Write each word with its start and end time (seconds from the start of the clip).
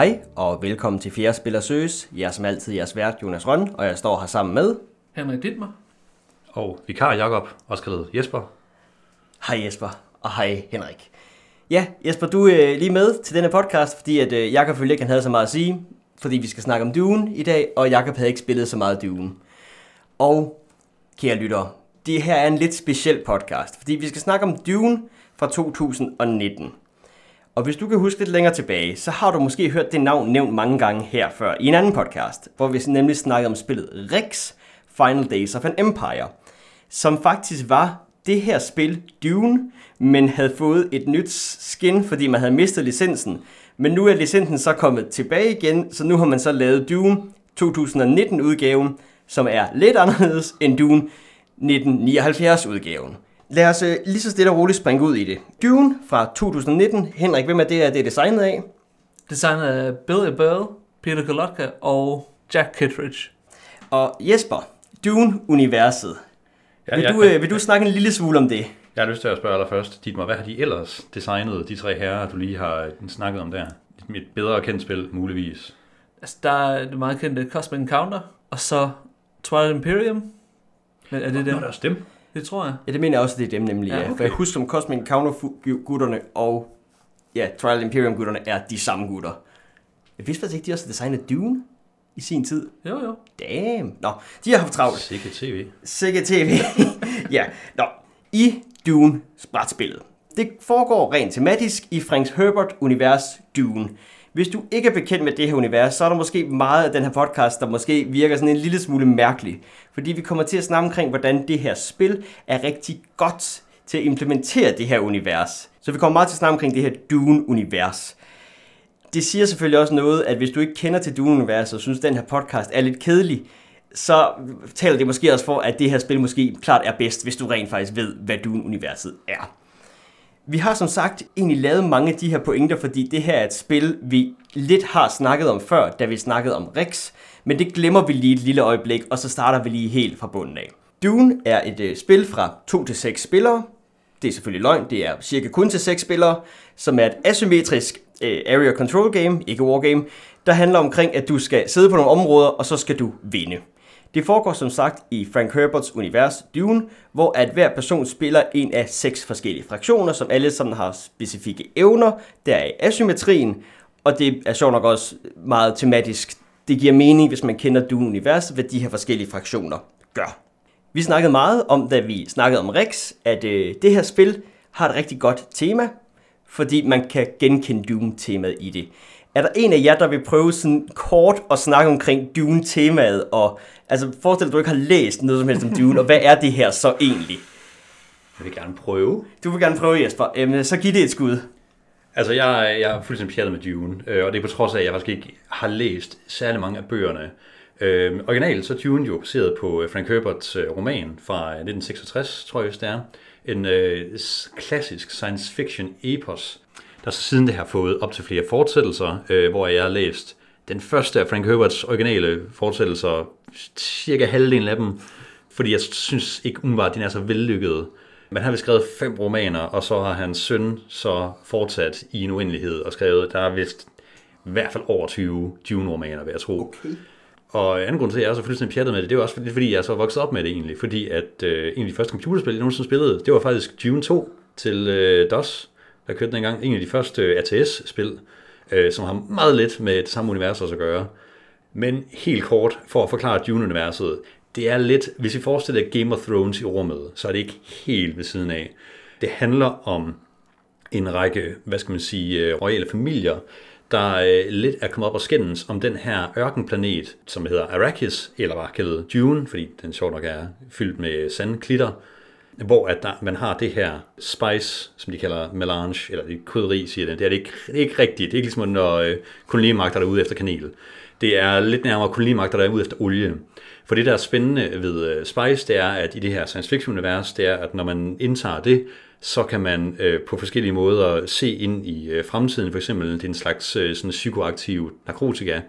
Hej 0.00 0.20
og 0.36 0.62
velkommen 0.62 1.00
til 1.00 1.10
Fjerde 1.12 1.36
Spiller 1.36 1.60
Søges. 1.60 2.08
Jeg 2.16 2.26
er 2.26 2.30
som 2.30 2.44
altid 2.44 2.74
jeres 2.74 2.96
vært, 2.96 3.14
Jonas 3.22 3.46
Røn, 3.46 3.74
og 3.74 3.86
jeg 3.86 3.98
står 3.98 4.20
her 4.20 4.26
sammen 4.26 4.54
med... 4.54 4.76
Henrik 5.12 5.42
Dittmer. 5.42 5.66
Og 6.52 6.80
vikar 6.86 7.14
Jakob, 7.14 7.48
også 7.68 7.84
kaldet 7.84 8.08
Jesper. 8.14 8.50
Hej 9.46 9.64
Jesper, 9.64 9.88
og 10.20 10.30
hej 10.36 10.64
Henrik. 10.70 11.10
Ja, 11.70 11.86
Jesper, 12.06 12.26
du 12.26 12.46
er 12.46 12.78
lige 12.78 12.90
med 12.90 13.22
til 13.22 13.34
denne 13.34 13.48
podcast, 13.48 13.96
fordi 13.96 14.18
at 14.18 14.32
øh, 14.32 14.52
Jakob 14.52 14.76
følte 14.76 14.94
ikke, 14.94 15.02
han 15.02 15.10
havde 15.10 15.22
så 15.22 15.28
meget 15.28 15.44
at 15.44 15.50
sige, 15.50 15.86
fordi 16.20 16.36
vi 16.36 16.46
skal 16.46 16.62
snakke 16.62 16.86
om 16.86 16.92
Dune 16.92 17.34
i 17.34 17.42
dag, 17.42 17.68
og 17.76 17.90
Jakob 17.90 18.16
havde 18.16 18.28
ikke 18.28 18.40
spillet 18.40 18.68
så 18.68 18.76
meget 18.76 19.02
Dune. 19.02 19.30
Og, 20.18 20.64
kære 21.18 21.36
lyttere, 21.36 21.70
det 22.06 22.22
her 22.22 22.34
er 22.34 22.46
en 22.46 22.58
lidt 22.58 22.74
speciel 22.74 23.22
podcast, 23.26 23.76
fordi 23.78 23.94
vi 23.94 24.08
skal 24.08 24.20
snakke 24.20 24.46
om 24.46 24.58
Dune 24.58 25.02
fra 25.36 25.50
2019. 25.50 26.72
Og 27.60 27.64
hvis 27.64 27.76
du 27.76 27.88
kan 27.88 27.98
huske 27.98 28.18
lidt 28.18 28.30
længere 28.30 28.54
tilbage, 28.54 28.96
så 28.96 29.10
har 29.10 29.30
du 29.30 29.40
måske 29.40 29.70
hørt 29.70 29.92
det 29.92 30.00
navn 30.00 30.32
nævnt 30.32 30.54
mange 30.54 30.78
gange 30.78 31.04
her 31.04 31.30
før 31.30 31.54
i 31.60 31.66
en 31.66 31.74
anden 31.74 31.92
podcast, 31.92 32.48
hvor 32.56 32.68
vi 32.68 32.80
nemlig 32.86 33.16
snakkede 33.16 33.46
om 33.46 33.54
spillet 33.54 34.08
Rex 34.12 34.52
Final 34.96 35.30
Days 35.30 35.54
of 35.54 35.64
an 35.64 35.74
Empire, 35.78 36.28
som 36.88 37.22
faktisk 37.22 37.68
var 37.68 38.06
det 38.26 38.42
her 38.42 38.58
spil 38.58 39.02
Dune, 39.22 39.70
men 39.98 40.28
havde 40.28 40.52
fået 40.56 40.88
et 40.92 41.08
nyt 41.08 41.30
skin, 41.60 42.04
fordi 42.04 42.26
man 42.26 42.40
havde 42.40 42.52
mistet 42.52 42.84
licensen. 42.84 43.38
Men 43.76 43.92
nu 43.92 44.06
er 44.06 44.14
licensen 44.14 44.58
så 44.58 44.72
kommet 44.72 45.08
tilbage 45.08 45.56
igen, 45.56 45.92
så 45.92 46.04
nu 46.04 46.16
har 46.16 46.24
man 46.24 46.40
så 46.40 46.52
lavet 46.52 46.88
Dune 46.88 47.16
2019-udgaven, 47.62 48.98
som 49.26 49.48
er 49.50 49.66
lidt 49.74 49.96
anderledes 49.96 50.54
end 50.60 50.78
Dune 50.78 51.02
1979-udgaven. 51.62 53.16
Lad 53.50 53.68
os 53.68 53.82
øh, 53.82 53.96
lige 54.06 54.20
så 54.20 54.30
stille 54.30 54.50
og 54.50 54.56
roligt 54.58 54.76
springe 54.78 55.02
ud 55.02 55.16
i 55.16 55.24
det. 55.24 55.38
Dune 55.62 55.94
fra 56.08 56.30
2019. 56.34 57.06
Henrik, 57.14 57.44
hvem 57.44 57.60
er 57.60 57.64
det, 57.64 57.84
er 57.84 57.90
det 57.90 57.98
er 58.00 58.04
designet 58.04 58.40
af? 58.40 58.62
Designet 59.30 59.62
af 59.62 59.98
Bill 59.98 60.32
Burl, 60.36 60.68
Peter 61.02 61.26
Kolotka 61.26 61.66
og 61.80 62.28
Jack 62.54 62.74
Kittredge. 62.78 63.30
Og 63.90 64.16
Jesper, 64.20 64.66
Dune-universet. 65.04 66.16
Ja, 66.88 66.94
vil, 66.96 67.02
ja, 67.02 67.12
du, 67.12 67.22
øh, 67.22 67.42
vil 67.42 67.50
du 67.50 67.58
snakke 67.58 67.86
en 67.86 67.92
lille 67.92 68.12
smule 68.12 68.38
om 68.38 68.48
det? 68.48 68.66
Jeg 68.96 69.04
har 69.04 69.10
lyst 69.10 69.20
til 69.20 69.28
at 69.28 69.38
spørge 69.38 69.58
dig 69.58 69.68
først, 69.68 70.04
Dietmar, 70.04 70.24
hvad 70.24 70.36
har 70.36 70.44
de 70.44 70.60
ellers 70.60 71.06
designet, 71.14 71.68
de 71.68 71.76
tre 71.76 71.98
herrer, 71.98 72.28
du 72.28 72.36
lige 72.36 72.58
har 72.58 72.88
snakket 73.08 73.42
om 73.42 73.50
der? 73.50 73.66
Et- 74.14 74.26
bedre 74.34 74.60
kendt 74.60 74.82
spil, 74.82 75.08
muligvis. 75.12 75.74
Altså, 76.22 76.36
der 76.42 76.52
er 76.72 76.84
det 76.84 76.98
meget 76.98 77.20
kendte 77.20 77.46
Cosmic 77.52 77.80
Encounter, 77.80 78.20
og 78.50 78.60
så 78.60 78.90
Twilight 79.42 79.76
Imperium. 79.76 80.32
Men 81.10 81.22
er 81.22 81.24
det 81.24 81.32
Nå, 81.32 81.38
dem? 81.38 81.44
det 81.44 81.62
er 81.64 81.66
også 81.68 81.80
dem. 81.82 81.96
Det 82.34 82.44
tror 82.46 82.64
jeg. 82.64 82.74
Ja, 82.86 82.92
det 82.92 83.00
mener 83.00 83.16
jeg 83.16 83.22
også, 83.22 83.36
det 83.38 83.44
er 83.46 83.50
dem 83.50 83.62
nemlig. 83.62 83.88
Ja, 83.88 83.96
Ja, 83.98 84.04
okay. 84.04 84.16
For 84.16 84.24
jeg 84.24 84.32
husker, 84.32 84.52
som 84.52 84.68
Cosmic 84.68 84.98
Encounter-gutterne 84.98 86.20
og 86.34 86.76
ja, 87.34 87.48
Trial 87.58 87.82
Imperium-gutterne 87.82 88.38
er 88.46 88.60
de 88.70 88.78
samme 88.78 89.06
gutter. 89.06 89.32
Jeg 90.18 90.26
vidste 90.26 90.40
faktisk 90.40 90.54
ikke, 90.56 90.66
de 90.66 90.72
også 90.72 90.84
har 90.84 90.88
designet 90.92 91.30
Dune 91.30 91.62
i 92.16 92.20
sin 92.20 92.44
tid. 92.44 92.68
Jo, 92.88 92.98
jo. 93.04 93.16
Damn. 93.38 93.94
Nå, 94.00 94.12
de 94.44 94.50
har 94.50 94.58
haft 94.58 94.72
travlt. 94.72 94.98
Sikke 94.98 95.28
tv. 95.28 95.66
Sikke 95.84 96.24
tv. 96.24 96.50
ja, 97.36 97.44
nå. 97.76 97.84
I 98.32 98.62
Dune 98.86 99.20
brætspillet. 99.52 100.02
Det 100.36 100.50
foregår 100.60 101.14
rent 101.14 101.32
tematisk 101.32 101.86
i 101.90 102.00
Frank 102.00 102.28
Herbert 102.36 102.76
univers 102.80 103.22
Dune. 103.56 103.88
Hvis 104.32 104.48
du 104.48 104.62
ikke 104.70 104.88
er 104.88 104.94
bekendt 104.94 105.24
med 105.24 105.32
det 105.32 105.48
her 105.48 105.54
univers, 105.54 105.94
så 105.94 106.04
er 106.04 106.08
der 106.08 106.16
måske 106.16 106.44
meget 106.44 106.84
af 106.84 106.92
den 106.92 107.02
her 107.02 107.10
podcast, 107.10 107.60
der 107.60 107.68
måske 107.68 108.04
virker 108.04 108.36
sådan 108.36 108.48
en 108.48 108.56
lille 108.56 108.78
smule 108.78 109.06
mærkelig. 109.06 109.60
Fordi 109.94 110.12
vi 110.12 110.20
kommer 110.20 110.44
til 110.44 110.56
at 110.56 110.64
snakke 110.64 110.86
omkring, 110.86 111.08
hvordan 111.08 111.48
det 111.48 111.58
her 111.58 111.74
spil 111.74 112.24
er 112.46 112.64
rigtig 112.64 113.02
godt 113.16 113.62
til 113.86 113.98
at 113.98 114.04
implementere 114.04 114.72
det 114.78 114.86
her 114.86 114.98
univers. 114.98 115.70
Så 115.80 115.92
vi 115.92 115.98
kommer 115.98 116.12
meget 116.12 116.28
til 116.28 116.34
at 116.34 116.38
snakke 116.38 116.52
omkring 116.52 116.74
det 116.74 116.82
her 116.82 116.90
Dune-univers. 117.10 118.16
Det 119.14 119.24
siger 119.24 119.46
selvfølgelig 119.46 119.78
også 119.78 119.94
noget, 119.94 120.22
at 120.22 120.36
hvis 120.36 120.50
du 120.50 120.60
ikke 120.60 120.74
kender 120.74 120.98
til 120.98 121.16
Dune-universet 121.16 121.74
og 121.74 121.80
synes, 121.80 121.98
at 121.98 122.02
den 122.02 122.14
her 122.14 122.22
podcast 122.22 122.70
er 122.72 122.80
lidt 122.80 122.98
kedelig, 122.98 123.42
så 123.94 124.28
taler 124.74 124.98
det 124.98 125.06
måske 125.06 125.32
også 125.32 125.44
for, 125.44 125.58
at 125.58 125.78
det 125.78 125.90
her 125.90 125.98
spil 125.98 126.20
måske 126.20 126.56
klart 126.62 126.82
er 126.84 126.92
bedst, 126.98 127.22
hvis 127.22 127.36
du 127.36 127.46
rent 127.46 127.70
faktisk 127.70 127.96
ved, 127.96 128.14
hvad 128.14 128.38
Dune-universet 128.38 129.14
er. 129.28 129.59
Vi 130.50 130.58
har 130.58 130.74
som 130.74 130.88
sagt 130.88 131.22
egentlig 131.36 131.58
lavet 131.58 131.84
mange 131.84 132.12
af 132.12 132.18
de 132.18 132.30
her 132.30 132.38
pointer, 132.38 132.76
fordi 132.76 133.08
det 133.10 133.22
her 133.22 133.32
er 133.32 133.44
et 133.44 133.54
spil, 133.54 133.98
vi 134.02 134.34
lidt 134.54 134.84
har 134.84 135.08
snakket 135.08 135.50
om 135.50 135.60
før, 135.60 135.90
da 135.90 136.04
vi 136.04 136.16
snakkede 136.16 136.56
om 136.56 136.64
Rex, 136.76 137.12
men 137.44 137.58
det 137.58 137.74
glemmer 137.74 138.06
vi 138.06 138.12
lige 138.12 138.34
et 138.34 138.40
lille 138.40 138.62
øjeblik, 138.62 139.02
og 139.10 139.18
så 139.18 139.28
starter 139.28 139.62
vi 139.62 139.68
lige 139.68 139.88
helt 139.88 140.18
fra 140.18 140.26
bunden 140.26 140.58
af. 140.58 140.70
Dune 141.02 141.36
er 141.44 141.60
et 141.68 141.80
øh, 141.80 141.96
spil 141.96 142.26
fra 142.26 142.54
2 142.66 142.84
til 142.84 142.96
6 142.96 143.22
spillere. 143.22 143.62
Det 144.22 144.28
er 144.28 144.32
selvfølgelig 144.32 144.62
løgn, 144.62 144.84
det 144.90 145.06
er 145.06 145.12
cirka 145.20 145.48
kun 145.48 145.70
til 145.70 145.80
6 145.80 146.02
spillere, 146.02 146.40
som 146.76 146.98
er 146.98 147.06
et 147.06 147.14
asymmetrisk 147.24 147.98
øh, 148.22 148.40
area 148.46 148.72
control 148.72 149.12
game, 149.12 149.40
ikke 149.46 149.62
wargame, 149.62 150.04
der 150.46 150.52
handler 150.52 150.78
omkring, 150.78 151.16
at 151.16 151.28
du 151.28 151.38
skal 151.38 151.68
sidde 151.68 151.90
på 151.90 151.96
nogle 151.96 152.10
områder, 152.10 152.48
og 152.48 152.66
så 152.66 152.76
skal 152.76 152.98
du 152.98 153.12
vinde. 153.22 153.56
Det 154.14 154.26
foregår 154.26 154.52
som 154.52 154.70
sagt 154.70 155.02
i 155.10 155.28
Frank 155.32 155.54
Herberts 155.54 155.96
univers 155.96 156.34
Dune, 156.54 156.82
hvor 157.12 157.38
at 157.38 157.50
hver 157.50 157.74
person 157.74 158.06
spiller 158.06 158.42
en 158.54 158.74
af 158.74 158.88
seks 158.88 159.24
forskellige 159.24 159.64
fraktioner, 159.68 160.12
som 160.12 160.30
alle 160.30 160.50
sammen 160.50 160.76
har 160.76 160.92
specifikke 160.92 161.72
evner. 161.76 162.12
Der 162.46 162.56
er 162.56 162.70
asymmetrien, 162.80 163.62
og 164.04 164.18
det 164.18 164.42
er 164.46 164.52
sjovt 164.52 164.72
nok 164.72 164.84
også 164.84 165.14
meget 165.36 165.76
tematisk. 165.76 166.36
Det 166.68 166.78
giver 166.78 166.92
mening, 166.92 167.28
hvis 167.28 167.44
man 167.44 167.58
kender 167.58 167.88
Dune-universet, 167.88 168.54
hvad 168.54 168.64
de 168.64 168.78
her 168.78 168.88
forskellige 168.88 169.30
fraktioner 169.30 169.78
gør. 170.14 170.38
Vi 170.92 171.02
snakkede 171.02 171.32
meget 171.32 171.64
om, 171.68 171.88
da 171.88 172.00
vi 172.00 172.26
snakkede 172.28 172.60
om 172.60 172.68
Rex, 172.68 173.12
at 173.24 173.44
øh, 173.44 173.74
det 173.82 173.94
her 173.94 174.02
spil 174.02 174.42
har 174.70 174.88
et 174.88 174.94
rigtig 174.94 175.20
godt 175.20 175.46
tema, 175.54 175.88
fordi 176.46 176.86
man 176.86 177.08
kan 177.08 177.26
genkende 177.40 177.82
Dune-temaet 177.82 178.56
i 178.60 178.70
det. 178.70 178.88
Er 179.34 179.42
der 179.42 179.48
en 179.56 179.72
af 179.72 179.80
jer, 179.84 179.98
der 179.98 180.06
vil 180.06 180.24
prøve 180.24 180.52
sådan 180.52 180.88
kort 180.94 181.42
at 181.50 181.58
snakke 181.58 181.90
omkring 181.90 182.36
Dune-temaet, 182.36 183.24
og 183.32 183.60
altså 183.88 184.12
forestil 184.22 184.46
dig, 184.46 184.48
at 184.48 184.52
du 184.52 184.58
ikke 184.58 184.70
har 184.70 184.76
læst 184.76 185.22
noget 185.22 185.40
som 185.40 185.48
helst 185.48 185.64
om 185.64 185.74
Dune, 185.74 186.00
og 186.00 186.04
hvad 186.04 186.18
er 186.22 186.40
det 186.40 186.52
her 186.52 186.70
så 186.70 186.94
egentlig? 187.00 187.38
Jeg 188.38 188.44
vil 188.44 188.54
gerne 188.54 188.74
prøve. 188.74 189.24
Du 189.44 189.50
vil 189.50 189.60
gerne 189.60 189.76
prøve, 189.76 190.02
Jesper. 190.02 190.26
Øhm, 190.36 190.64
så 190.64 190.76
giv 190.76 190.92
det 190.92 191.02
et 191.02 191.10
skud. 191.10 191.38
Altså, 192.14 192.32
jeg, 192.32 192.76
jeg 192.80 192.90
er 192.90 193.02
fuldstændig 193.02 193.36
pjattet 193.36 193.52
med 193.52 193.60
Dune, 193.72 193.96
øh, 194.06 194.24
og 194.24 194.32
det 194.32 194.38
er 194.38 194.42
på 194.42 194.48
trods 194.48 194.74
af, 194.74 194.78
at 194.78 194.84
jeg 194.84 194.92
faktisk 194.92 195.08
ikke 195.08 195.36
har 195.48 195.68
læst 195.68 196.18
særlig 196.26 196.60
mange 196.60 196.78
af 196.78 196.84
bøgerne. 196.84 197.30
Øh, 197.80 198.20
originalt 198.28 198.66
så 198.66 198.74
er 198.74 198.78
Dune 198.78 199.06
jo 199.06 199.18
baseret 199.18 199.54
på 199.60 199.82
øh, 199.82 199.90
Frank 199.90 200.08
Herberts 200.08 200.56
øh, 200.56 200.70
roman 200.76 201.18
fra 201.26 201.50
1966, 201.50 202.44
tror 202.44 202.62
jeg, 202.62 202.72
det 202.72 202.82
er. 202.82 203.00
En 203.44 203.66
øh, 203.66 204.18
klassisk 204.56 205.10
science 205.10 205.52
fiction 205.52 205.94
epos, 206.02 206.60
der 207.04 207.10
så 207.10 207.22
siden 207.22 207.46
det 207.46 207.54
har 207.54 207.64
fået 207.64 207.98
op 207.98 208.12
til 208.12 208.24
flere 208.24 208.44
fortsættelser, 208.50 209.18
øh, 209.30 209.50
hvor 209.50 209.66
jeg 209.66 209.82
har 209.82 209.90
læst 209.90 210.36
den 210.68 210.80
første 210.80 211.20
af 211.20 211.28
Frank 211.28 211.46
Herberts 211.46 211.84
originale 211.84 212.42
fortsættelser, 212.52 213.30
cirka 213.76 214.26
halvdelen 214.26 214.68
af 214.68 214.76
dem, 214.76 215.00
fordi 215.50 215.72
jeg 215.72 215.80
synes 215.80 216.40
ikke 216.44 216.64
umiddelbart, 216.64 216.90
at 216.90 216.94
den 216.94 217.02
er 217.02 217.08
så 217.08 217.20
vellykket. 217.20 217.86
Men 218.30 218.42
han 218.42 218.52
har 218.52 218.56
skrevet 218.56 218.82
fem 218.98 219.14
romaner, 219.14 219.60
og 219.60 219.82
så 219.82 220.02
har 220.02 220.12
hans 220.12 220.38
søn 220.38 220.78
så 220.88 221.32
fortsat 221.44 222.04
i 222.12 222.22
en 222.22 222.30
uendelighed 222.30 222.80
og 222.80 222.92
skrevet, 222.92 223.32
der 223.32 223.38
er 223.38 223.54
vist 223.54 223.88
i 224.46 224.50
hvert 224.50 224.72
fald 224.72 224.84
over 224.86 225.06
20 225.06 225.52
Dune-romaner, 225.70 226.24
vil 226.24 226.32
jeg 226.32 226.40
tro. 226.40 226.60
Okay. 226.60 226.96
Og 227.48 227.82
anden 227.82 227.98
grund 227.98 228.10
til, 228.10 228.18
at 228.18 228.22
jeg 228.22 228.30
er 228.30 228.34
så 228.34 228.42
fuldstændig 228.42 228.74
pjattet 228.74 228.94
med 228.94 229.02
det, 229.02 229.10
det 229.10 229.16
er 229.16 229.22
også 229.22 229.40
lidt 229.40 229.52
fordi, 229.52 229.72
jeg 229.72 229.78
er 229.78 229.82
så 229.82 229.94
vokset 229.94 230.22
op 230.22 230.32
med 230.32 230.42
det 230.44 230.50
egentlig. 230.50 230.78
Fordi 230.78 231.08
at 231.08 231.42
øh, 231.42 231.72
en 231.76 231.82
af 231.82 231.88
de 231.88 231.96
første 231.96 232.10
computerspil, 232.10 232.52
jeg 232.52 232.58
nogensinde 232.58 232.88
spillede, 232.88 233.22
det 233.26 233.34
var 233.34 233.40
faktisk 233.40 233.82
Dune 233.82 234.02
2 234.02 234.32
til 234.56 234.88
øh, 234.88 235.30
DOS, 235.30 235.69
jeg 236.10 236.18
købte 236.18 236.36
den 236.36 236.44
engang. 236.44 236.64
En 236.64 236.74
af 236.74 236.80
de 236.80 236.86
første 236.86 237.40
RTS-spil, 237.40 238.18
øh, 238.72 238.92
som 238.92 239.04
har 239.04 239.24
meget 239.28 239.56
lidt 239.56 239.80
med 239.80 239.96
det 239.96 240.08
samme 240.08 240.30
univers 240.30 240.62
at 240.62 240.78
gøre. 240.78 241.06
Men 241.72 242.04
helt 242.10 242.44
kort, 242.44 242.78
for 242.88 243.02
at 243.02 243.10
forklare 243.10 243.42
Dune-universet, 243.46 244.20
det 244.56 244.70
er 244.70 244.78
lidt, 244.78 245.08
hvis 245.18 245.34
vi 245.34 245.40
forestiller 245.40 245.90
Game 245.90 246.14
of 246.14 246.26
Thrones 246.26 246.60
i 246.60 246.64
rummet, 246.64 247.10
så 247.14 247.28
er 247.28 247.32
det 247.32 247.38
ikke 247.38 247.60
helt 247.86 248.16
ved 248.16 248.24
siden 248.24 248.50
af. 248.50 248.74
Det 249.20 249.28
handler 249.28 249.88
om 249.88 250.14
en 250.92 251.14
række, 251.14 251.54
hvad 251.64 251.78
skal 251.78 251.90
man 251.90 252.00
sige, 252.00 252.46
øh, 252.46 252.54
royale 252.62 252.86
familier, 252.90 253.38
der 253.90 254.14
øh, 254.16 254.44
lidt 254.48 254.76
er 254.80 254.88
kommet 254.88 255.08
op 255.08 255.14
og 255.14 255.20
skændes 255.20 255.66
om 255.68 255.80
den 255.80 255.96
her 255.96 256.38
ørkenplanet, 256.38 257.16
som 257.26 257.46
hedder 257.46 257.66
Arrakis, 257.66 258.32
eller 258.38 258.54
var 258.54 258.72
kaldet 258.74 259.06
Dune, 259.12 259.46
fordi 259.46 259.68
den 259.82 259.92
sjovt 259.92 260.12
nok 260.12 260.24
er 260.24 260.46
fyldt 260.70 260.98
med 260.98 261.30
sandklitter, 261.30 261.92
hvor 262.64 262.86
at 262.86 263.02
der, 263.02 263.12
man 263.22 263.36
har 263.36 263.58
det 263.58 263.70
her 263.70 263.92
spice, 264.18 264.90
som 264.96 265.12
de 265.12 265.18
kalder 265.18 265.52
melange, 265.52 266.12
eller 266.12 266.26
det 266.26 266.44
krydderi, 266.44 266.86
siger 266.86 267.06
det. 267.06 267.18
Det 267.18 267.24
er, 267.24 267.28
det 267.28 267.36
ikke, 267.36 267.50
det 267.66 267.76
er 267.76 267.80
ikke 267.80 267.98
rigtigt. 267.98 268.18
Det 268.18 268.32
er 268.32 268.38
ikke 268.38 268.46
ligesom, 268.46 268.68
når 268.68 268.96
øh, 268.96 269.16
kolonimagter 269.46 270.00
er 270.00 270.04
ude 270.04 270.20
efter 270.20 270.34
kanel. 270.34 270.70
Det 271.20 271.38
er 271.38 271.60
lidt 271.60 271.84
nærmere 271.84 272.08
kolonimagter, 272.08 272.58
der 272.58 272.64
er 272.64 272.70
ude 272.70 272.82
efter 272.82 272.96
olie. 273.00 273.34
For 273.84 273.94
det, 273.94 274.06
der 274.06 274.12
er 274.12 274.16
spændende 274.16 274.82
ved 274.82 275.16
øh, 275.16 275.26
Spice, 275.26 275.68
det 275.68 275.76
er, 275.76 275.88
at 275.88 276.14
i 276.14 276.18
det 276.18 276.32
her 276.32 276.46
science 276.46 276.68
fiction-univers, 276.68 277.32
det 277.32 277.46
er, 277.46 277.56
at 277.56 277.74
når 277.74 277.84
man 277.84 278.16
indtager 278.20 278.60
det, 278.60 278.86
så 279.20 279.42
kan 279.42 279.60
man 279.60 279.96
øh, 279.98 280.20
på 280.20 280.36
forskellige 280.36 280.72
måder 280.72 281.26
se 281.26 281.54
ind 281.54 281.86
i 281.86 282.10
øh, 282.10 282.24
fremtiden. 282.24 282.72
For 282.72 282.78
eksempel, 282.78 283.12
det 283.12 283.24
er 283.24 283.28
en 283.28 283.34
slags 283.34 283.76
øh, 283.76 283.94
sådan 283.96 284.10
psykoaktiv 284.10 284.92
narkotika. 285.06 285.60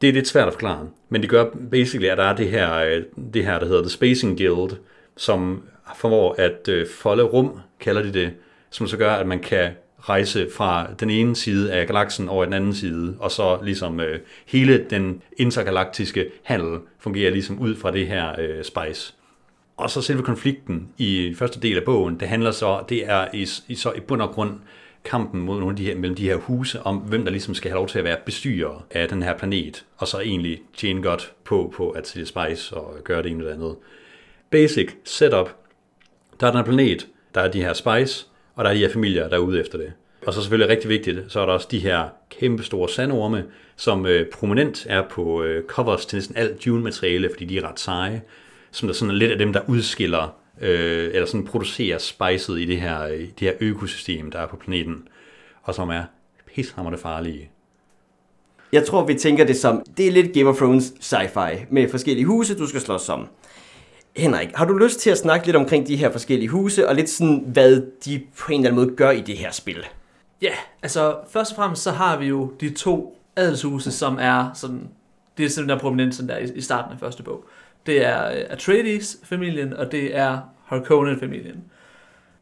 Det 0.00 0.08
er 0.08 0.12
lidt 0.12 0.28
svært 0.28 0.46
at 0.46 0.52
forklare, 0.52 0.88
men 1.08 1.22
det 1.22 1.30
gør 1.30 1.44
basically, 1.70 2.06
at 2.06 2.18
der 2.18 2.24
er 2.24 2.36
det 2.36 2.48
her, 2.48 2.74
øh, 2.76 3.02
det 3.34 3.44
her 3.44 3.58
der 3.58 3.66
hedder 3.66 3.82
The 3.82 3.90
Spacing 3.90 4.38
Guild, 4.38 4.70
som 5.16 5.62
formår 5.96 6.34
at 6.38 6.68
øh, 6.68 6.86
folde 6.88 7.22
rum, 7.22 7.60
kalder 7.80 8.02
de 8.02 8.12
det, 8.12 8.32
som 8.70 8.86
så 8.86 8.96
gør, 8.96 9.12
at 9.12 9.26
man 9.26 9.38
kan 9.38 9.70
rejse 10.00 10.48
fra 10.56 10.86
den 11.00 11.10
ene 11.10 11.36
side 11.36 11.72
af 11.72 11.86
galaksen 11.86 12.28
over 12.28 12.44
den 12.44 12.54
anden 12.54 12.74
side, 12.74 13.16
og 13.20 13.30
så 13.30 13.58
ligesom 13.62 14.00
øh, 14.00 14.20
hele 14.46 14.86
den 14.90 15.22
intergalaktiske 15.36 16.30
handel 16.42 16.78
fungerer 16.98 17.30
ligesom 17.30 17.58
ud 17.58 17.76
fra 17.76 17.92
det 17.92 18.06
her 18.06 18.40
øh, 18.40 18.64
spice. 18.64 19.14
Og 19.76 19.90
så 19.90 20.02
selve 20.02 20.22
konflikten 20.22 20.88
i 20.98 21.34
første 21.38 21.60
del 21.60 21.76
af 21.76 21.84
bogen, 21.84 22.20
det 22.20 22.28
handler 22.28 22.50
så, 22.50 22.84
det 22.88 23.10
er 23.10 23.28
i, 23.32 23.48
i, 23.68 23.74
så 23.74 23.92
i 23.92 24.00
bund 24.00 24.22
og 24.22 24.30
grund 24.30 24.58
kampen 25.04 25.40
mod 25.40 25.58
nogle 25.58 25.72
af 25.72 25.76
de 25.76 25.84
her, 25.84 25.96
mellem 25.96 26.16
de 26.16 26.24
her 26.24 26.36
huse, 26.36 26.82
om 26.82 26.96
hvem 26.96 27.24
der 27.24 27.30
ligesom 27.30 27.54
skal 27.54 27.70
have 27.70 27.76
lov 27.76 27.88
til 27.88 27.98
at 27.98 28.04
være 28.04 28.16
bestyrer 28.26 28.86
af 28.90 29.08
den 29.08 29.22
her 29.22 29.38
planet, 29.38 29.84
og 29.96 30.08
så 30.08 30.20
egentlig 30.20 30.62
tjene 30.76 31.02
godt 31.02 31.32
på, 31.44 31.72
på 31.76 31.90
at 31.90 32.08
sælge 32.08 32.26
spice 32.26 32.76
og 32.76 32.96
gøre 33.04 33.22
det 33.22 33.30
ene 33.30 33.40
eller 33.40 33.54
andet. 33.54 33.76
Basic 34.50 34.90
setup. 35.04 35.56
Der 36.44 36.48
er 36.48 36.52
den 36.52 36.58
her 36.58 36.64
planet, 36.64 37.08
der 37.34 37.40
er 37.40 37.50
de 37.50 37.62
her 37.62 37.72
spice, 37.72 38.26
og 38.54 38.64
der 38.64 38.70
er 38.70 38.74
de 38.74 38.80
her 38.80 38.92
familier, 38.92 39.28
der 39.28 39.36
er 39.36 39.40
ude 39.40 39.60
efter 39.60 39.78
det. 39.78 39.92
Og 40.26 40.34
så 40.34 40.40
selvfølgelig 40.40 40.68
rigtig 40.68 40.88
vigtigt, 40.88 41.20
så 41.28 41.40
er 41.40 41.46
der 41.46 41.52
også 41.52 41.68
de 41.70 41.78
her 41.78 42.08
kæmpe 42.30 42.62
store 42.62 42.88
sandorme, 42.88 43.44
som 43.76 44.06
øh, 44.06 44.26
prominent 44.32 44.86
er 44.88 45.02
på 45.10 45.42
øh, 45.42 45.64
covers 45.66 46.06
til 46.06 46.16
næsten 46.16 46.36
alt 46.36 46.64
Dune-materiale, 46.64 47.30
fordi 47.32 47.44
de 47.44 47.58
er 47.58 47.68
ret 47.68 47.80
seje, 47.80 48.22
som 48.70 48.88
der 48.88 48.94
sådan 48.94 49.10
er 49.10 49.14
lidt 49.14 49.32
af 49.32 49.38
dem, 49.38 49.52
der 49.52 49.60
udskiller 49.68 50.36
øh, 50.60 51.10
eller 51.12 51.26
sådan 51.26 51.46
producerer 51.46 51.98
spicet 51.98 52.60
i 52.60 52.64
det 52.64 52.80
her, 52.80 53.02
øh, 53.02 53.18
det 53.20 53.40
her 53.40 53.52
økosystem, 53.60 54.30
der 54.30 54.38
er 54.38 54.46
på 54.46 54.56
planeten, 54.56 55.08
og 55.62 55.74
som 55.74 55.90
er 55.90 56.02
pishammerende 56.54 56.98
farlige. 56.98 57.50
Jeg 58.72 58.86
tror, 58.86 59.06
vi 59.06 59.14
tænker 59.14 59.44
det 59.44 59.56
som, 59.56 59.82
det 59.96 60.06
er 60.06 60.12
lidt 60.12 60.34
Game 60.34 60.48
of 60.48 60.56
Thrones 60.56 60.92
sci-fi, 61.00 61.66
med 61.70 61.88
forskellige 61.88 62.26
huse, 62.26 62.58
du 62.58 62.66
skal 62.66 62.80
slås 62.80 63.08
om. 63.08 63.28
Henrik, 64.16 64.48
har 64.54 64.64
du 64.64 64.74
lyst 64.74 65.00
til 65.00 65.10
at 65.10 65.18
snakke 65.18 65.46
lidt 65.46 65.56
omkring 65.56 65.86
de 65.86 65.96
her 65.96 66.10
forskellige 66.10 66.48
huse, 66.48 66.88
og 66.88 66.94
lidt 66.94 67.10
sådan, 67.10 67.44
hvad 67.46 67.82
de 68.04 68.22
på 68.38 68.52
en 68.52 68.60
eller 68.60 68.70
anden 68.70 68.84
måde 68.84 68.96
gør 68.96 69.10
i 69.10 69.20
det 69.20 69.36
her 69.36 69.50
spil? 69.50 69.84
Ja, 70.42 70.52
altså 70.82 71.16
først 71.30 71.50
og 71.50 71.56
fremmest 71.56 71.82
så 71.82 71.90
har 71.90 72.18
vi 72.18 72.26
jo 72.26 72.52
de 72.60 72.70
to 72.74 73.18
adelshuse, 73.36 73.92
som 73.92 74.18
er 74.20 74.50
sådan, 74.54 74.88
det 75.38 75.44
er 75.44 75.50
sådan 75.50 75.68
der 75.68 75.78
prominent 75.78 76.14
sådan 76.14 76.28
der 76.28 76.36
i, 76.36 76.52
i 76.54 76.60
starten 76.60 76.92
af 76.92 77.00
første 77.00 77.22
bog. 77.22 77.44
Det 77.86 78.04
er 78.04 78.28
øh, 78.28 78.44
Atreides-familien, 78.50 79.72
og 79.72 79.92
det 79.92 80.16
er 80.16 80.40
Harkonnen-familien. 80.64 81.64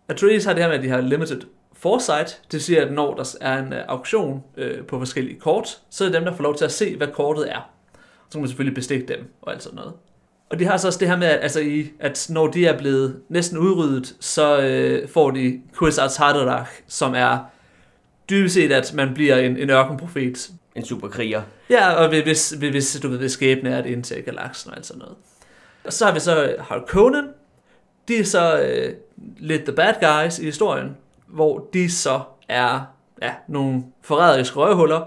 Atreides 0.09 0.45
har 0.45 0.53
det 0.53 0.63
her 0.63 0.69
med, 0.69 0.79
at 0.79 0.85
de 0.85 0.89
har 0.89 1.01
limited 1.01 1.41
foresight. 1.73 2.43
Det 2.53 2.63
siger, 2.63 2.87
at 2.87 2.93
når 2.93 3.15
der 3.15 3.37
er 3.41 3.59
en 3.59 3.73
øh, 3.73 3.85
auktion 3.89 4.43
øh, 4.57 4.85
på 4.85 4.99
forskellige 4.99 5.41
kort, 5.41 5.81
så 5.91 6.05
er 6.05 6.09
det 6.09 6.15
dem, 6.15 6.25
der 6.25 6.35
får 6.35 6.43
lov 6.43 6.57
til 6.57 6.65
at 6.65 6.73
se, 6.73 6.97
hvad 6.97 7.09
kortet 7.09 7.53
er. 7.53 7.71
Så 8.29 8.33
kan 8.33 8.41
man 8.41 8.49
selvfølgelig 8.49 8.75
bestikke 8.75 9.07
dem 9.07 9.33
og 9.43 9.53
alt 9.53 9.63
sådan 9.63 9.77
noget. 9.77 9.93
Og 10.53 10.59
de 10.59 10.65
har 10.65 10.77
så 10.77 10.87
også 10.87 10.99
det 10.99 11.09
her 11.09 11.17
med, 11.17 11.27
at, 11.27 11.39
altså 11.43 11.61
i, 11.61 11.91
at 12.01 12.27
når 12.31 12.47
de 12.47 12.67
er 12.67 12.79
blevet 12.79 13.21
næsten 13.29 13.59
udryddet, 13.59 14.17
så 14.21 14.59
uh, 14.59 15.11
får 15.11 15.31
de 15.31 15.61
Kwisatz 15.79 16.17
Haderach, 16.17 16.71
som 16.89 17.15
er 17.15 17.39
dybest 18.31 18.55
set, 18.55 18.73
at 18.73 18.95
man 18.95 19.15
bliver 19.15 19.37
en, 19.37 19.57
en 19.57 19.71
ørkenprofet. 19.71 20.51
En 20.75 20.85
superkriger. 20.85 21.43
Ja, 21.71 21.93
og 21.93 22.09
hvis, 22.09 22.51
hvis 22.51 23.01
du 23.03 23.09
ved, 23.09 23.19
hvis 23.19 23.33
skæbne 23.33 23.71
er 23.71 23.79
et 23.79 23.87
indtag 23.87 24.25
galaksen 24.25 24.71
og 24.71 24.77
alt 24.77 24.87
sådan 24.87 24.99
noget. 24.99 25.15
Og 25.85 25.93
så 25.93 26.07
har 26.07 26.15
vi 26.15 26.21
så 26.21 26.57
Harkonnen. 26.59 27.25
De 28.09 28.19
er 28.19 28.25
så 28.25 28.63
uh, 28.63 28.93
lidt 29.39 29.65
the 29.65 29.73
bad 29.73 29.95
guys 30.01 30.39
i 30.39 30.45
historien, 30.45 30.97
hvor 31.27 31.69
de 31.73 31.91
så 31.91 32.21
er 32.49 32.81
ja, 33.23 33.33
nogle 33.49 33.83
forræderiske 34.03 34.57
røvhuller, 34.57 35.01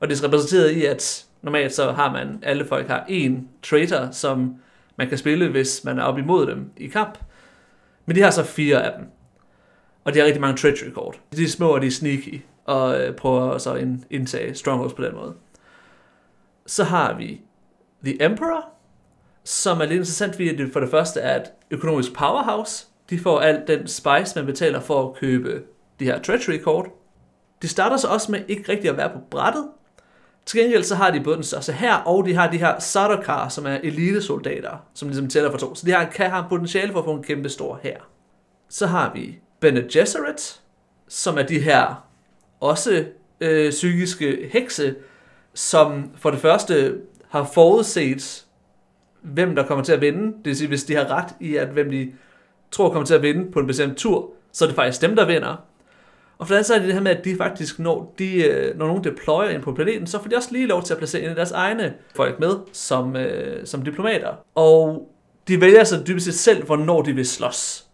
og 0.00 0.08
det 0.08 0.20
er 0.20 0.24
repræsenteret 0.24 0.70
i, 0.70 0.84
at 0.84 1.24
normalt 1.42 1.74
så 1.74 1.92
har 1.92 2.12
man, 2.12 2.38
alle 2.42 2.64
folk 2.64 2.88
har 2.88 3.04
en 3.08 3.48
traitor, 3.62 4.08
som 4.10 4.54
man 4.96 5.08
kan 5.08 5.18
spille, 5.18 5.48
hvis 5.48 5.84
man 5.84 5.98
er 5.98 6.02
op 6.02 6.18
imod 6.18 6.46
dem 6.46 6.70
i 6.76 6.86
kamp. 6.86 7.18
Men 8.06 8.16
de 8.16 8.20
har 8.22 8.30
så 8.30 8.44
fire 8.44 8.82
af 8.84 8.98
dem. 8.98 9.06
Og 10.04 10.14
de 10.14 10.18
har 10.18 10.26
rigtig 10.26 10.40
mange 10.40 10.56
treachery 10.56 10.90
kort. 10.90 11.20
De 11.36 11.44
er 11.44 11.48
små, 11.48 11.68
og 11.68 11.80
de 11.80 11.86
er 11.86 11.90
sneaky, 11.90 12.40
og 12.64 13.00
øh, 13.00 13.16
prøver 13.16 13.58
så 13.58 13.72
at 13.72 13.88
indtage 14.10 14.54
strongholds 14.54 14.92
på 14.92 15.02
den 15.02 15.14
måde. 15.14 15.34
Så 16.66 16.84
har 16.84 17.16
vi 17.16 17.40
The 18.04 18.24
Emperor, 18.24 18.64
som 19.44 19.80
er 19.80 19.84
lidt 19.84 19.92
interessant, 19.92 20.34
fordi 20.34 20.56
det 20.56 20.72
for 20.72 20.80
det 20.80 20.90
første 20.90 21.20
er 21.20 21.40
et 21.40 21.52
økonomisk 21.70 22.12
powerhouse. 22.14 22.86
De 23.10 23.18
får 23.18 23.40
alt 23.40 23.68
den 23.68 23.86
spice, 23.86 24.36
man 24.36 24.46
betaler 24.46 24.80
for 24.80 25.08
at 25.08 25.14
købe 25.14 25.62
de 26.00 26.04
her 26.04 26.22
treachery-kort. 26.22 26.86
De 27.62 27.68
starter 27.68 27.96
så 27.96 28.08
også 28.08 28.32
med 28.32 28.40
ikke 28.48 28.72
rigtig 28.72 28.90
at 28.90 28.96
være 28.96 29.10
på 29.10 29.18
brættet. 29.30 29.68
Til 30.46 30.60
gengæld 30.60 30.84
så 30.84 30.94
har 30.94 31.10
de 31.10 31.20
både 31.20 31.36
den 31.36 31.44
største 31.44 31.72
her, 31.72 31.94
og 31.94 32.26
de 32.26 32.34
har 32.34 32.50
de 32.50 32.58
her 32.58 32.78
Sardaukar, 32.78 33.48
som 33.48 33.66
er 33.66 33.78
elitesoldater, 33.82 34.86
som 34.94 35.08
ligesom 35.08 35.28
tæller 35.28 35.50
for 35.50 35.58
to. 35.58 35.74
Så 35.74 35.86
de 35.86 35.90
har, 35.90 36.04
kan 36.04 36.30
have 36.30 36.44
potentiale 36.48 36.92
for 36.92 36.98
at 36.98 37.04
få 37.04 37.14
en 37.14 37.22
kæmpe 37.22 37.48
stor 37.48 37.80
her. 37.82 37.96
Så 38.68 38.86
har 38.86 39.12
vi 39.14 39.38
Bene 39.60 39.84
Gesserit, 39.92 40.60
som 41.08 41.38
er 41.38 41.42
de 41.42 41.60
her 41.60 42.06
også 42.60 43.04
øh, 43.40 43.70
psykiske 43.70 44.48
hekse, 44.52 44.94
som 45.54 46.10
for 46.16 46.30
det 46.30 46.40
første 46.40 46.98
har 47.28 47.44
forudset, 47.54 48.44
hvem 49.22 49.54
der 49.54 49.66
kommer 49.66 49.84
til 49.84 49.92
at 49.92 50.00
vinde. 50.00 50.26
Det 50.26 50.44
vil 50.44 50.56
sige, 50.56 50.68
hvis 50.68 50.84
de 50.84 50.94
har 50.94 51.10
ret 51.10 51.34
i, 51.40 51.56
at 51.56 51.68
hvem 51.68 51.90
de 51.90 52.12
tror 52.70 52.90
kommer 52.90 53.06
til 53.06 53.14
at 53.14 53.22
vinde 53.22 53.52
på 53.52 53.60
en 53.60 53.66
bestemt 53.66 53.96
tur, 53.96 54.30
så 54.52 54.64
er 54.64 54.66
det 54.66 54.76
faktisk 54.76 55.02
dem, 55.02 55.16
der 55.16 55.26
vinder. 55.26 55.56
Og 56.42 56.48
for 56.48 56.54
det 56.54 56.66
så 56.66 56.74
er 56.74 56.78
det 56.78 56.86
det 56.86 56.94
her 56.94 57.02
med, 57.02 57.10
at 57.10 57.24
de 57.24 57.36
faktisk, 57.36 57.78
når, 57.78 58.14
de, 58.18 58.44
øh, 58.44 58.78
når 58.78 58.86
nogen 58.86 59.04
deployer 59.04 59.48
ind 59.48 59.62
på 59.62 59.72
planeten, 59.72 60.06
så 60.06 60.22
får 60.22 60.28
de 60.28 60.36
også 60.36 60.48
lige 60.52 60.66
lov 60.66 60.82
til 60.82 60.94
at 60.94 60.98
placere 60.98 61.22
en 61.22 61.28
af 61.28 61.34
deres 61.34 61.52
egne 61.52 61.94
folk 62.16 62.40
med 62.40 62.50
som, 62.72 63.16
øh, 63.16 63.66
som 63.66 63.82
diplomater. 63.82 64.28
Og 64.54 65.08
de 65.48 65.60
vælger 65.60 65.84
så 65.84 66.02
dybest 66.06 66.26
set 66.26 66.34
selv, 66.34 66.64
hvornår 66.64 67.02
de 67.02 67.12
vil 67.12 67.26
slås. 67.26 67.84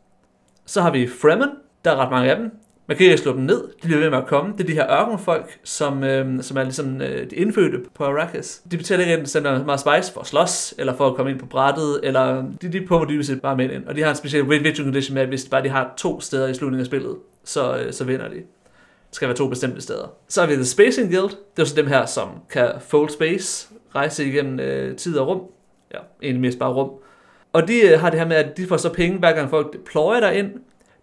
Så 0.66 0.80
har 0.80 0.90
vi 0.90 1.08
Fremen, 1.08 1.48
der 1.84 1.90
er 1.90 1.96
ret 1.96 2.10
mange 2.10 2.30
af 2.30 2.36
dem. 2.36 2.50
Man 2.86 2.96
kan 2.96 3.06
ikke 3.06 3.18
slå 3.18 3.32
dem 3.32 3.40
ned. 3.40 3.64
De 3.82 3.86
bliver 3.86 4.00
ved 4.00 4.10
med 4.10 4.18
at 4.18 4.26
komme. 4.26 4.52
Det 4.52 4.60
er 4.60 4.66
de 4.66 4.74
her 4.74 5.00
ørkenfolk, 5.00 5.58
som, 5.64 6.04
øh, 6.04 6.42
som 6.42 6.56
er 6.56 6.62
ligesom 6.62 7.00
øh, 7.00 7.30
de 7.30 7.36
indfødte 7.36 7.78
på 7.94 8.04
Arrakis. 8.04 8.62
De 8.70 8.76
betaler 8.76 9.00
ikke 9.00 9.12
enten 9.12 9.26
sender 9.26 9.64
meget 9.64 9.80
spice 9.80 10.12
for 10.12 10.20
at 10.20 10.26
slås, 10.26 10.74
eller 10.78 10.96
for 10.96 11.06
at 11.06 11.14
komme 11.14 11.32
ind 11.32 11.40
på 11.40 11.46
brættet, 11.46 12.00
eller 12.02 12.44
de, 12.62 12.72
de 12.72 12.86
pumper 12.86 13.08
dybest 13.08 13.28
set 13.28 13.42
bare 13.42 13.56
med 13.56 13.70
ind. 13.70 13.86
Og 13.86 13.96
de 13.96 14.02
har 14.02 14.10
en 14.10 14.16
speciel 14.16 14.42
win 14.42 14.76
condition 14.76 15.14
med, 15.14 15.22
at 15.22 15.28
hvis 15.28 15.48
bare 15.50 15.62
de 15.62 15.68
har 15.68 15.94
to 15.96 16.20
steder 16.20 16.48
i 16.48 16.54
slutningen 16.54 16.80
af 16.80 16.86
spillet, 16.86 17.16
så, 17.48 17.78
øh, 17.78 17.92
så 17.92 18.04
vinder 18.04 18.28
de. 18.28 18.34
Det 18.34 19.16
skal 19.16 19.28
være 19.28 19.36
to 19.36 19.48
bestemte 19.48 19.80
steder. 19.80 20.14
Så 20.28 20.40
har 20.40 20.48
vi 20.48 20.54
The 20.54 20.64
Spacing 20.64 21.10
Guild. 21.10 21.30
Det 21.56 21.62
er 21.62 21.64
så 21.64 21.76
dem 21.76 21.86
her, 21.86 22.06
som 22.06 22.28
kan 22.50 22.72
fold 22.80 23.10
space, 23.10 23.68
rejse 23.94 24.26
igennem 24.26 24.60
øh, 24.60 24.96
tid 24.96 25.18
og 25.18 25.28
rum. 25.28 25.42
Ja, 25.94 25.98
egentlig 26.22 26.40
mest 26.40 26.58
bare 26.58 26.72
rum. 26.72 26.90
Og 27.52 27.68
de 27.68 27.80
øh, 27.80 28.00
har 28.00 28.10
det 28.10 28.18
her 28.18 28.26
med, 28.26 28.36
at 28.36 28.56
de 28.56 28.66
får 28.66 28.76
så 28.76 28.92
penge, 28.92 29.18
hver 29.18 29.32
gang 29.32 29.50
folk 29.50 29.72
deployer 29.72 30.20
derind, 30.20 30.50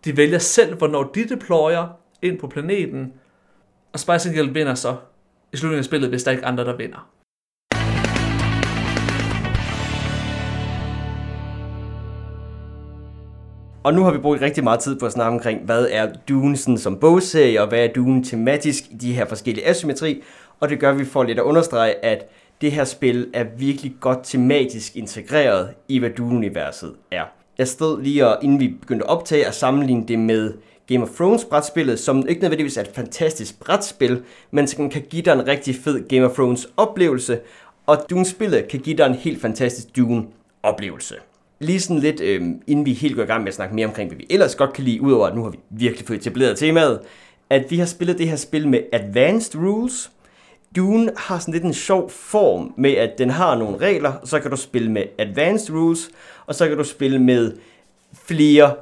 de 0.06 0.18
vælger 0.18 0.38
selv, 0.38 0.76
hvornår 0.76 1.04
de 1.04 1.30
deployer 1.30 1.88
ind 2.22 2.40
på 2.40 2.48
planeten, 2.48 3.14
og 3.94 4.00
Spacing 4.00 4.36
Guild 4.36 4.52
vinder 4.52 4.76
så 4.76 4.96
i 5.54 5.58
slutningen 5.58 5.80
af 5.80 5.86
spillet, 5.86 6.10
hvis 6.10 6.24
der 6.24 6.32
ikke 6.32 6.44
er 6.44 6.48
andre, 6.48 6.66
der 6.66 6.76
vinder. 6.76 7.10
Og 13.86 13.94
nu 13.94 14.04
har 14.04 14.12
vi 14.12 14.18
brugt 14.18 14.42
rigtig 14.42 14.64
meget 14.64 14.80
tid 14.80 15.00
på 15.00 15.06
at 15.06 15.12
snakke 15.12 15.34
omkring, 15.34 15.62
hvad 15.62 15.88
er 15.92 16.08
Dune 16.30 16.58
sådan 16.58 16.78
som 16.78 16.98
bogserie, 16.98 17.62
og 17.62 17.68
hvad 17.68 17.80
er 17.80 17.94
Dune 17.94 18.24
tematisk 18.24 18.84
i 18.92 18.96
de 18.96 19.14
her 19.14 19.26
forskellige 19.26 19.68
asymmetri. 19.68 20.22
Og 20.60 20.70
det 20.70 20.80
gør 20.80 20.94
vi 20.94 21.06
for 21.06 21.24
lidt 21.24 21.40
at 21.40 21.44
understrege, 21.44 22.06
at 22.06 22.30
det 22.62 22.72
her 22.72 22.84
spil 22.84 23.28
er 23.34 23.46
virkelig 23.58 23.96
godt 24.00 24.20
tematisk 24.24 24.96
integreret 24.96 25.70
i, 25.88 26.00
hvad 26.00 26.10
Dune-universet 26.10 26.94
er. 27.12 27.24
Jeg 27.58 27.68
stod 27.68 28.02
lige, 28.02 28.28
og, 28.28 28.44
inden 28.44 28.60
vi 28.60 28.68
begyndte 28.82 29.06
at 29.06 29.10
optage, 29.10 29.48
at 29.48 29.56
sammenligne 29.56 30.08
det 30.08 30.20
med 30.20 30.54
Game 30.88 31.04
of 31.04 31.10
Thrones 31.10 31.46
brætspillet, 31.46 32.00
som 32.00 32.28
ikke 32.28 32.42
nødvendigvis 32.42 32.78
er 32.78 32.82
et 32.82 32.92
fantastisk 32.94 33.60
brætspil, 33.60 34.24
men 34.52 34.68
som 34.68 34.90
kan 34.90 35.02
give 35.10 35.22
dig 35.22 35.34
en 35.34 35.48
rigtig 35.48 35.76
fed 35.76 36.08
Game 36.08 36.26
of 36.26 36.34
Thrones 36.34 36.68
oplevelse, 36.78 37.40
og 37.86 37.98
Dune-spillet 38.10 38.68
kan 38.68 38.80
give 38.80 38.98
dig 38.98 39.06
en 39.06 39.16
helt 39.16 39.42
fantastisk 39.42 39.96
Dune-oplevelse. 39.96 41.16
Lige 41.60 41.80
sådan 41.80 42.00
lidt, 42.00 42.22
øh, 42.22 42.42
inden 42.68 42.86
vi 42.86 42.94
helt 42.94 43.16
går 43.16 43.24
i 43.24 43.26
gang 43.26 43.42
med 43.42 43.48
at 43.48 43.54
snakke 43.54 43.76
mere 43.76 43.88
omkring, 43.88 44.10
hvad 44.10 44.18
vi 44.18 44.26
ellers 44.30 44.56
godt 44.56 44.74
kan 44.74 44.84
lide, 44.84 45.02
udover 45.02 45.28
at 45.28 45.36
nu 45.36 45.44
har 45.44 45.50
vi 45.50 45.60
virkelig 45.70 46.08
fået 46.08 46.18
etableret 46.18 46.58
temaet, 46.58 47.00
at 47.50 47.72
vi 47.72 47.78
har 47.78 47.86
spillet 47.86 48.18
det 48.18 48.30
her 48.30 48.36
spil 48.36 48.68
med 48.68 48.80
Advanced 48.94 49.56
Rules. 49.56 50.12
Dune 50.76 51.12
har 51.18 51.40
sådan 51.40 51.54
lidt 51.54 51.64
en 51.64 51.74
sjov 51.74 52.10
form 52.10 52.74
med, 52.78 52.92
at 52.92 53.18
den 53.18 53.30
har 53.30 53.58
nogle 53.58 53.78
regler, 53.78 54.14
og 54.14 54.28
så 54.28 54.40
kan 54.40 54.52
du 54.52 54.58
spille 54.58 54.92
med 54.92 55.04
Advanced 55.20 55.76
Rules, 55.76 56.10
og 56.46 56.56
så 56.56 56.68
kan 56.68 56.78
du 56.78 56.84
spille 56.84 57.20
med 57.20 57.52
flere 58.14 58.74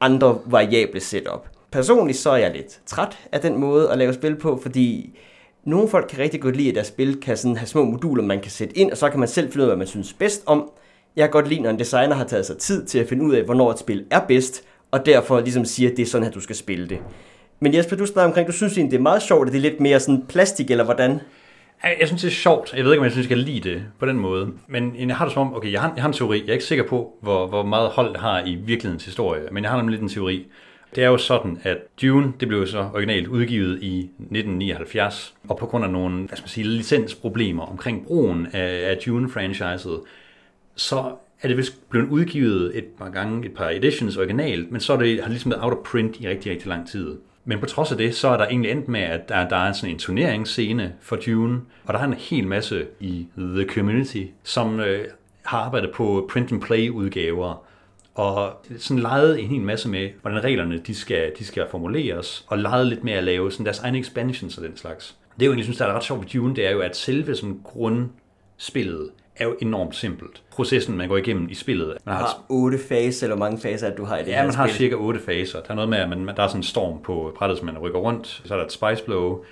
andre 0.00 0.38
variable 0.46 1.00
setup. 1.00 1.48
Personligt 1.70 2.18
så 2.18 2.30
er 2.30 2.36
jeg 2.36 2.52
lidt 2.52 2.80
træt 2.86 3.18
af 3.32 3.40
den 3.40 3.58
måde 3.58 3.90
at 3.90 3.98
lave 3.98 4.14
spil 4.14 4.36
på, 4.36 4.58
fordi 4.62 5.18
nogle 5.64 5.88
folk 5.88 6.06
kan 6.08 6.18
rigtig 6.18 6.40
godt 6.40 6.56
lide, 6.56 6.68
at 6.68 6.74
deres 6.74 6.86
spil 6.86 7.20
kan 7.20 7.36
sådan 7.36 7.56
have 7.56 7.66
små 7.66 7.84
moduler, 7.84 8.22
man 8.22 8.40
kan 8.40 8.50
sætte 8.50 8.78
ind, 8.78 8.90
og 8.90 8.96
så 8.96 9.10
kan 9.10 9.20
man 9.20 9.28
selv 9.28 9.52
finde 9.52 9.64
ud 9.64 9.70
af, 9.70 9.76
hvad 9.76 9.78
man 9.78 9.86
synes 9.86 10.12
bedst 10.12 10.42
om. 10.46 10.70
Jeg 11.16 11.24
kan 11.24 11.30
godt 11.30 11.48
lide, 11.48 11.60
når 11.60 11.70
en 11.70 11.78
designer 11.78 12.14
har 12.14 12.24
taget 12.24 12.46
sig 12.46 12.58
tid 12.58 12.86
til 12.86 12.98
at 12.98 13.08
finde 13.08 13.24
ud 13.24 13.34
af, 13.34 13.42
hvornår 13.42 13.70
et 13.70 13.78
spil 13.78 14.04
er 14.10 14.20
bedst, 14.20 14.64
og 14.90 15.06
derfor 15.06 15.40
ligesom 15.40 15.64
siger, 15.64 15.90
at 15.90 15.96
det 15.96 16.02
er 16.02 16.06
sådan, 16.06 16.28
at 16.28 16.34
du 16.34 16.40
skal 16.40 16.56
spille 16.56 16.88
det. 16.88 16.98
Men 17.60 17.74
Jesper, 17.74 17.96
du 17.96 18.06
snakker 18.06 18.28
omkring, 18.28 18.46
du 18.46 18.52
synes 18.52 18.72
egentlig, 18.72 18.90
det 18.90 18.98
er 18.98 19.02
meget 19.02 19.22
sjovt, 19.22 19.46
at 19.46 19.52
det 19.52 19.58
er 19.58 19.62
lidt 19.62 19.80
mere 19.80 20.00
sådan 20.00 20.24
plastik, 20.28 20.70
eller 20.70 20.84
hvordan? 20.84 21.20
Jeg 22.00 22.06
synes, 22.06 22.22
det 22.22 22.28
er 22.28 22.32
sjovt. 22.32 22.74
Jeg 22.76 22.84
ved 22.84 22.92
ikke, 22.92 23.00
om 23.00 23.04
jeg 23.04 23.12
synes, 23.12 23.30
jeg 23.30 23.36
kan 23.36 23.46
lide 23.46 23.70
det 23.70 23.82
på 23.98 24.06
den 24.06 24.16
måde. 24.16 24.52
Men 24.66 25.08
jeg 25.08 25.16
har 25.16 25.24
det 25.24 25.34
som 25.34 25.48
om, 25.48 25.56
okay, 25.56 25.72
jeg 25.72 25.80
har, 25.80 25.92
jeg 25.94 26.02
har 26.02 26.08
en 26.08 26.12
teori. 26.12 26.40
Jeg 26.40 26.48
er 26.48 26.52
ikke 26.52 26.64
sikker 26.64 26.84
på, 26.84 27.12
hvor, 27.20 27.46
hvor 27.46 27.62
meget 27.62 27.90
hold 27.90 28.12
det 28.12 28.20
har 28.20 28.42
i 28.46 28.54
virkelighedens 28.54 29.04
historie. 29.04 29.42
Men 29.52 29.64
jeg 29.64 29.70
har 29.70 29.76
nemlig 29.76 29.92
lidt 29.92 30.02
en 30.02 30.08
teori. 30.08 30.46
Det 30.94 31.04
er 31.04 31.08
jo 31.08 31.18
sådan, 31.18 31.58
at 31.62 31.76
Dune, 32.02 32.32
det 32.40 32.48
blev 32.48 32.60
jo 32.60 32.66
så 32.66 32.88
originalt 32.94 33.28
udgivet 33.28 33.82
i 33.82 33.98
1979, 33.98 35.34
og 35.48 35.56
på 35.56 35.66
grund 35.66 35.84
af 35.84 35.90
nogle, 35.90 36.16
hvad 36.16 36.36
skal 36.36 36.42
man 36.42 36.48
sige, 36.48 36.64
licensproblemer 36.64 37.62
omkring 37.62 38.06
brugen 38.06 38.46
af, 38.52 38.90
af 38.90 38.96
Dune-franchiset, 38.96 40.04
så 40.74 41.14
er 41.42 41.48
det 41.48 41.56
vist 41.56 41.90
blevet 41.90 42.08
udgivet 42.08 42.78
et 42.78 42.84
par 42.84 43.08
gange, 43.08 43.46
et 43.46 43.54
par 43.54 43.68
editions 43.68 44.16
originalt, 44.16 44.72
men 44.72 44.80
så 44.80 44.92
er 44.92 44.96
det, 44.96 45.16
har 45.16 45.22
det 45.22 45.30
ligesom 45.30 45.50
været 45.50 45.62
out 45.62 45.72
of 45.72 45.78
print 45.84 46.20
i 46.20 46.28
rigtig, 46.28 46.52
rigtig 46.52 46.68
lang 46.68 46.88
tid. 46.88 47.16
Men 47.44 47.58
på 47.58 47.66
trods 47.66 47.92
af 47.92 47.98
det, 47.98 48.14
så 48.14 48.28
er 48.28 48.36
der 48.36 48.46
egentlig 48.46 48.70
endt 48.70 48.88
med, 48.88 49.00
at 49.00 49.28
der, 49.28 49.48
der 49.48 49.56
er 49.56 49.72
sådan 49.72 49.90
en 49.90 49.98
turneringsscene 49.98 50.92
for 51.00 51.16
Dune, 51.16 51.60
og 51.84 51.94
der 51.94 52.00
er 52.00 52.04
en 52.04 52.14
hel 52.14 52.46
masse 52.46 52.86
i 53.00 53.26
The 53.38 53.66
Community, 53.68 54.24
som 54.42 54.80
øh, 54.80 55.04
har 55.42 55.58
arbejdet 55.58 55.90
på 55.94 56.30
print-and-play-udgaver, 56.32 57.64
og 58.14 58.64
sådan 58.78 59.02
leget 59.02 59.40
en 59.40 59.46
hel 59.46 59.60
masse 59.60 59.88
med, 59.88 60.10
hvordan 60.20 60.44
reglerne 60.44 60.78
de 60.78 60.94
skal, 60.94 61.32
de 61.38 61.44
skal 61.44 61.66
formuleres, 61.70 62.44
og 62.46 62.58
leget 62.58 62.86
lidt 62.86 63.04
med 63.04 63.12
at 63.12 63.24
lave 63.24 63.52
sådan 63.52 63.66
deres 63.66 63.78
egne 63.78 63.98
expansions 63.98 64.58
og 64.58 64.64
den 64.64 64.76
slags. 64.76 65.16
Det 65.34 65.42
jeg 65.42 65.46
egentlig, 65.46 65.64
synes, 65.64 65.78
der 65.78 65.86
er 65.86 65.92
ret 65.92 66.04
sjovt 66.04 66.20
ved 66.20 66.28
Dune, 66.28 66.56
det 66.56 66.66
er 66.66 66.70
jo, 66.70 66.80
at 66.80 66.96
selve 66.96 67.36
sådan 67.36 67.60
grundspillet 67.64 69.10
er 69.36 69.44
jo 69.44 69.56
enormt 69.60 69.96
simpelt. 69.96 70.42
Processen, 70.50 70.96
man 70.96 71.08
går 71.08 71.16
igennem 71.16 71.48
i 71.50 71.54
spillet. 71.54 71.96
Man 72.06 72.14
har 72.14 72.44
otte 72.48 72.78
faser, 72.88 73.26
eller 73.26 73.36
hvor 73.36 73.44
mange 73.46 73.60
faser, 73.60 73.86
at 73.88 73.96
du 73.96 74.04
har 74.04 74.16
i 74.16 74.20
det 74.20 74.28
Ja, 74.28 74.36
her 74.36 74.46
man 74.46 74.54
har 74.54 74.66
spil. 74.66 74.76
cirka 74.76 74.94
otte 74.94 75.20
faser. 75.20 75.60
Der 75.60 75.70
er 75.70 75.74
noget 75.74 75.90
med, 75.90 75.98
at 75.98 76.08
man, 76.08 76.26
der 76.26 76.42
er 76.42 76.46
sådan 76.48 76.58
en 76.58 76.62
storm 76.62 77.02
på 77.02 77.32
brættet, 77.36 77.58
som 77.58 77.66
man 77.66 77.78
rykker 77.78 77.98
rundt. 77.98 78.42
Så 78.44 78.54
er 78.54 78.58
der 78.58 78.64
et 78.64 78.72
spice 78.72 79.04
blow. 79.04 79.44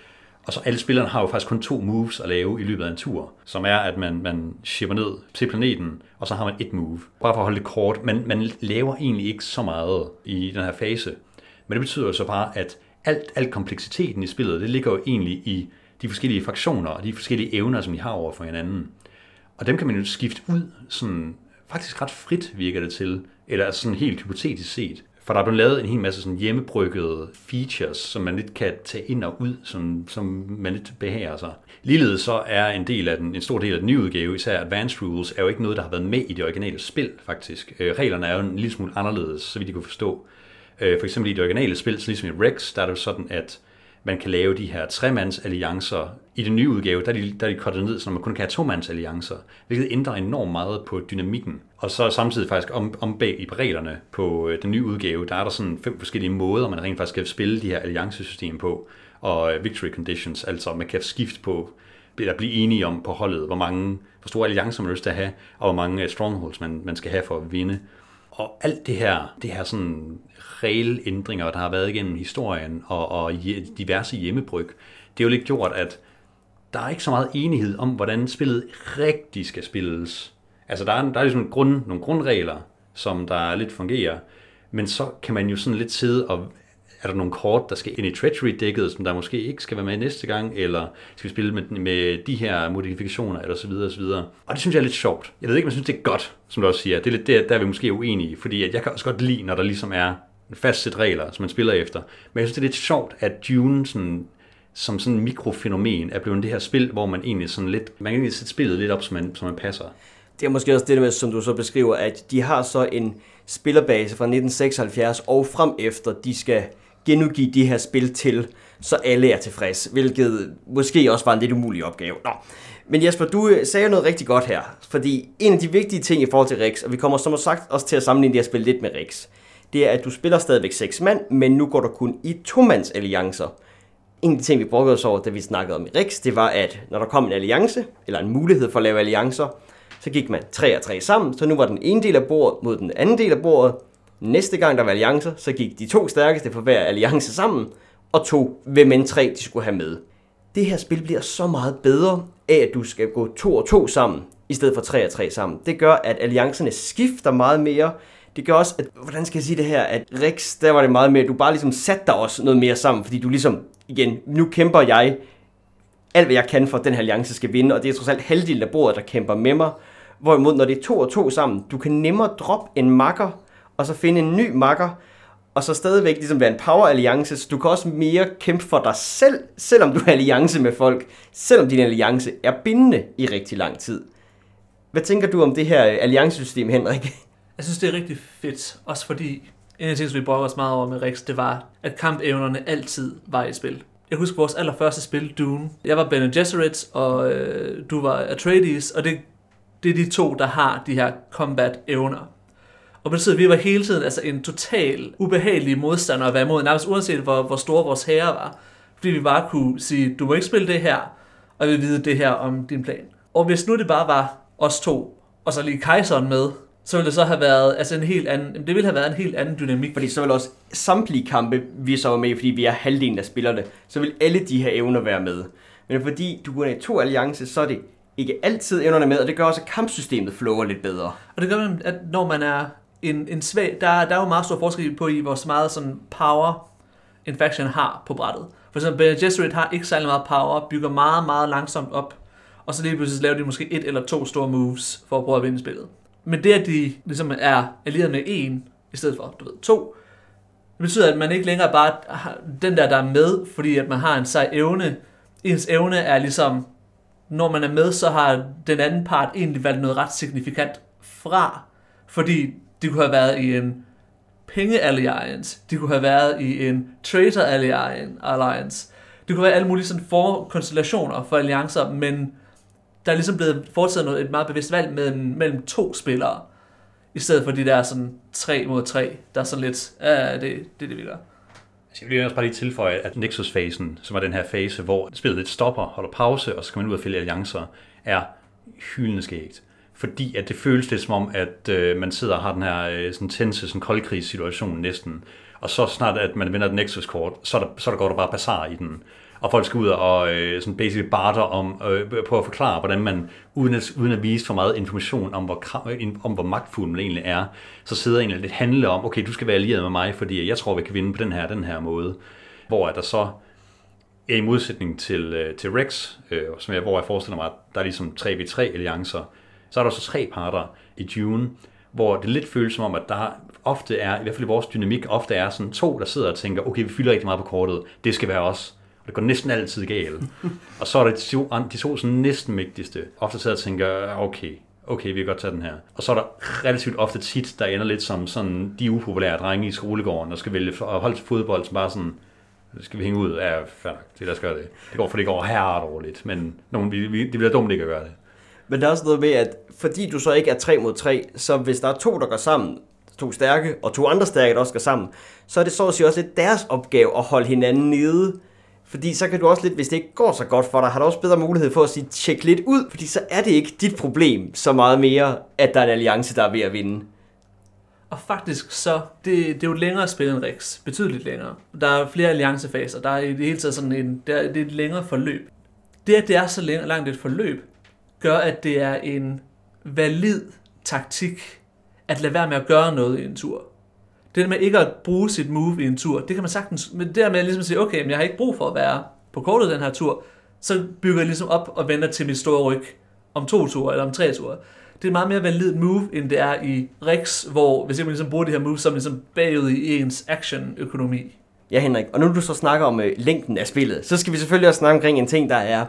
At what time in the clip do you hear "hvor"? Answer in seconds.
63.46-63.56, 64.20-64.28, 65.66-65.82, 106.92-107.06, 207.20-207.42, 207.42-207.56, 235.20-235.46, 284.82-285.10, 305.44-305.88, 306.32-306.42, 312.68-312.88, 316.82-316.98, 321.92-322.16, 397.42-397.86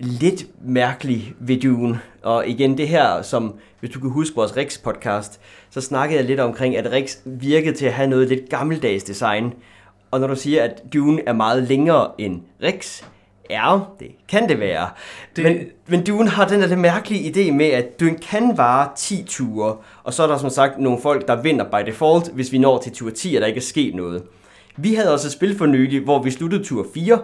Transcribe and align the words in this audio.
lidt 0.00 0.46
mærkelig 0.64 1.34
ved 1.40 1.60
Dune. 1.60 2.00
Og 2.22 2.48
igen, 2.48 2.78
det 2.78 2.88
her, 2.88 3.22
som 3.22 3.54
hvis 3.80 3.90
du 3.90 4.00
kan 4.00 4.10
huske 4.10 4.36
vores 4.36 4.52
Rex-podcast, 4.52 5.38
så 5.70 5.80
snakkede 5.80 6.18
jeg 6.18 6.26
lidt 6.26 6.40
omkring, 6.40 6.76
at 6.76 6.92
Rex 6.92 7.16
virkede 7.24 7.76
til 7.76 7.86
at 7.86 7.92
have 7.92 8.08
noget 8.10 8.28
lidt 8.28 8.48
gammeldags 8.48 9.04
design. 9.04 9.52
Og 10.10 10.20
når 10.20 10.26
du 10.26 10.36
siger, 10.36 10.62
at 10.62 10.82
Dune 10.94 11.22
er 11.26 11.32
meget 11.32 11.62
længere 11.62 12.10
end 12.18 12.40
Rex, 12.62 13.02
Ja, 13.50 13.78
det 14.00 14.08
kan 14.28 14.48
det 14.48 14.60
være. 14.60 14.88
Det... 15.36 15.44
Men, 15.44 15.58
men 15.86 16.04
Dune 16.06 16.28
har 16.28 16.48
den 16.48 16.60
der 16.60 16.76
mærkelige 16.76 17.30
idé 17.30 17.52
med, 17.52 17.66
at 17.66 18.00
Dune 18.00 18.18
kan 18.18 18.56
vare 18.56 18.88
10 18.96 19.24
ture, 19.28 19.76
og 20.04 20.14
så 20.14 20.22
er 20.22 20.26
der 20.26 20.38
som 20.38 20.50
sagt 20.50 20.78
nogle 20.78 20.98
folk, 21.02 21.28
der 21.28 21.42
vinder 21.42 21.64
by 21.64 21.86
default, 21.86 22.28
hvis 22.28 22.52
vi 22.52 22.58
når 22.58 22.78
til 22.78 22.92
tur 22.92 23.10
10, 23.10 23.34
og 23.34 23.40
der 23.40 23.46
ikke 23.46 23.58
er 23.58 23.62
sket 23.62 23.94
noget. 23.94 24.22
Vi 24.76 24.94
havde 24.94 25.12
også 25.12 25.28
et 25.28 25.32
spil 25.32 25.58
for 25.58 25.66
nylig, 25.66 26.00
hvor 26.00 26.22
vi 26.22 26.30
sluttede 26.30 26.64
tur 26.64 26.86
4, 26.94 27.18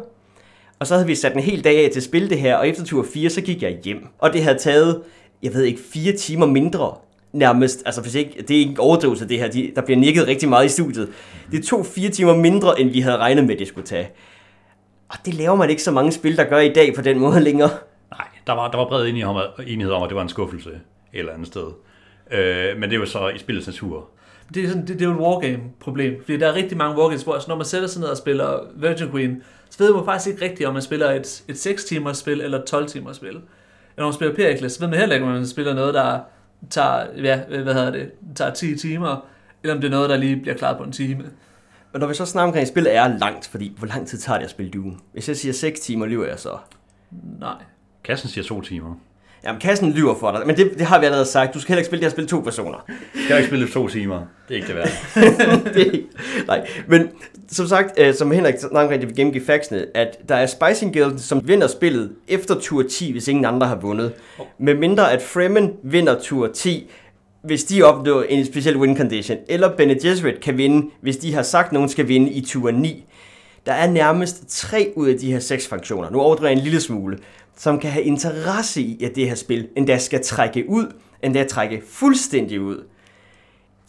og 0.78 0.86
så 0.86 0.94
havde 0.94 1.06
vi 1.06 1.14
sat 1.14 1.32
en 1.32 1.40
hel 1.40 1.64
dag 1.64 1.84
af 1.84 1.90
til 1.90 2.00
at 2.00 2.04
spille 2.04 2.28
det 2.28 2.38
her, 2.38 2.56
og 2.56 2.68
efter 2.68 2.84
tur 2.84 3.06
4, 3.12 3.30
så 3.30 3.40
gik 3.40 3.62
jeg 3.62 3.78
hjem. 3.84 4.06
Og 4.18 4.32
det 4.32 4.42
havde 4.42 4.58
taget, 4.58 5.02
jeg 5.42 5.54
ved 5.54 5.62
ikke, 5.62 5.80
fire 5.92 6.12
timer 6.12 6.46
mindre 6.46 6.94
nærmest, 7.32 7.82
altså 7.86 8.00
hvis 8.00 8.14
ikke, 8.14 8.44
det 8.48 8.50
er 8.50 8.58
ikke 8.58 8.70
en 8.70 8.78
overdrivelse 8.78 9.28
det 9.28 9.38
her, 9.38 9.48
de, 9.48 9.72
der 9.74 9.82
bliver 9.82 9.98
nikket 9.98 10.26
rigtig 10.26 10.48
meget 10.48 10.66
i 10.66 10.68
studiet. 10.68 11.08
Det 11.52 11.64
tog 11.64 11.86
fire 11.86 12.10
timer 12.10 12.36
mindre, 12.36 12.80
end 12.80 12.90
vi 12.90 13.00
havde 13.00 13.16
regnet 13.16 13.44
med, 13.44 13.56
det 13.56 13.68
skulle 13.68 13.86
tage. 13.86 14.08
Og 15.08 15.16
det 15.24 15.34
laver 15.34 15.54
man 15.54 15.70
ikke 15.70 15.82
så 15.82 15.90
mange 15.90 16.12
spil, 16.12 16.36
der 16.36 16.44
gør 16.44 16.58
i 16.58 16.72
dag 16.72 16.94
på 16.94 17.02
den 17.02 17.18
måde 17.18 17.40
længere. 17.40 17.70
Nej, 18.10 18.26
der 18.46 18.52
var, 18.52 18.70
der 18.70 18.78
var 18.78 18.88
bred 18.88 19.06
enighed 19.06 19.92
om, 19.92 20.02
at 20.02 20.08
det 20.08 20.16
var 20.16 20.22
en 20.22 20.28
skuffelse 20.28 20.70
et 20.70 21.18
eller 21.18 21.32
andet 21.32 21.46
sted. 21.46 21.66
Øh, 22.30 22.78
men 22.78 22.90
det 22.90 23.00
var 23.00 23.06
så 23.06 23.28
i 23.28 23.38
spillets 23.38 23.66
natur. 23.66 24.08
Det 24.54 24.64
er, 24.64 24.68
sådan, 24.68 24.86
det, 24.86 24.98
det 24.98 25.02
er 25.02 25.06
jo 25.06 25.12
et 25.12 25.20
wargame-problem, 25.20 26.14
fordi 26.24 26.38
der 26.38 26.46
er 26.46 26.54
rigtig 26.54 26.76
mange 26.76 26.98
wargames, 26.98 27.22
hvor 27.22 27.32
altså, 27.32 27.48
når 27.48 27.56
man 27.56 27.66
sætter 27.66 27.88
sig 27.88 28.00
ned 28.00 28.08
og 28.08 28.16
spiller 28.16 28.58
Virgin 28.76 29.10
Queen, 29.10 29.42
så 29.76 29.84
ved 29.84 29.94
man 29.94 30.04
faktisk 30.04 30.28
ikke 30.28 30.44
rigtigt, 30.44 30.66
om 30.66 30.72
man 30.72 30.82
spiller 30.82 31.10
et, 31.10 31.44
et 31.48 31.58
6 31.58 31.84
timers 31.84 32.18
spil 32.18 32.40
eller 32.40 32.58
et 32.58 32.64
12 32.64 32.88
timers 32.88 33.16
spil. 33.16 33.28
Eller 33.28 33.42
når 33.96 34.04
man 34.04 34.12
spiller 34.12 34.34
Pericles, 34.34 34.72
så 34.72 34.80
ved 34.80 34.88
man 34.88 34.98
heller 34.98 35.14
ikke, 35.14 35.26
om 35.26 35.32
man 35.32 35.46
spiller 35.46 35.74
noget, 35.74 35.94
der 35.94 36.20
tager, 36.70 37.06
ja, 37.22 37.40
hvad 37.62 37.74
hedder 37.74 37.90
det, 37.90 38.10
tager 38.34 38.50
10 38.50 38.76
timer, 38.76 39.26
eller 39.62 39.74
om 39.74 39.80
det 39.80 39.88
er 39.88 39.90
noget, 39.90 40.10
der 40.10 40.16
lige 40.16 40.36
bliver 40.36 40.56
klaret 40.56 40.76
på 40.76 40.82
en 40.82 40.92
time. 40.92 41.24
Men 41.92 42.00
når 42.00 42.06
vi 42.06 42.14
så 42.14 42.26
snakker 42.26 42.46
omkring, 42.46 42.68
spillet 42.68 42.94
er 42.94 43.18
langt, 43.18 43.46
fordi 43.46 43.72
hvor 43.78 43.86
lang 43.86 44.08
tid 44.08 44.18
tager 44.18 44.38
det 44.38 44.44
at 44.44 44.50
spille 44.50 44.70
Dune? 44.70 44.96
Hvis 45.12 45.28
jeg 45.28 45.36
siger 45.36 45.52
6 45.52 45.80
timer, 45.80 46.06
lyver 46.06 46.26
jeg 46.26 46.38
så? 46.38 46.58
Nej. 47.40 47.54
Kassen 48.04 48.28
siger 48.28 48.44
2 48.44 48.60
timer. 48.60 48.94
Jamen, 49.44 49.60
kassen 49.60 49.92
lyver 49.92 50.14
for 50.14 50.30
dig, 50.30 50.46
men 50.46 50.56
det, 50.56 50.70
det 50.78 50.86
har 50.86 50.98
vi 50.98 51.04
allerede 51.04 51.26
sagt. 51.26 51.54
Du 51.54 51.60
skal 51.60 51.68
heller 51.68 51.80
ikke 51.80 51.86
spille 51.86 52.00
det 52.00 52.12
her 52.12 52.16
spil 52.16 52.28
to 52.28 52.40
personer. 52.40 52.78
Jeg 52.88 53.22
kan 53.28 53.36
ikke 53.36 53.46
spille 53.46 53.64
det 53.64 53.72
to 53.72 53.88
timer. 53.88 54.20
Det 54.48 54.54
er 54.54 54.54
ikke 54.54 54.68
det 54.68 54.76
værd. 54.76 54.88
det 55.74 56.06
nej, 56.46 56.68
men 56.86 57.08
som 57.48 57.66
sagt, 57.66 57.98
øh, 57.98 58.14
som 58.14 58.30
Henrik 58.30 58.54
snakker 58.58 58.92
rigtig 58.92 59.08
vil 59.08 59.16
gennemgive 59.16 59.44
faxene, 59.44 59.86
at 59.94 60.18
der 60.28 60.34
er 60.34 60.46
Spicing 60.46 60.92
Guild, 60.92 61.18
som 61.18 61.48
vinder 61.48 61.66
spillet 61.66 62.12
efter 62.28 62.60
tur 62.60 62.82
10, 62.82 63.12
hvis 63.12 63.28
ingen 63.28 63.44
andre 63.44 63.66
har 63.66 63.76
vundet. 63.76 64.12
Med 64.58 64.74
mindre 64.74 65.12
at 65.12 65.22
Fremen 65.22 65.72
vinder 65.82 66.20
tur 66.22 66.46
10, 66.46 66.90
hvis 67.42 67.64
de 67.64 67.82
opnår 67.82 68.22
en 68.22 68.46
speciel 68.46 68.76
win 68.76 68.96
condition, 68.96 69.38
eller 69.48 69.76
Bene 69.76 69.94
Gesserit 69.94 70.40
kan 70.40 70.56
vinde, 70.56 70.90
hvis 71.00 71.16
de 71.16 71.34
har 71.34 71.42
sagt, 71.42 71.66
at 71.66 71.72
nogen 71.72 71.88
skal 71.88 72.08
vinde 72.08 72.30
i 72.30 72.40
tur 72.40 72.70
9. 72.70 73.04
Der 73.66 73.72
er 73.72 73.90
nærmest 73.90 74.48
tre 74.48 74.92
ud 74.96 75.08
af 75.08 75.18
de 75.18 75.32
her 75.32 75.38
seks 75.38 75.68
funktioner. 75.68 76.10
Nu 76.10 76.20
overdriver 76.20 76.48
jeg 76.48 76.58
en 76.58 76.64
lille 76.64 76.80
smule 76.80 77.18
som 77.56 77.80
kan 77.80 77.90
have 77.90 78.04
interesse 78.04 78.82
i, 78.82 79.04
at 79.04 79.16
det 79.16 79.28
her 79.28 79.34
spil 79.34 79.68
endda 79.76 79.98
skal 79.98 80.24
trække 80.24 80.64
ud, 80.68 80.92
endda 81.22 81.44
trække 81.44 81.82
fuldstændig 81.88 82.60
ud. 82.60 82.84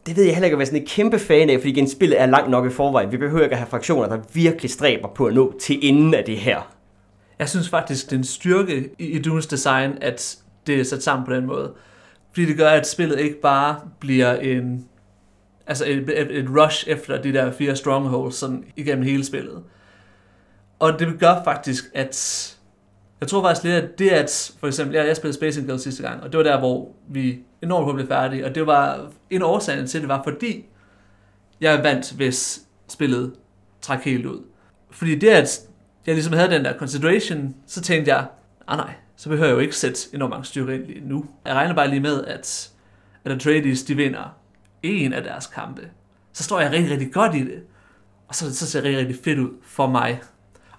Det 0.05 0.17
ved 0.17 0.23
jeg 0.23 0.33
heller 0.33 0.45
ikke 0.45 0.55
at 0.55 0.59
være 0.59 0.65
sådan 0.65 0.81
en 0.81 0.87
kæmpe 0.87 1.19
fan 1.19 1.49
af, 1.49 1.59
fordi 1.59 1.69
igen, 1.69 1.89
spillet 1.89 2.21
er 2.21 2.25
langt 2.25 2.49
nok 2.49 2.65
i 2.65 2.69
forvejen. 2.69 3.11
Vi 3.11 3.17
behøver 3.17 3.43
ikke 3.43 3.53
at 3.53 3.59
have 3.59 3.69
fraktioner, 3.69 4.07
der 4.09 4.19
virkelig 4.33 4.71
stræber 4.71 5.07
på 5.07 5.25
at 5.25 5.33
nå 5.33 5.59
til 5.59 5.79
enden 5.81 6.13
af 6.13 6.23
det 6.23 6.37
her. 6.37 6.73
Jeg 7.39 7.49
synes 7.49 7.69
faktisk, 7.69 8.05
det 8.05 8.13
er 8.13 8.17
en 8.17 8.23
styrke 8.23 8.89
i 8.99 9.19
Dunes 9.19 9.47
design, 9.47 9.97
at 10.01 10.37
det 10.67 10.79
er 10.79 10.83
sat 10.83 11.03
sammen 11.03 11.25
på 11.25 11.33
den 11.33 11.45
måde. 11.45 11.73
Fordi 12.31 12.45
det 12.45 12.57
gør, 12.57 12.69
at 12.69 12.87
spillet 12.87 13.19
ikke 13.19 13.41
bare 13.41 13.79
bliver 13.99 14.33
en 14.33 14.85
altså 15.67 15.85
et, 15.85 16.21
et, 16.21 16.37
et 16.37 16.49
rush 16.49 16.89
efter 16.89 17.21
de 17.21 17.33
der 17.33 17.51
fire 17.51 17.75
strongholds 17.75 18.35
sådan 18.35 18.63
igennem 18.75 19.05
hele 19.05 19.25
spillet. 19.25 19.63
Og 20.79 20.99
det 20.99 21.19
gør 21.19 21.43
faktisk, 21.43 21.83
at 21.93 22.56
jeg 23.21 23.27
tror 23.29 23.41
faktisk 23.41 23.63
lidt, 23.63 23.75
at 23.75 23.99
det 23.99 24.09
at, 24.09 24.51
for 24.59 24.67
eksempel, 24.67 24.95
jeg, 24.95 25.07
jeg 25.07 25.15
spillede 25.15 25.37
Space 25.37 25.61
Invaders 25.61 25.81
sidste 25.81 26.03
gang, 26.03 26.23
og 26.23 26.31
det 26.31 26.37
var 26.37 26.43
der, 26.43 26.59
hvor 26.59 26.91
vi 27.09 27.39
enormt 27.63 27.85
kunne 27.85 27.95
blive 27.95 28.07
færdige, 28.07 28.45
og 28.45 28.55
det 28.55 28.67
var 28.67 29.11
en 29.29 29.41
årsag 29.41 29.87
til, 29.87 30.01
det 30.01 30.09
var 30.09 30.23
fordi, 30.23 30.65
jeg 31.61 31.83
vandt, 31.83 32.11
hvis 32.11 32.61
spillet 32.87 33.33
trak 33.81 34.03
helt 34.03 34.25
ud. 34.25 34.41
Fordi 34.91 35.15
det, 35.15 35.29
at 35.29 35.59
jeg 36.05 36.15
ligesom 36.15 36.33
havde 36.33 36.49
den 36.49 36.65
der 36.65 36.77
consideration, 36.77 37.55
så 37.65 37.81
tænkte 37.81 38.11
jeg, 38.11 38.27
ah 38.67 38.77
nej, 38.77 38.93
så 39.15 39.29
behøver 39.29 39.47
jeg 39.47 39.55
jo 39.55 39.59
ikke 39.59 39.75
sætte 39.75 39.99
enormt 40.13 40.29
mange 40.29 40.45
styrker 40.45 40.73
ind 40.73 40.85
lige 40.85 41.07
nu. 41.07 41.25
Jeg 41.45 41.55
regner 41.55 41.75
bare 41.75 41.89
lige 41.89 41.99
med, 41.99 42.25
at, 42.25 42.71
at 43.25 43.31
Atreides, 43.31 43.83
de 43.83 43.95
vinder 43.95 44.37
en 44.83 45.13
af 45.13 45.23
deres 45.23 45.47
kampe. 45.47 45.89
Så 46.33 46.43
står 46.43 46.59
jeg 46.59 46.71
rigtig, 46.71 46.91
rigtig 46.91 47.13
godt 47.13 47.35
i 47.35 47.39
det. 47.39 47.63
Og 48.27 48.35
så, 48.35 48.55
så 48.55 48.67
ser 48.67 48.81
det 48.81 48.87
rigtig, 48.87 49.07
rigtig 49.07 49.23
fedt 49.23 49.39
ud 49.39 49.49
for 49.63 49.87
mig. 49.87 50.21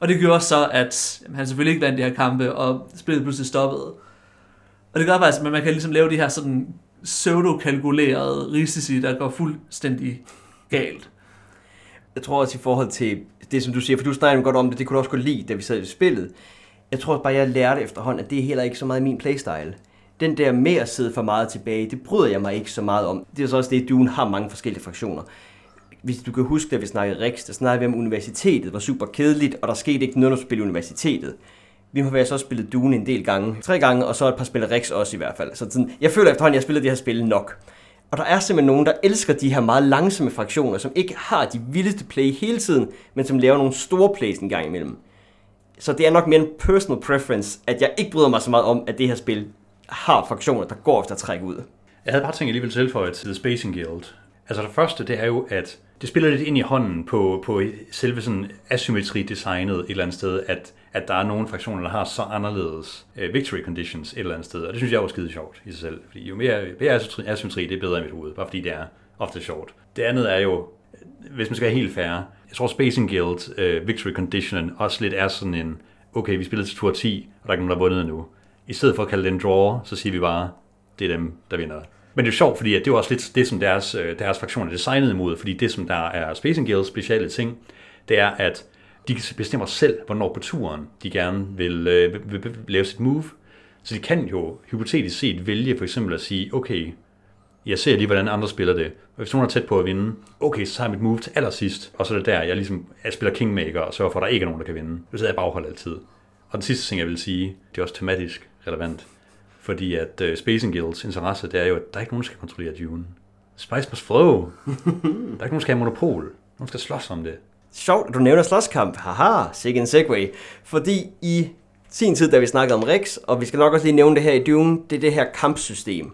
Og 0.01 0.09
det 0.09 0.21
gjorde 0.21 0.41
så, 0.41 0.69
at 0.73 1.21
jamen, 1.23 1.37
han 1.37 1.47
selvfølgelig 1.47 1.75
ikke 1.75 1.87
vandt 1.87 1.99
de 1.99 2.03
her 2.03 2.15
kampe, 2.15 2.55
og 2.55 2.91
spillet 2.95 3.23
pludselig 3.23 3.47
stoppede. 3.47 3.95
Og 4.93 5.01
det 5.01 5.07
gør 5.07 5.19
faktisk, 5.19 5.45
at 5.45 5.53
man 5.53 5.63
kan 5.63 5.73
ligesom 5.73 5.93
lave 5.93 6.11
de 6.11 6.17
her 6.17 6.29
sådan 6.29 6.69
pseudo-kalkulerede 7.03 8.53
risici, 8.53 9.01
der 9.01 9.19
går 9.19 9.31
fuldstændig 9.31 10.23
galt. 10.71 11.11
Jeg 12.15 12.23
tror 12.23 12.41
også 12.41 12.59
i 12.59 12.61
forhold 12.61 12.91
til 12.91 13.21
det, 13.51 13.63
som 13.63 13.73
du 13.73 13.81
siger, 13.81 13.97
for 13.97 14.05
du 14.05 14.13
snakker 14.13 14.43
godt 14.43 14.57
om 14.57 14.71
det, 14.71 14.79
det 14.79 14.87
kunne 14.87 14.95
du 14.95 14.99
også 14.99 15.11
godt 15.11 15.23
lide, 15.23 15.43
da 15.43 15.55
vi 15.55 15.63
sad 15.63 15.83
i 15.83 15.87
spillet. 15.87 16.33
Jeg 16.91 17.01
tror 17.01 17.19
bare, 17.19 17.33
jeg 17.33 17.49
lærte 17.49 17.81
efterhånden, 17.81 18.25
at 18.25 18.31
det 18.31 18.39
er 18.39 18.43
heller 18.43 18.65
ikke 18.65 18.79
så 18.79 18.87
meget 18.87 19.03
min 19.03 19.19
playstyle. 19.19 19.75
Den 20.21 20.37
der 20.37 20.53
med 20.53 20.75
at 20.75 20.89
sidde 20.89 21.13
for 21.15 21.23
meget 21.23 21.49
tilbage, 21.49 21.91
det 21.91 22.03
bryder 22.03 22.31
jeg 22.31 22.41
mig 22.41 22.55
ikke 22.55 22.73
så 22.73 22.83
meget 22.83 23.07
om. 23.07 23.27
Det 23.37 23.43
er 23.43 23.49
så 23.49 23.57
også 23.57 23.71
det, 23.71 23.83
at 23.83 23.89
Dune 23.89 24.11
har 24.11 24.29
mange 24.29 24.51
forskellige 24.51 24.85
fraktioner. 24.85 25.23
Hvis 26.03 26.19
du 26.19 26.33
kan 26.33 26.45
huske, 26.45 26.71
da 26.71 26.77
vi 26.77 26.87
snakkede 26.87 27.21
Rex, 27.21 27.47
der 27.47 27.53
snakkede 27.53 27.81
vi 27.81 27.95
om 27.95 28.01
universitetet, 28.01 28.73
var 28.73 28.79
super 28.79 29.07
kedeligt, 29.07 29.57
og 29.63 29.69
der 29.69 29.75
skete 29.75 30.07
ikke 30.07 30.21
noget, 30.21 30.31
når 30.31 30.37
du 30.37 30.43
spillede 30.43 30.69
universitetet. 30.69 31.35
Vi 31.93 32.01
har 32.01 32.11
været 32.11 32.29
så 32.29 32.39
spillet 32.39 32.73
Dune 32.73 32.97
en 32.97 33.07
del 33.07 33.25
gange. 33.25 33.57
Tre 33.63 33.79
gange, 33.79 34.07
og 34.07 34.17
så 34.17 34.29
et 34.29 34.35
par 34.37 34.45
spil 34.45 34.67
Rex 34.67 34.91
også 34.91 35.17
i 35.17 35.19
hvert 35.19 35.37
fald. 35.37 35.51
Så 35.55 35.67
sådan, 35.71 35.91
jeg 36.01 36.11
føler 36.11 36.31
efterhånden, 36.31 36.55
at 36.55 36.57
jeg 36.57 36.63
spiller 36.63 36.83
de 36.83 36.89
her 36.89 36.95
spil 36.95 37.25
nok. 37.27 37.59
Og 38.11 38.19
der 38.19 38.25
er 38.25 38.41
simpelthen 38.41 38.67
nogen, 38.67 38.87
der 38.87 38.93
elsker 39.03 39.35
de 39.35 39.55
her 39.55 39.61
meget 39.61 39.83
langsomme 39.83 40.31
fraktioner, 40.31 40.79
som 40.79 40.93
ikke 40.95 41.15
har 41.17 41.47
de 41.47 41.61
vildeste 41.73 42.05
play 42.05 42.33
hele 42.33 42.59
tiden, 42.59 42.89
men 43.15 43.25
som 43.25 43.39
laver 43.39 43.57
nogle 43.57 43.73
store 43.73 44.15
plays 44.17 44.39
en 44.39 44.49
gang 44.49 44.67
imellem. 44.67 44.97
Så 45.79 45.93
det 45.93 46.07
er 46.07 46.11
nok 46.11 46.27
mere 46.27 46.41
en 46.41 46.49
personal 46.59 47.01
preference, 47.01 47.59
at 47.67 47.81
jeg 47.81 47.91
ikke 47.99 48.11
bryder 48.11 48.29
mig 48.29 48.43
så 48.43 48.51
meget 48.51 48.65
om, 48.65 48.85
at 48.87 48.99
det 48.99 49.09
her 49.09 49.15
spil 49.15 49.47
har 49.89 50.25
fraktioner, 50.29 50.65
der 50.65 50.75
går 50.75 51.01
efter 51.01 51.15
at 51.15 51.19
trække 51.19 51.45
ud. 51.45 51.63
Jeg 52.05 52.13
havde 52.13 52.23
bare 52.23 52.33
tænkt 52.33 52.49
alligevel 52.49 52.71
tilføje 52.71 53.13
til 53.13 53.27
The 53.27 53.35
Spacing 53.35 53.75
Guild. 53.75 54.05
Altså 54.49 54.63
det 54.63 54.71
første, 54.71 55.05
det 55.05 55.21
er 55.21 55.27
jo, 55.27 55.47
at 55.51 55.79
det 56.01 56.09
spiller 56.09 56.31
lidt 56.31 56.41
ind 56.41 56.59
i 56.59 56.61
hånden 56.61 57.05
på, 57.05 57.43
på 57.47 57.63
selve 57.91 58.23
sådan 58.23 58.51
asymmetri-designet 58.71 59.77
et 59.77 59.91
eller 59.91 60.03
andet 60.03 60.15
sted, 60.15 60.43
at, 60.47 60.73
at 60.93 61.09
der 61.09 61.15
er 61.15 61.23
nogle 61.23 61.49
fraktioner, 61.49 61.83
der 61.83 61.91
har 61.91 62.05
så 62.05 62.23
anderledes 62.23 63.07
uh, 63.17 63.35
victory 63.35 63.65
conditions 63.65 64.13
et 64.13 64.19
eller 64.19 64.35
andet 64.35 64.47
sted. 64.47 64.61
Og 64.61 64.73
det 64.73 64.81
synes 64.81 64.93
jeg 64.93 65.03
var 65.03 65.09
skide 65.09 65.33
sjovt 65.33 65.63
i 65.67 65.71
sig 65.71 65.81
selv. 65.81 66.01
Fordi 66.07 66.29
jo 66.29 66.37
mere, 66.37 66.65
mere 66.81 67.01
asymmetri, 67.27 67.67
det 67.67 67.77
er 67.77 67.81
bedre 67.81 68.01
i 68.01 68.03
mit 68.03 68.13
hoved, 68.13 68.35
bare 68.35 68.47
fordi 68.47 68.61
det 68.61 68.73
er 68.73 68.85
ofte 69.19 69.41
sjovt. 69.41 69.75
Det 69.97 70.03
andet 70.03 70.33
er 70.33 70.39
jo, 70.39 70.69
hvis 71.31 71.51
man 71.51 71.57
skal 71.57 71.67
være 71.67 71.75
helt 71.75 71.95
fair, 71.95 72.11
jeg 72.49 72.55
tror 72.55 72.67
Spacing 72.67 73.09
Guild 73.09 73.81
uh, 73.81 73.89
victory 73.89 74.13
condition 74.13 74.73
også 74.77 75.05
lidt 75.05 75.15
er 75.15 75.29
sådan 75.29 75.55
en, 75.55 75.81
okay, 76.15 76.37
vi 76.37 76.45
spiller 76.45 76.67
til 76.67 76.77
tur 76.77 76.93
10, 76.93 77.29
og 77.43 77.47
der 77.47 77.51
er 77.51 77.55
ikke 77.55 77.67
nogen, 77.67 77.71
der 77.71 77.77
har 77.77 77.85
vundet 77.85 78.01
endnu. 78.01 78.27
I 78.67 78.73
stedet 78.73 78.97
for 78.97 79.03
at 79.03 79.09
kalde 79.09 79.25
det 79.25 79.33
en 79.33 79.41
draw, 79.43 79.79
så 79.85 79.97
siger 79.97 80.13
vi 80.13 80.21
bare, 80.21 80.51
det 80.99 81.11
er 81.11 81.17
dem, 81.17 81.33
der 81.51 81.57
vinder. 81.57 81.81
Men 82.19 82.25
det 82.25 82.33
er 82.33 82.37
sjovt, 82.37 82.57
fordi 82.57 82.73
det 82.73 82.87
er 82.87 82.93
også 82.93 83.11
lidt 83.11 83.31
det, 83.35 83.47
som 83.47 83.61
deres, 83.61 83.95
øh, 83.95 84.19
deres 84.19 84.39
fraktion 84.39 84.67
er 84.67 84.73
designet 84.73 85.11
imod, 85.11 85.37
fordi 85.37 85.53
det, 85.53 85.71
som 85.71 85.87
der 85.87 86.09
er 86.09 86.35
Space 86.35 86.61
Guild 86.61 86.85
speciale 86.85 87.29
ting, 87.29 87.59
det 88.09 88.19
er, 88.19 88.29
at 88.29 88.65
de 89.09 89.17
bestemmer 89.37 89.67
selv, 89.67 89.99
hvornår 90.07 90.33
på 90.35 90.41
turen 90.41 90.89
de 91.03 91.11
gerne 91.11 91.47
vil, 91.57 91.87
øh, 91.87 92.33
vil, 92.33 92.45
vil 92.45 92.57
lave 92.69 92.85
sit 92.85 93.01
move. 93.01 93.25
Så 93.83 93.95
de 93.95 94.01
kan 94.01 94.25
jo 94.25 94.59
hypotetisk 94.71 95.19
set 95.19 95.47
vælge 95.47 95.77
for 95.77 95.85
eksempel 95.85 96.15
at 96.15 96.21
sige, 96.21 96.55
okay, 96.55 96.93
jeg 97.67 97.79
ser 97.79 97.97
lige, 97.97 98.07
hvordan 98.07 98.29
andre 98.29 98.49
spiller 98.49 98.75
det. 98.75 98.87
Og 98.87 99.17
hvis 99.17 99.33
nogen 99.33 99.47
er 99.47 99.51
tæt 99.51 99.67
på 99.67 99.79
at 99.79 99.85
vinde, 99.85 100.15
okay, 100.41 100.65
så 100.65 100.83
har 100.83 100.89
jeg 100.89 100.91
mit 100.91 101.03
move 101.03 101.19
til 101.19 101.33
allersidst, 101.35 101.93
og 101.99 102.07
så 102.07 102.15
er 102.15 102.19
det 102.19 102.27
der, 102.27 102.43
jeg 102.43 102.57
ligesom 102.57 102.87
jeg 103.05 103.13
spiller 103.13 103.35
Kingmaker 103.35 103.81
og 103.81 103.95
sørger 103.95 104.13
for, 104.13 104.21
at 104.21 104.23
der 104.23 104.29
ikke 104.29 104.45
er 104.45 104.49
nogen, 104.49 104.61
der 104.61 104.67
kan 104.67 104.75
vinde. 104.75 105.01
Så 105.11 105.19
sidder 105.19 105.33
jeg 105.33 105.37
baghold 105.37 105.67
altid. 105.67 105.93
Og 106.49 106.53
den 106.53 106.63
sidste 106.63 106.87
ting, 106.87 106.99
jeg 106.99 107.09
vil 107.09 107.19
sige, 107.19 107.57
det 107.73 107.79
er 107.79 107.83
også 107.83 107.95
tematisk 107.95 108.49
relevant. 108.67 109.07
Fordi 109.69 109.95
at 109.95 110.23
uh, 110.23 110.37
Spacing 110.37 110.73
Guilds 110.73 111.05
interesse, 111.05 111.49
det 111.49 111.61
er 111.61 111.65
jo, 111.65 111.77
at 111.77 111.83
der 111.93 111.99
er 111.99 112.01
ikke 112.01 112.13
nogen, 112.13 112.23
der 112.23 112.27
skal 112.27 112.39
kontrollere 112.39 112.73
Dune. 112.75 113.05
Spice 113.57 113.89
must 113.91 114.03
flow. 114.03 114.33
der 114.67 114.73
er 114.75 115.31
ikke 115.31 115.39
nogen, 115.41 115.53
der 115.53 115.59
skal 115.59 115.75
have 115.75 115.79
monopol. 115.79 116.33
Nogen 116.59 116.69
skal 116.69 116.81
slås 116.81 117.11
om 117.11 117.25
det. 117.25 117.35
Sjovt, 117.73 118.09
at 118.09 118.15
du 118.15 118.19
nævner 118.19 118.43
slåskamp. 118.43 118.97
Haha, 118.97 119.45
sikke 119.53 119.81
en 119.81 119.87
segway. 119.87 120.35
Fordi 120.65 121.07
i 121.23 121.49
sin 121.89 122.15
tid, 122.15 122.31
da 122.31 122.39
vi 122.39 122.47
snakkede 122.47 122.75
om 122.77 122.83
Rex, 122.83 123.17
og 123.17 123.41
vi 123.41 123.47
skal 123.47 123.59
nok 123.59 123.73
også 123.73 123.87
lige 123.87 123.97
nævne 123.97 124.15
det 124.15 124.23
her 124.23 124.33
i 124.33 124.45
Dune, 124.45 124.79
det 124.91 124.97
er 124.97 125.01
det 125.01 125.13
her 125.13 125.25
kampsystem. 125.35 126.11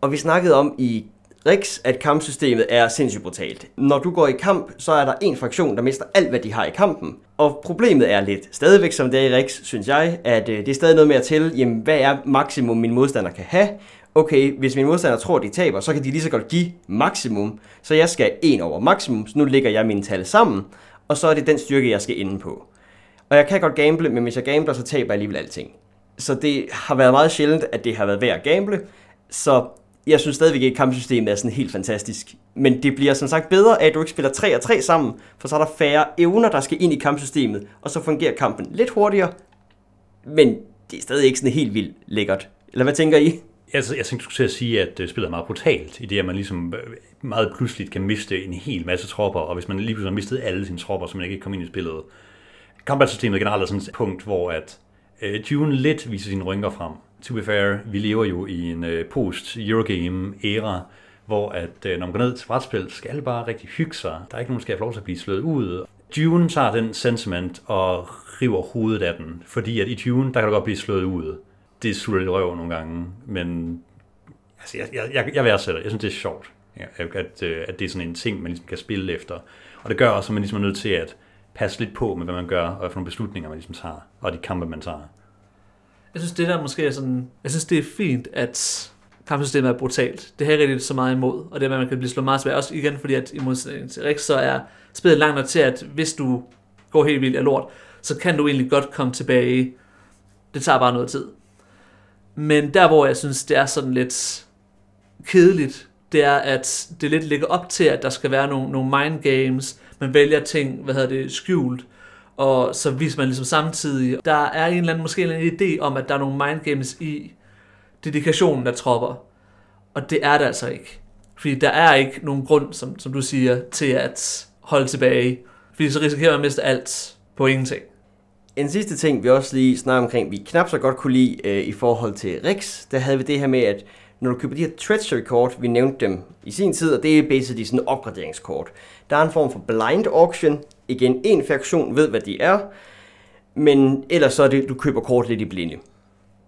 Og 0.00 0.12
vi 0.12 0.16
snakkede 0.16 0.54
om 0.54 0.74
i 0.78 1.04
Rex, 1.46 1.80
at 1.84 1.98
kampsystemet 1.98 2.66
er 2.68 2.88
sindssygt 2.88 3.22
brutalt. 3.22 3.66
Når 3.76 3.98
du 3.98 4.10
går 4.10 4.26
i 4.26 4.32
kamp, 4.32 4.72
så 4.78 4.92
er 4.92 5.04
der 5.04 5.14
en 5.20 5.36
fraktion, 5.36 5.76
der 5.76 5.82
mister 5.82 6.04
alt, 6.14 6.28
hvad 6.28 6.40
de 6.40 6.52
har 6.52 6.64
i 6.64 6.70
kampen. 6.70 7.16
Og 7.36 7.60
problemet 7.64 8.10
er 8.10 8.20
lidt 8.20 8.48
stadigvæk, 8.52 8.92
som 8.92 9.10
det 9.10 9.20
er 9.20 9.28
i 9.28 9.34
Rex, 9.34 9.60
synes 9.62 9.88
jeg, 9.88 10.18
at 10.24 10.48
øh, 10.48 10.58
det 10.58 10.68
er 10.68 10.74
stadig 10.74 10.94
noget 10.94 11.08
med 11.08 11.16
at 11.16 11.22
tælle, 11.22 11.52
jamen, 11.56 11.80
hvad 11.80 11.98
er 11.98 12.16
maksimum, 12.24 12.76
min 12.76 12.94
modstander 12.94 13.30
kan 13.30 13.44
have? 13.48 13.68
Okay, 14.14 14.58
hvis 14.58 14.76
min 14.76 14.86
modstander 14.86 15.18
tror, 15.18 15.38
de 15.38 15.48
taber, 15.48 15.80
så 15.80 15.92
kan 15.92 16.04
de 16.04 16.10
lige 16.10 16.22
så 16.22 16.30
godt 16.30 16.48
give 16.48 16.72
maksimum. 16.86 17.58
Så 17.82 17.94
jeg 17.94 18.08
skal 18.08 18.32
en 18.42 18.60
over 18.60 18.80
maksimum, 18.80 19.26
så 19.26 19.38
nu 19.38 19.44
lægger 19.44 19.70
jeg 19.70 19.86
mine 19.86 20.02
tal 20.02 20.26
sammen, 20.26 20.62
og 21.08 21.16
så 21.16 21.28
er 21.28 21.34
det 21.34 21.46
den 21.46 21.58
styrke, 21.58 21.90
jeg 21.90 22.02
skal 22.02 22.20
ende 22.20 22.38
på. 22.38 22.64
Og 23.30 23.36
jeg 23.36 23.46
kan 23.46 23.60
godt 23.60 23.74
gamble, 23.74 24.08
men 24.08 24.22
hvis 24.22 24.36
jeg 24.36 24.44
gambler, 24.44 24.72
så 24.72 24.82
taber 24.82 25.04
jeg 25.04 25.12
alligevel 25.12 25.36
alting. 25.36 25.70
Så 26.18 26.34
det 26.34 26.66
har 26.72 26.94
været 26.94 27.12
meget 27.12 27.30
sjældent, 27.30 27.64
at 27.72 27.84
det 27.84 27.96
har 27.96 28.06
været 28.06 28.20
værd 28.20 28.36
at 28.36 28.42
gamble. 28.44 28.80
Så 29.30 29.66
jeg 30.06 30.20
synes 30.20 30.36
stadigvæk 30.36 30.62
ikke, 30.62 30.74
at 30.74 30.76
kampsystemet 30.76 31.32
er 31.32 31.36
sådan 31.36 31.50
helt 31.50 31.72
fantastisk. 31.72 32.34
Men 32.54 32.82
det 32.82 32.96
bliver 32.96 33.14
som 33.14 33.28
sagt 33.28 33.48
bedre, 33.48 33.82
at 33.82 33.94
du 33.94 34.00
ikke 34.00 34.10
spiller 34.10 34.32
3 34.32 34.56
og 34.56 34.60
3 34.60 34.82
sammen, 34.82 35.12
for 35.38 35.48
så 35.48 35.56
er 35.56 35.58
der 35.58 35.70
færre 35.78 36.04
evner, 36.18 36.50
der 36.50 36.60
skal 36.60 36.82
ind 36.82 36.92
i 36.92 36.98
kampsystemet, 36.98 37.66
og 37.82 37.90
så 37.90 38.02
fungerer 38.02 38.34
kampen 38.34 38.66
lidt 38.70 38.90
hurtigere. 38.90 39.32
Men 40.26 40.56
det 40.90 40.98
er 40.98 41.02
stadig 41.02 41.26
ikke 41.26 41.38
sådan 41.38 41.52
helt 41.52 41.74
vildt 41.74 41.94
lækkert. 42.06 42.48
Eller 42.72 42.84
hvad 42.84 42.94
tænker 42.94 43.18
I? 43.18 43.40
Altså, 43.72 43.96
jeg 43.96 44.06
tænkte, 44.06 44.24
du 44.24 44.30
skulle 44.30 44.48
sige, 44.48 44.82
at 44.82 45.00
øh, 45.00 45.08
spillet 45.08 45.26
er 45.26 45.30
meget 45.30 45.46
brutalt, 45.46 46.00
i 46.00 46.06
det, 46.06 46.18
at 46.18 46.24
man 46.24 46.34
ligesom 46.34 46.74
øh, 46.74 46.96
meget 47.22 47.52
pludseligt 47.56 47.90
kan 47.90 48.02
miste 48.02 48.44
en 48.44 48.52
hel 48.52 48.86
masse 48.86 49.06
tropper, 49.06 49.40
og 49.40 49.54
hvis 49.54 49.68
man 49.68 49.80
lige 49.80 49.94
pludselig 49.94 50.10
har 50.10 50.14
mistet 50.14 50.40
alle 50.42 50.66
sine 50.66 50.78
tropper, 50.78 51.06
så 51.06 51.16
man 51.16 51.24
ikke 51.24 51.36
kan 51.36 51.42
komme 51.42 51.56
ind 51.56 51.64
i 51.64 51.68
spillet. 51.68 52.02
Combat-systemet 52.84 53.40
generelt 53.40 53.62
er 53.62 53.66
sådan 53.66 53.80
et 53.80 53.90
punkt, 53.94 54.22
hvor 54.22 54.50
at 54.50 54.78
øh, 55.22 55.44
Dune 55.50 55.76
lidt 55.76 56.10
viser 56.10 56.28
sine 56.30 56.44
rynker 56.44 56.70
frem 56.70 56.92
to 57.24 57.34
be 57.34 57.42
fair, 57.42 57.76
vi 57.84 57.98
lever 57.98 58.24
jo 58.24 58.46
i 58.46 58.70
en 58.70 58.84
øh, 58.84 59.06
post-Eurogame-æra, 59.06 60.80
hvor 61.26 61.50
at 61.50 61.86
uh, 61.86 61.90
når 61.90 62.06
man 62.06 62.12
går 62.12 62.18
ned 62.18 62.36
til 62.36 62.46
brætspil, 62.46 62.90
skal 62.90 63.22
bare 63.22 63.46
rigtig 63.46 63.68
hygge 63.68 63.94
sig. 63.94 64.20
Der 64.30 64.36
er 64.36 64.40
ikke 64.40 64.50
nogen, 64.50 64.58
der 64.58 64.62
skal 64.62 64.74
have 64.74 64.80
lov 64.80 64.92
til 64.92 65.00
at 65.00 65.04
blive 65.04 65.18
slået 65.18 65.40
ud. 65.40 65.86
Dune 66.16 66.48
tager 66.48 66.72
den 66.72 66.94
sentiment 66.94 67.62
og 67.66 68.08
river 68.42 68.62
hovedet 68.62 69.02
af 69.02 69.14
den, 69.14 69.42
fordi 69.46 69.80
at 69.80 69.88
i 69.88 69.94
Dune, 69.94 70.34
der 70.34 70.40
kan 70.40 70.48
du 70.48 70.54
godt 70.54 70.64
blive 70.64 70.76
slået 70.76 71.04
ud. 71.04 71.38
Det 71.82 71.96
sutter 71.96 72.18
lidt 72.18 72.30
røv 72.30 72.56
nogle 72.56 72.74
gange, 72.74 73.06
men 73.26 73.80
altså, 74.60 74.78
jeg, 74.78 74.88
jeg, 74.92 75.10
jeg, 75.14 75.34
jeg 75.34 75.44
værdsætter 75.44 75.80
Jeg 75.80 75.90
synes, 75.90 76.00
det 76.00 76.08
er 76.08 76.12
sjovt, 76.12 76.52
at, 76.98 77.42
øh, 77.42 77.64
at 77.68 77.78
det 77.78 77.84
er 77.84 77.88
sådan 77.88 78.08
en 78.08 78.14
ting, 78.14 78.42
man 78.42 78.50
ligesom 78.50 78.66
kan 78.66 78.78
spille 78.78 79.12
efter. 79.12 79.34
Og 79.82 79.90
det 79.90 79.98
gør 79.98 80.08
også, 80.08 80.32
at 80.32 80.34
man 80.34 80.42
ligesom 80.42 80.58
er 80.58 80.62
nødt 80.62 80.76
til 80.76 80.88
at 80.88 81.16
passe 81.54 81.80
lidt 81.80 81.94
på 81.94 82.14
med, 82.14 82.24
hvad 82.24 82.34
man 82.34 82.46
gør, 82.46 82.68
og 82.68 82.78
hvad 82.78 82.90
for 82.90 82.96
nogle 82.96 83.04
beslutninger, 83.04 83.48
man 83.50 83.58
ligesom 83.58 83.74
tager, 83.74 84.06
og 84.20 84.32
de 84.32 84.38
kampe, 84.38 84.66
man 84.66 84.80
tager. 84.80 85.08
Jeg 86.14 86.22
synes, 86.22 86.32
det 86.32 86.48
der 86.48 86.62
måske 86.62 86.86
er 86.86 86.90
sådan... 86.90 87.30
Jeg 87.42 87.50
synes, 87.50 87.64
det 87.64 87.78
er 87.78 87.82
fint, 87.96 88.28
at 88.32 88.90
kampsystemet 89.26 89.68
er 89.68 89.78
brutalt. 89.78 90.34
Det 90.38 90.46
har 90.46 90.52
jeg 90.52 90.60
rigtig 90.60 90.82
så 90.82 90.94
meget 90.94 91.14
imod. 91.14 91.44
Og 91.50 91.60
det 91.60 91.70
er, 91.70 91.74
at 91.74 91.80
man 91.80 91.88
kan 91.88 91.98
blive 91.98 92.10
slået 92.10 92.24
meget 92.24 92.40
svært. 92.40 92.56
Også 92.56 92.74
igen, 92.74 92.98
fordi 92.98 93.14
at 93.14 93.32
i 93.32 93.38
modsætning 93.38 93.90
til 93.90 94.02
Rex, 94.02 94.20
så 94.20 94.34
er 94.34 94.60
spillet 94.92 95.18
langt 95.18 95.36
nok 95.36 95.46
til, 95.46 95.58
at 95.58 95.86
hvis 95.94 96.14
du 96.14 96.42
går 96.90 97.04
helt 97.04 97.20
vildt 97.20 97.36
af 97.36 97.44
lort, 97.44 97.64
så 98.02 98.18
kan 98.18 98.36
du 98.36 98.48
egentlig 98.48 98.70
godt 98.70 98.90
komme 98.90 99.12
tilbage. 99.12 99.74
Det 100.54 100.62
tager 100.62 100.78
bare 100.78 100.92
noget 100.92 101.08
tid. 101.08 101.24
Men 102.34 102.74
der, 102.74 102.88
hvor 102.88 103.06
jeg 103.06 103.16
synes, 103.16 103.44
det 103.44 103.56
er 103.56 103.66
sådan 103.66 103.94
lidt 103.94 104.46
kedeligt, 105.26 105.88
det 106.12 106.24
er, 106.24 106.34
at 106.34 106.88
det 107.00 107.10
lidt 107.10 107.24
ligger 107.24 107.46
op 107.46 107.68
til, 107.68 107.84
at 107.84 108.02
der 108.02 108.10
skal 108.10 108.30
være 108.30 108.48
nogle, 108.48 108.72
nogle 108.72 108.90
mind 108.90 109.22
games. 109.22 109.80
Man 109.98 110.14
vælger 110.14 110.40
ting, 110.40 110.84
hvad 110.84 110.94
hedder 110.94 111.08
det, 111.08 111.32
skjult 111.32 111.86
og 112.36 112.74
så 112.74 112.90
viser 112.90 113.18
man 113.18 113.26
ligesom 113.26 113.44
samtidig, 113.44 114.18
der 114.24 114.44
er 114.44 114.66
en 114.66 114.78
eller 114.78 114.92
anden, 114.92 115.02
måske 115.02 115.22
en 115.22 115.28
eller 115.28 115.40
anden 115.40 115.60
idé 115.60 115.80
om, 115.80 115.96
at 115.96 116.08
der 116.08 116.14
er 116.14 116.18
nogle 116.18 116.36
mindgames 116.36 116.96
i 117.00 117.32
dedikationen 118.04 118.66
af 118.66 118.74
tropper. 118.74 119.24
Og 119.94 120.10
det 120.10 120.18
er 120.22 120.38
det 120.38 120.44
altså 120.44 120.68
ikke. 120.68 121.00
Fordi 121.36 121.54
der 121.54 121.68
er 121.68 121.94
ikke 121.94 122.20
nogen 122.22 122.46
grund, 122.46 122.72
som, 122.72 122.98
som 122.98 123.12
du 123.12 123.22
siger, 123.22 123.60
til 123.72 123.86
at 123.86 124.46
holde 124.60 124.86
tilbage. 124.86 125.40
Fordi 125.74 125.90
så 125.90 126.00
risikerer 126.00 126.30
man 126.30 126.40
at 126.40 126.44
miste 126.44 126.62
alt 126.62 127.16
på 127.36 127.46
ingenting. 127.46 127.82
En 128.56 128.70
sidste 128.70 128.96
ting, 128.96 129.22
vi 129.22 129.30
også 129.30 129.56
lige 129.56 129.78
snakker 129.78 130.04
omkring, 130.04 130.30
vi 130.30 130.36
knap 130.36 130.68
så 130.68 130.78
godt 130.78 130.96
kunne 130.96 131.12
lide 131.12 131.46
øh, 131.46 131.64
i 131.64 131.72
forhold 131.72 132.14
til 132.14 132.40
Rix, 132.44 132.86
der 132.90 132.98
havde 132.98 133.18
vi 133.18 133.24
det 133.24 133.38
her 133.38 133.46
med, 133.46 133.60
at 133.60 133.84
når 134.20 134.30
du 134.30 134.38
køber 134.38 134.54
de 134.54 134.60
her 134.60 134.70
treachery-kort, 134.78 135.56
vi 135.60 135.68
nævnte 135.68 136.06
dem 136.06 136.22
i 136.44 136.50
sin 136.50 136.72
tid, 136.72 136.94
og 136.94 137.02
det 137.02 137.18
er 137.18 137.22
basically 137.22 137.64
sådan 137.64 137.80
en 137.80 137.88
opgraderingskort. 137.88 138.72
Der 139.10 139.16
er 139.16 139.22
en 139.22 139.30
form 139.30 139.52
for 139.52 139.58
blind 139.58 140.06
auction. 140.06 140.60
Igen, 140.88 141.20
en 141.24 141.44
fraktion 141.46 141.96
ved, 141.96 142.08
hvad 142.08 142.20
de 142.20 142.40
er, 142.40 142.58
men 143.54 144.04
ellers 144.10 144.32
så 144.32 144.42
er 144.42 144.48
det, 144.48 144.68
du 144.68 144.74
køber 144.74 145.00
kort 145.00 145.28
lidt 145.28 145.40
i 145.40 145.44
blinde. 145.44 145.76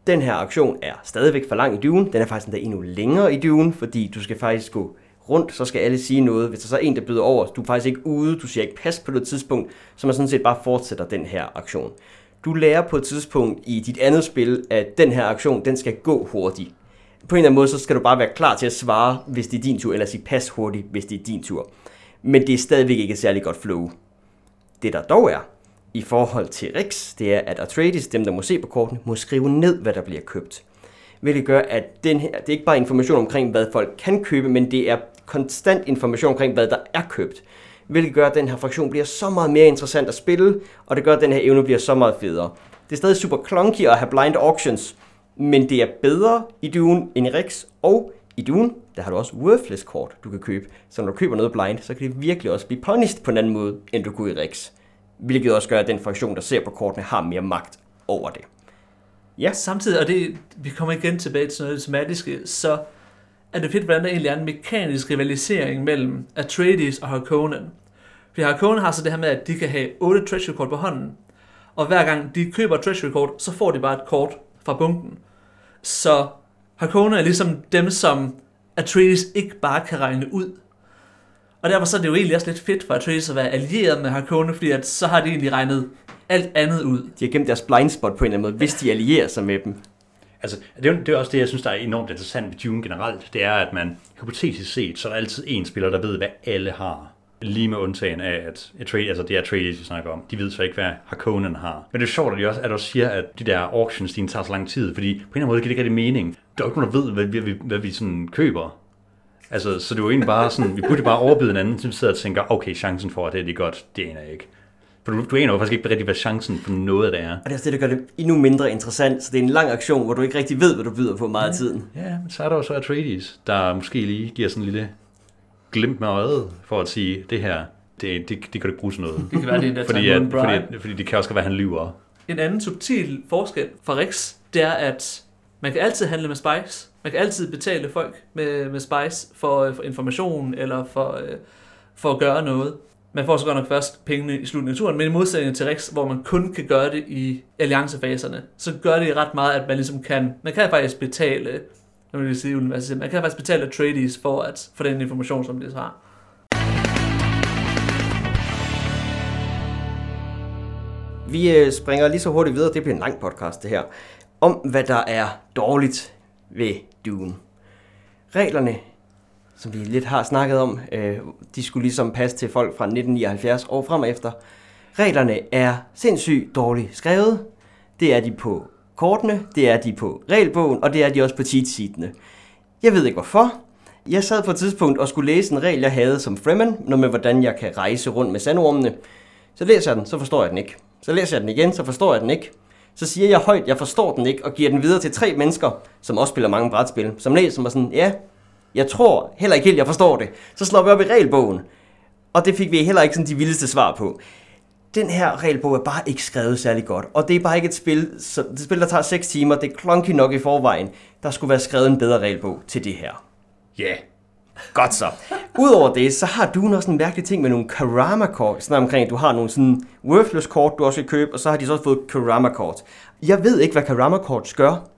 Den 0.07 0.23
her 0.23 0.35
aktion 0.35 0.77
er 0.83 0.95
stadigvæk 1.05 1.49
for 1.49 1.55
lang 1.55 1.75
i 1.75 1.79
dyven. 1.83 2.13
Den 2.13 2.23
er 2.23 2.27
faktisk 2.27 2.47
endda 2.47 2.61
endnu 2.61 2.81
længere 2.81 3.35
i 3.35 3.41
dyven, 3.41 3.73
fordi 3.73 4.11
du 4.15 4.21
skal 4.21 4.39
faktisk 4.39 4.73
gå 4.73 4.97
rundt, 5.29 5.55
så 5.55 5.65
skal 5.65 5.79
alle 5.79 5.99
sige 5.99 6.21
noget. 6.21 6.49
Hvis 6.49 6.61
der 6.61 6.69
så 6.69 6.77
er 6.77 6.81
en, 6.81 6.97
der 6.97 7.03
byder 7.03 7.23
over, 7.23 7.47
du 7.47 7.61
er 7.61 7.67
faktisk 7.67 7.87
ikke 7.87 8.07
ude, 8.07 8.39
du 8.39 8.47
siger 8.47 8.65
ikke 8.65 8.83
pas 8.83 8.99
på 9.01 9.11
det 9.11 9.29
tidspunkt, 9.29 9.71
så 9.97 10.07
man 10.07 10.15
sådan 10.15 10.29
set 10.29 10.43
bare 10.43 10.57
fortsætter 10.65 11.09
den 11.09 11.27
her 11.27 11.45
aktion. 11.55 11.93
Du 12.45 12.55
lærer 12.55 12.89
på 12.89 12.97
et 12.97 13.03
tidspunkt 13.03 13.61
i 13.67 13.81
dit 13.81 13.99
andet 13.99 14.25
spil, 14.25 14.65
at 14.71 14.99
den 14.99 15.13
her 15.13 15.25
aktion, 15.25 15.65
den 15.65 15.77
skal 15.77 15.97
gå 15.97 16.25
hurtigt. 16.25 16.71
På 17.29 17.35
en 17.35 17.39
eller 17.39 17.49
anden 17.49 17.55
måde, 17.55 17.69
så 17.69 17.79
skal 17.79 17.97
du 17.97 18.01
bare 18.01 18.19
være 18.19 18.31
klar 18.37 18.57
til 18.57 18.67
at 18.67 18.73
svare, 18.73 19.19
hvis 19.27 19.47
det 19.47 19.59
er 19.59 19.63
din 19.63 19.79
tur, 19.79 19.93
eller 19.93 20.07
sige 20.07 20.23
pas 20.23 20.49
hurtigt, 20.49 20.87
hvis 20.91 21.05
det 21.05 21.21
er 21.21 21.25
din 21.25 21.43
tur. 21.43 21.71
Men 22.23 22.47
det 22.47 22.55
er 22.55 22.59
stadigvæk 22.59 22.99
ikke 22.99 23.13
et 23.13 23.19
særlig 23.19 23.43
godt 23.43 23.57
flow. 23.57 23.91
Det 24.83 24.93
der 24.93 25.03
dog 25.03 25.31
er, 25.31 25.39
i 25.95 26.03
forhold 26.03 26.49
til 26.49 26.73
Rix, 26.77 27.15
det 27.15 27.35
er, 27.35 27.41
at 27.47 27.59
Atreides, 27.59 28.07
dem 28.07 28.25
der 28.25 28.33
må 28.33 28.43
se 28.43 28.59
på 28.59 28.67
kortene, 28.67 29.01
må 29.05 29.15
skrive 29.15 29.51
ned, 29.51 29.79
hvad 29.79 29.93
der 29.93 30.01
bliver 30.01 30.21
købt. 30.21 30.63
Hvilket 31.21 31.45
gør, 31.45 31.61
at 31.61 32.05
den 32.05 32.21
her, 32.21 32.31
det 32.31 32.49
er 32.49 32.53
ikke 32.53 32.65
bare 32.65 32.77
information 32.77 33.19
omkring, 33.19 33.51
hvad 33.51 33.67
folk 33.73 33.95
kan 33.99 34.25
købe, 34.25 34.49
men 34.49 34.71
det 34.71 34.91
er 34.91 34.99
konstant 35.27 35.89
information 35.89 36.33
omkring, 36.33 36.55
hvad 36.55 36.67
der 36.67 36.77
er 36.95 37.03
købt. 37.09 37.43
Hvilket 37.87 38.15
gør, 38.15 38.27
at 38.27 38.35
den 38.35 38.49
her 38.49 38.57
fraktion 38.57 38.91
bliver 38.91 39.05
så 39.05 39.31
meget 39.31 39.51
mere 39.51 39.67
interessant 39.67 40.09
at 40.09 40.15
spille, 40.15 40.61
og 40.87 40.97
det 40.97 41.05
gør, 41.05 41.17
at 41.17 41.23
den 41.23 41.33
her 41.33 41.41
evne 41.43 41.65
bliver 41.65 41.79
så 41.79 41.95
meget 41.95 42.15
federe. 42.21 42.51
Det 42.91 42.93
er 42.93 42.97
stadig 42.97 43.17
super 43.17 43.37
clunky 43.49 43.87
at 43.87 43.97
have 43.97 44.11
blind 44.11 44.37
auctions, 44.37 44.97
men 45.37 45.69
det 45.69 45.83
er 45.83 45.87
bedre 46.03 46.43
i 46.63 46.69
Dune 46.69 47.07
end 47.15 47.27
i 47.27 47.31
Rex, 47.31 47.65
og 47.83 48.13
i 48.37 48.43
Dune, 48.43 48.71
der 48.97 49.03
har 49.03 49.11
du 49.11 49.17
også 49.17 49.37
worthless 49.37 49.83
kort, 49.83 50.17
du 50.25 50.31
kan 50.31 50.39
købe. 50.39 50.67
Så 50.91 51.03
når 51.03 51.11
du 51.11 51.17
køber 51.17 51.37
noget 51.37 51.53
blind, 51.53 51.79
så 51.79 51.95
kan 51.95 52.13
det 52.13 52.23
virkelig 52.23 52.53
også 52.53 52.67
blive 52.67 52.83
punished 52.83 53.23
på 53.23 53.31
en 53.31 53.37
anden 53.37 53.53
måde, 53.53 53.77
end 53.93 54.05
du 54.05 54.11
kunne 54.11 54.33
i 54.33 54.35
Rex. 54.35 54.71
Hvilket 55.19 55.55
også 55.55 55.69
gør, 55.69 55.79
at 55.79 55.87
den 55.87 56.01
fraktion, 56.01 56.35
der 56.35 56.41
ser 56.41 56.65
på 56.65 56.71
kortene, 56.71 57.05
har 57.05 57.23
mere 57.23 57.43
magt 57.43 57.79
over 58.09 58.31
det. 58.31 58.43
Ja. 59.39 59.53
Samtidig, 59.53 60.01
og 60.01 60.07
det, 60.07 60.39
vi 60.57 60.71
kommer 60.71 60.93
igen 60.93 61.19
tilbage 61.19 61.49
til 61.49 61.65
noget 61.65 61.83
tematiske, 61.83 62.41
så 62.45 62.79
er 63.53 63.61
det 63.61 63.73
fedt, 63.73 63.85
hvordan 63.85 64.03
der 64.03 64.09
egentlig 64.09 64.29
er 64.29 64.39
en 64.39 64.45
mekanisk 64.45 65.11
rivalisering 65.11 65.85
mellem 65.85 66.27
Atreides 66.37 66.99
og 66.99 67.09
Harkonnen. 67.09 67.71
For 68.35 68.43
Harkonnen 68.43 68.85
har 68.85 68.91
så 68.91 69.03
det 69.03 69.13
her 69.13 69.19
med, 69.19 69.29
at 69.29 69.47
de 69.47 69.55
kan 69.55 69.69
have 69.69 69.89
8 70.01 70.27
treasure 70.27 70.57
kort 70.57 70.69
på 70.69 70.77
hånden, 70.77 71.13
og 71.77 71.87
hver 71.87 72.05
gang 72.05 72.35
de 72.35 72.53
køber 72.53 72.77
treasure 72.77 73.13
kort, 73.13 73.43
så 73.43 73.53
får 73.53 73.71
de 73.71 73.81
bare 73.81 73.95
et 73.95 74.07
kort 74.07 74.37
fra 74.65 74.77
bunken. 74.77 75.19
Så 75.83 76.27
Harkonnen 76.77 77.19
er 77.19 77.23
ligesom 77.23 77.63
dem, 77.73 77.91
som 77.91 78.35
Atreides 78.77 79.27
ikke 79.35 79.61
bare 79.61 79.87
kan 79.87 80.01
regne 80.01 80.33
ud. 80.33 80.53
Og 81.63 81.71
derfor 81.71 81.85
så 81.85 81.97
er 81.97 82.01
det 82.01 82.09
jo 82.09 82.15
egentlig 82.15 82.37
også 82.37 82.47
lidt 82.47 82.61
fedt 82.61 82.87
for 82.87 82.95
Atreides 82.95 83.31
at 83.31 83.37
være 83.37 83.49
allieret 83.49 84.03
med 84.03 84.11
Harkonnen, 84.11 84.55
fordi 84.55 84.71
at 84.71 84.87
så 84.87 85.07
har 85.07 85.21
de 85.21 85.29
egentlig 85.29 85.53
regnet 85.53 85.89
alt 86.29 86.51
andet 86.55 86.83
ud. 86.83 87.11
De 87.21 87.25
har 87.25 87.33
gemt 87.33 87.47
deres 87.47 87.61
blind 87.61 87.91
spot 87.91 88.17
på 88.17 88.25
en 88.25 88.27
eller 88.27 88.39
anden 88.39 88.43
måde, 88.43 88.59
hvis 88.59 88.75
de 88.75 88.91
allierer 88.91 89.29
sig 89.29 89.45
med 89.45 89.59
dem. 89.65 89.75
Altså, 90.43 90.59
det 90.83 90.87
er, 90.87 90.93
det 90.93 91.09
er 91.09 91.17
også 91.17 91.33
det, 91.33 91.39
jeg 91.39 91.49
synes, 91.49 91.63
der 91.63 91.71
er 91.71 91.75
enormt 91.75 92.11
interessant 92.11 92.47
ved 92.47 92.55
Dune 92.55 92.83
generelt. 92.83 93.29
Det 93.33 93.45
er, 93.45 93.53
at 93.53 93.73
man 93.73 93.99
hypotetisk 94.21 94.73
set, 94.73 94.99
så 94.99 95.09
er 95.09 95.13
der 95.13 95.17
altid 95.17 95.45
en 95.47 95.65
spiller, 95.65 95.91
der 95.91 96.01
ved, 96.01 96.17
hvad 96.19 96.29
alle 96.45 96.71
har. 96.71 97.13
Lige 97.43 97.69
med 97.69 97.79
undtagen 97.79 98.21
af, 98.21 98.45
at 98.47 98.73
Atreides, 98.81 99.09
altså 99.09 99.23
det 99.23 99.37
er 99.37 99.41
Atreides, 99.41 99.81
vi 99.81 99.85
snakker 99.85 100.11
om. 100.11 100.23
De 100.31 100.39
ved 100.39 100.51
så 100.51 100.63
ikke, 100.63 100.75
hvad 100.75 100.91
Harkonnen 101.07 101.57
har. 101.57 101.89
Men 101.93 102.01
det 102.01 102.07
er 102.07 102.11
sjovt, 102.11 102.33
at 102.33 102.39
de 102.39 102.49
også, 102.49 102.61
at 102.61 102.71
du 102.71 102.79
siger, 102.79 103.09
at 103.09 103.25
de 103.39 103.45
der 103.45 103.59
auctions, 103.59 104.13
de 104.13 104.27
tager 104.27 104.43
så 104.43 104.53
lang 104.53 104.69
tid. 104.69 104.95
Fordi 104.95 105.15
på 105.15 105.19
en 105.19 105.23
eller 105.23 105.37
anden 105.37 105.47
måde 105.47 105.61
giver 105.61 105.63
det 105.63 105.71
ikke 105.71 105.83
rigtig 105.83 105.95
mening. 105.95 106.39
Der 106.59 106.65
er 106.65 106.69
jo 106.69 106.71
ikke 106.71 106.81
nogen, 106.81 106.95
der 106.95 107.01
ved, 107.01 107.13
hvad 107.13 107.25
vi, 107.25 107.39
hvad 107.39 107.55
vi, 107.55 107.61
hvad 107.65 107.79
vi 107.79 107.91
sådan 107.91 108.29
køber. 108.29 108.79
Altså, 109.51 109.79
så 109.79 109.95
det 109.95 110.01
er 110.01 110.05
jo 110.05 110.11
egentlig 110.11 110.27
bare 110.27 110.51
sådan, 110.51 110.77
vi 110.77 110.83
burde 110.89 111.03
bare 111.03 111.19
overbyde 111.19 111.51
en 111.51 111.57
anden, 111.57 111.79
som 111.79 111.93
sidder 111.93 112.13
og 112.13 112.19
tænker, 112.19 112.53
okay, 112.53 112.75
chancen 112.75 113.11
for, 113.11 113.27
at 113.27 113.33
det 113.33 113.49
er 113.49 113.55
godt, 113.55 113.85
det 113.97 114.03
aner 114.03 114.21
jeg 114.21 114.33
ikke. 114.33 114.49
For 115.05 115.13
du, 115.13 115.25
du 115.31 115.37
aner 115.37 115.53
jo 115.53 115.59
faktisk 115.59 115.73
ikke 115.73 115.89
rigtig, 115.89 116.05
hvad 116.05 116.15
chancen 116.15 116.59
for 116.59 116.71
noget 116.73 117.07
af 117.07 117.13
det 117.13 117.21
er. 117.21 117.31
Og 117.33 117.45
det 117.45 117.51
er 117.51 117.55
også 117.55 117.71
det, 117.71 117.81
der 117.81 117.89
gør 117.89 117.95
det 117.95 118.05
endnu 118.19 118.39
mindre 118.39 118.71
interessant, 118.71 119.23
så 119.23 119.29
det 119.33 119.39
er 119.39 119.43
en 119.43 119.51
lang 119.51 119.71
aktion, 119.71 120.05
hvor 120.05 120.15
du 120.15 120.23
ikke 120.23 120.39
rigtig 120.39 120.61
ved, 120.61 120.75
hvad 120.75 120.85
du 120.85 120.91
byder 120.91 121.17
på 121.17 121.29
meget 121.29 121.49
af 121.49 121.55
tiden. 121.55 121.85
Ja, 121.97 122.19
men 122.23 122.31
så 122.31 122.45
er 122.45 122.49
der 122.49 122.57
jo 122.57 122.63
så 122.63 122.75
Atreides, 122.75 123.41
der 123.47 123.75
måske 123.75 124.01
lige 124.01 124.31
giver 124.31 124.49
sådan 124.49 124.63
en 124.63 124.71
lille 124.71 124.89
glimt 125.81 126.01
med 126.01 126.09
øjet, 126.09 126.51
for 126.65 126.81
at 126.81 126.89
sige, 126.89 127.25
det 127.31 127.41
her, 127.41 127.65
det, 128.01 128.29
det, 128.29 128.29
det 128.29 128.53
kan 128.53 128.61
du 128.61 128.67
ikke 128.67 128.81
bruge 128.81 128.93
til 128.93 129.01
noget. 129.01 129.21
Det 129.31 129.41
kan 129.41 129.47
være, 129.47 129.61
det 129.61 129.79
er 129.79 129.81
en 129.81 129.87
fordi, 129.87 130.09
at, 130.09 130.23
fordi, 130.31 130.79
fordi 130.79 130.95
det 130.95 131.07
kan 131.07 131.19
også 131.19 131.35
være, 131.35 131.45
at 131.45 131.51
han 131.51 131.53
lyver. 131.53 131.91
En 132.29 132.39
anden 132.39 132.61
subtil 132.61 133.23
forskel 133.29 133.69
for 133.83 133.95
Rex, 133.95 134.35
det 134.55 134.63
er, 134.63 134.71
at 134.71 135.23
man 135.61 135.73
kan 135.73 135.81
altid 135.81 136.07
handle 136.07 136.29
med 136.29 136.37
Spice. 136.37 136.89
Man 137.05 137.11
kan 137.11 137.21
altid 137.21 137.51
betale 137.51 137.89
folk 137.89 138.17
med, 138.35 138.71
med 138.71 138.81
Spice 138.81 139.29
for, 139.35 139.73
for 139.73 139.83
information 139.83 140.55
eller 140.55 140.85
for, 140.85 141.13
øh, 141.13 141.37
for 141.95 142.13
at 142.13 142.19
gøre 142.19 142.45
noget. 142.45 142.75
Man 143.13 143.27
får 143.27 143.37
så 143.37 143.45
godt 143.45 143.57
nok 143.57 143.69
først 143.69 144.05
pengene 144.05 144.39
i 144.39 144.47
slutningen 144.47 144.75
af 144.75 144.79
turen, 144.79 144.97
men 144.97 145.07
i 145.07 145.11
modsætning 145.11 145.57
til 145.57 145.67
Rex, 145.67 145.89
hvor 145.89 146.09
man 146.09 146.23
kun 146.23 146.53
kan 146.53 146.67
gøre 146.67 146.91
det 146.91 147.05
i 147.07 147.43
alliancefaserne, 147.59 148.43
så 148.57 148.73
gør 148.83 148.99
det 148.99 149.17
ret 149.17 149.35
meget, 149.35 149.53
at 149.53 149.69
man 149.69 149.77
ligesom 149.77 150.03
kan, 150.03 150.35
man 150.43 150.53
kan 150.53 150.71
faktisk 150.71 150.99
betale, 150.99 151.61
nu 152.17 152.23
vil 152.23 152.29
jeg 152.29 152.37
sige 152.37 152.57
universitet, 152.57 152.99
man 152.99 153.11
kan 153.11 153.23
faktisk 153.23 153.37
betale 153.37 153.67
Atreides 153.67 154.19
for 154.19 154.43
at 154.43 154.71
for 154.75 154.85
den 154.85 155.01
information, 155.01 155.45
som 155.45 155.61
det 155.61 155.75
har. 155.75 155.97
Vi 161.31 161.57
øh, 161.57 161.73
springer 161.73 162.09
lige 162.09 162.21
så 162.21 162.31
hurtigt 162.31 162.57
videre, 162.57 162.73
det 162.73 162.83
bliver 162.83 162.95
en 162.95 163.01
lang 163.01 163.21
podcast 163.21 163.63
det 163.63 163.71
her, 163.71 163.83
om 164.41 164.53
hvad 164.53 164.85
der 164.85 165.03
er 165.07 165.27
dårligt 165.57 166.15
ved 166.51 166.75
Dune. 167.07 167.35
Reglerne 168.35 168.77
som 169.59 169.73
vi 169.73 169.79
lidt 169.79 170.05
har 170.05 170.23
snakket 170.23 170.59
om. 170.59 170.81
Øh, 170.93 171.19
de 171.55 171.63
skulle 171.63 171.83
ligesom 171.83 172.13
passe 172.13 172.37
til 172.37 172.49
folk 172.49 172.77
fra 172.77 172.85
1979 172.85 173.65
og 173.69 173.85
frem 173.87 174.05
efter. 174.05 174.33
Reglerne 174.99 175.55
er 175.55 175.77
sindssygt 175.95 176.55
dårligt 176.55 176.97
skrevet. 176.97 177.47
Det 178.01 178.15
er 178.15 178.21
de 178.21 178.33
på 178.33 178.67
kortene, 178.97 179.43
det 179.55 179.71
er 179.71 179.77
de 179.77 179.93
på 179.93 180.23
regelbogen, 180.31 180.85
og 180.85 180.93
det 180.93 181.05
er 181.05 181.09
de 181.09 181.23
også 181.23 181.37
på 181.37 181.43
cheat 181.43 181.67
Jeg 182.83 182.93
ved 182.93 183.05
ikke 183.05 183.15
hvorfor. 183.15 183.55
Jeg 184.09 184.25
sad 184.25 184.43
på 184.43 184.51
et 184.51 184.57
tidspunkt 184.57 184.99
og 184.99 185.09
skulle 185.09 185.35
læse 185.35 185.53
en 185.53 185.63
regel, 185.63 185.81
jeg 185.81 185.93
havde 185.93 186.21
som 186.21 186.37
Fremen, 186.37 186.77
noget 186.81 187.01
med 187.01 187.09
hvordan 187.09 187.43
jeg 187.43 187.57
kan 187.61 187.77
rejse 187.77 188.11
rundt 188.11 188.33
med 188.33 188.41
sandormene. 188.41 188.95
Så 189.55 189.65
læser 189.65 189.91
jeg 189.91 189.97
den, 189.97 190.07
så 190.07 190.19
forstår 190.19 190.43
jeg 190.43 190.51
den 190.51 190.59
ikke. 190.59 190.77
Så 191.03 191.13
læser 191.13 191.37
jeg 191.37 191.41
den 191.41 191.49
igen, 191.49 191.73
så 191.73 191.85
forstår 191.85 192.15
jeg 192.15 192.23
den 192.23 192.31
ikke. 192.31 192.51
Så 192.95 193.07
siger 193.07 193.29
jeg 193.29 193.39
højt, 193.39 193.67
jeg 193.67 193.79
forstår 193.79 194.15
den 194.15 194.27
ikke, 194.27 194.45
og 194.45 194.55
giver 194.55 194.71
den 194.71 194.83
videre 194.83 195.01
til 195.01 195.13
tre 195.13 195.35
mennesker, 195.37 195.71
som 196.01 196.19
også 196.19 196.31
spiller 196.31 196.49
mange 196.49 196.71
brætspil, 196.71 197.13
som 197.19 197.35
læser 197.35 197.63
mig 197.63 197.73
sådan, 197.73 197.91
ja, 197.93 198.13
jeg 198.75 198.89
tror 198.89 199.35
heller 199.37 199.55
ikke 199.55 199.65
helt, 199.65 199.79
jeg 199.79 199.87
forstår 199.87 200.17
det. 200.17 200.29
Så 200.55 200.65
slår 200.65 200.83
vi 200.83 200.91
op 200.91 201.01
i 201.01 201.05
regelbogen. 201.05 201.61
Og 202.33 202.45
det 202.45 202.55
fik 202.55 202.71
vi 202.71 202.85
heller 202.85 203.03
ikke 203.03 203.15
sådan 203.15 203.27
de 203.27 203.35
vildeste 203.35 203.69
svar 203.69 203.95
på. 203.99 204.21
Den 204.97 205.11
her 205.11 205.43
regelbog 205.43 205.75
er 205.75 205.79
bare 205.79 206.01
ikke 206.07 206.25
skrevet 206.25 206.59
særlig 206.59 206.85
godt. 206.85 207.07
Og 207.15 207.29
det 207.29 207.37
er 207.37 207.41
bare 207.41 207.57
ikke 207.57 207.69
et 207.69 207.75
spil, 207.75 208.11
så 208.19 208.45
det 208.51 208.61
spil, 208.61 208.81
der 208.81 208.87
tager 208.87 209.03
6 209.03 209.29
timer. 209.29 209.55
Det 209.55 209.73
er 209.73 209.81
clunky 209.81 210.11
nok 210.11 210.33
i 210.33 210.39
forvejen. 210.39 210.89
Der 211.23 211.31
skulle 211.31 211.49
være 211.49 211.61
skrevet 211.61 211.87
en 211.87 211.99
bedre 211.99 212.19
regelbog 212.19 212.61
til 212.69 212.85
det 212.85 212.95
her. 212.95 213.25
Ja. 213.79 213.85
Yeah. 213.85 213.97
Godt 214.75 214.95
så. 214.95 215.07
Udover 215.59 215.95
det, 215.95 216.15
så 216.15 216.27
har 216.27 216.51
du 216.51 216.75
også 216.77 216.91
en 216.91 216.97
mærkelig 216.97 217.25
ting 217.25 217.43
med 217.43 217.51
nogle 217.51 217.69
Karama-kort. 217.69 218.65
Sådan 218.65 218.83
omkring, 218.83 219.05
at 219.05 219.11
du 219.11 219.17
har 219.17 219.33
nogle 219.33 219.51
sådan 219.51 219.83
worthless 220.05 220.47
kort, 220.47 220.73
du 220.79 220.85
også 220.85 221.01
kan 221.01 221.09
købe, 221.09 221.33
og 221.33 221.41
så 221.41 221.51
har 221.51 221.57
de 221.57 221.67
så 221.67 221.73
også 221.73 221.85
fået 221.85 221.99
Karama-kort. 222.09 222.83
Jeg 223.23 223.45
ved 223.45 223.61
ikke, 223.61 223.73
hvad 223.73 223.83
Karama-kort 223.83 224.53
gør. 224.57 224.89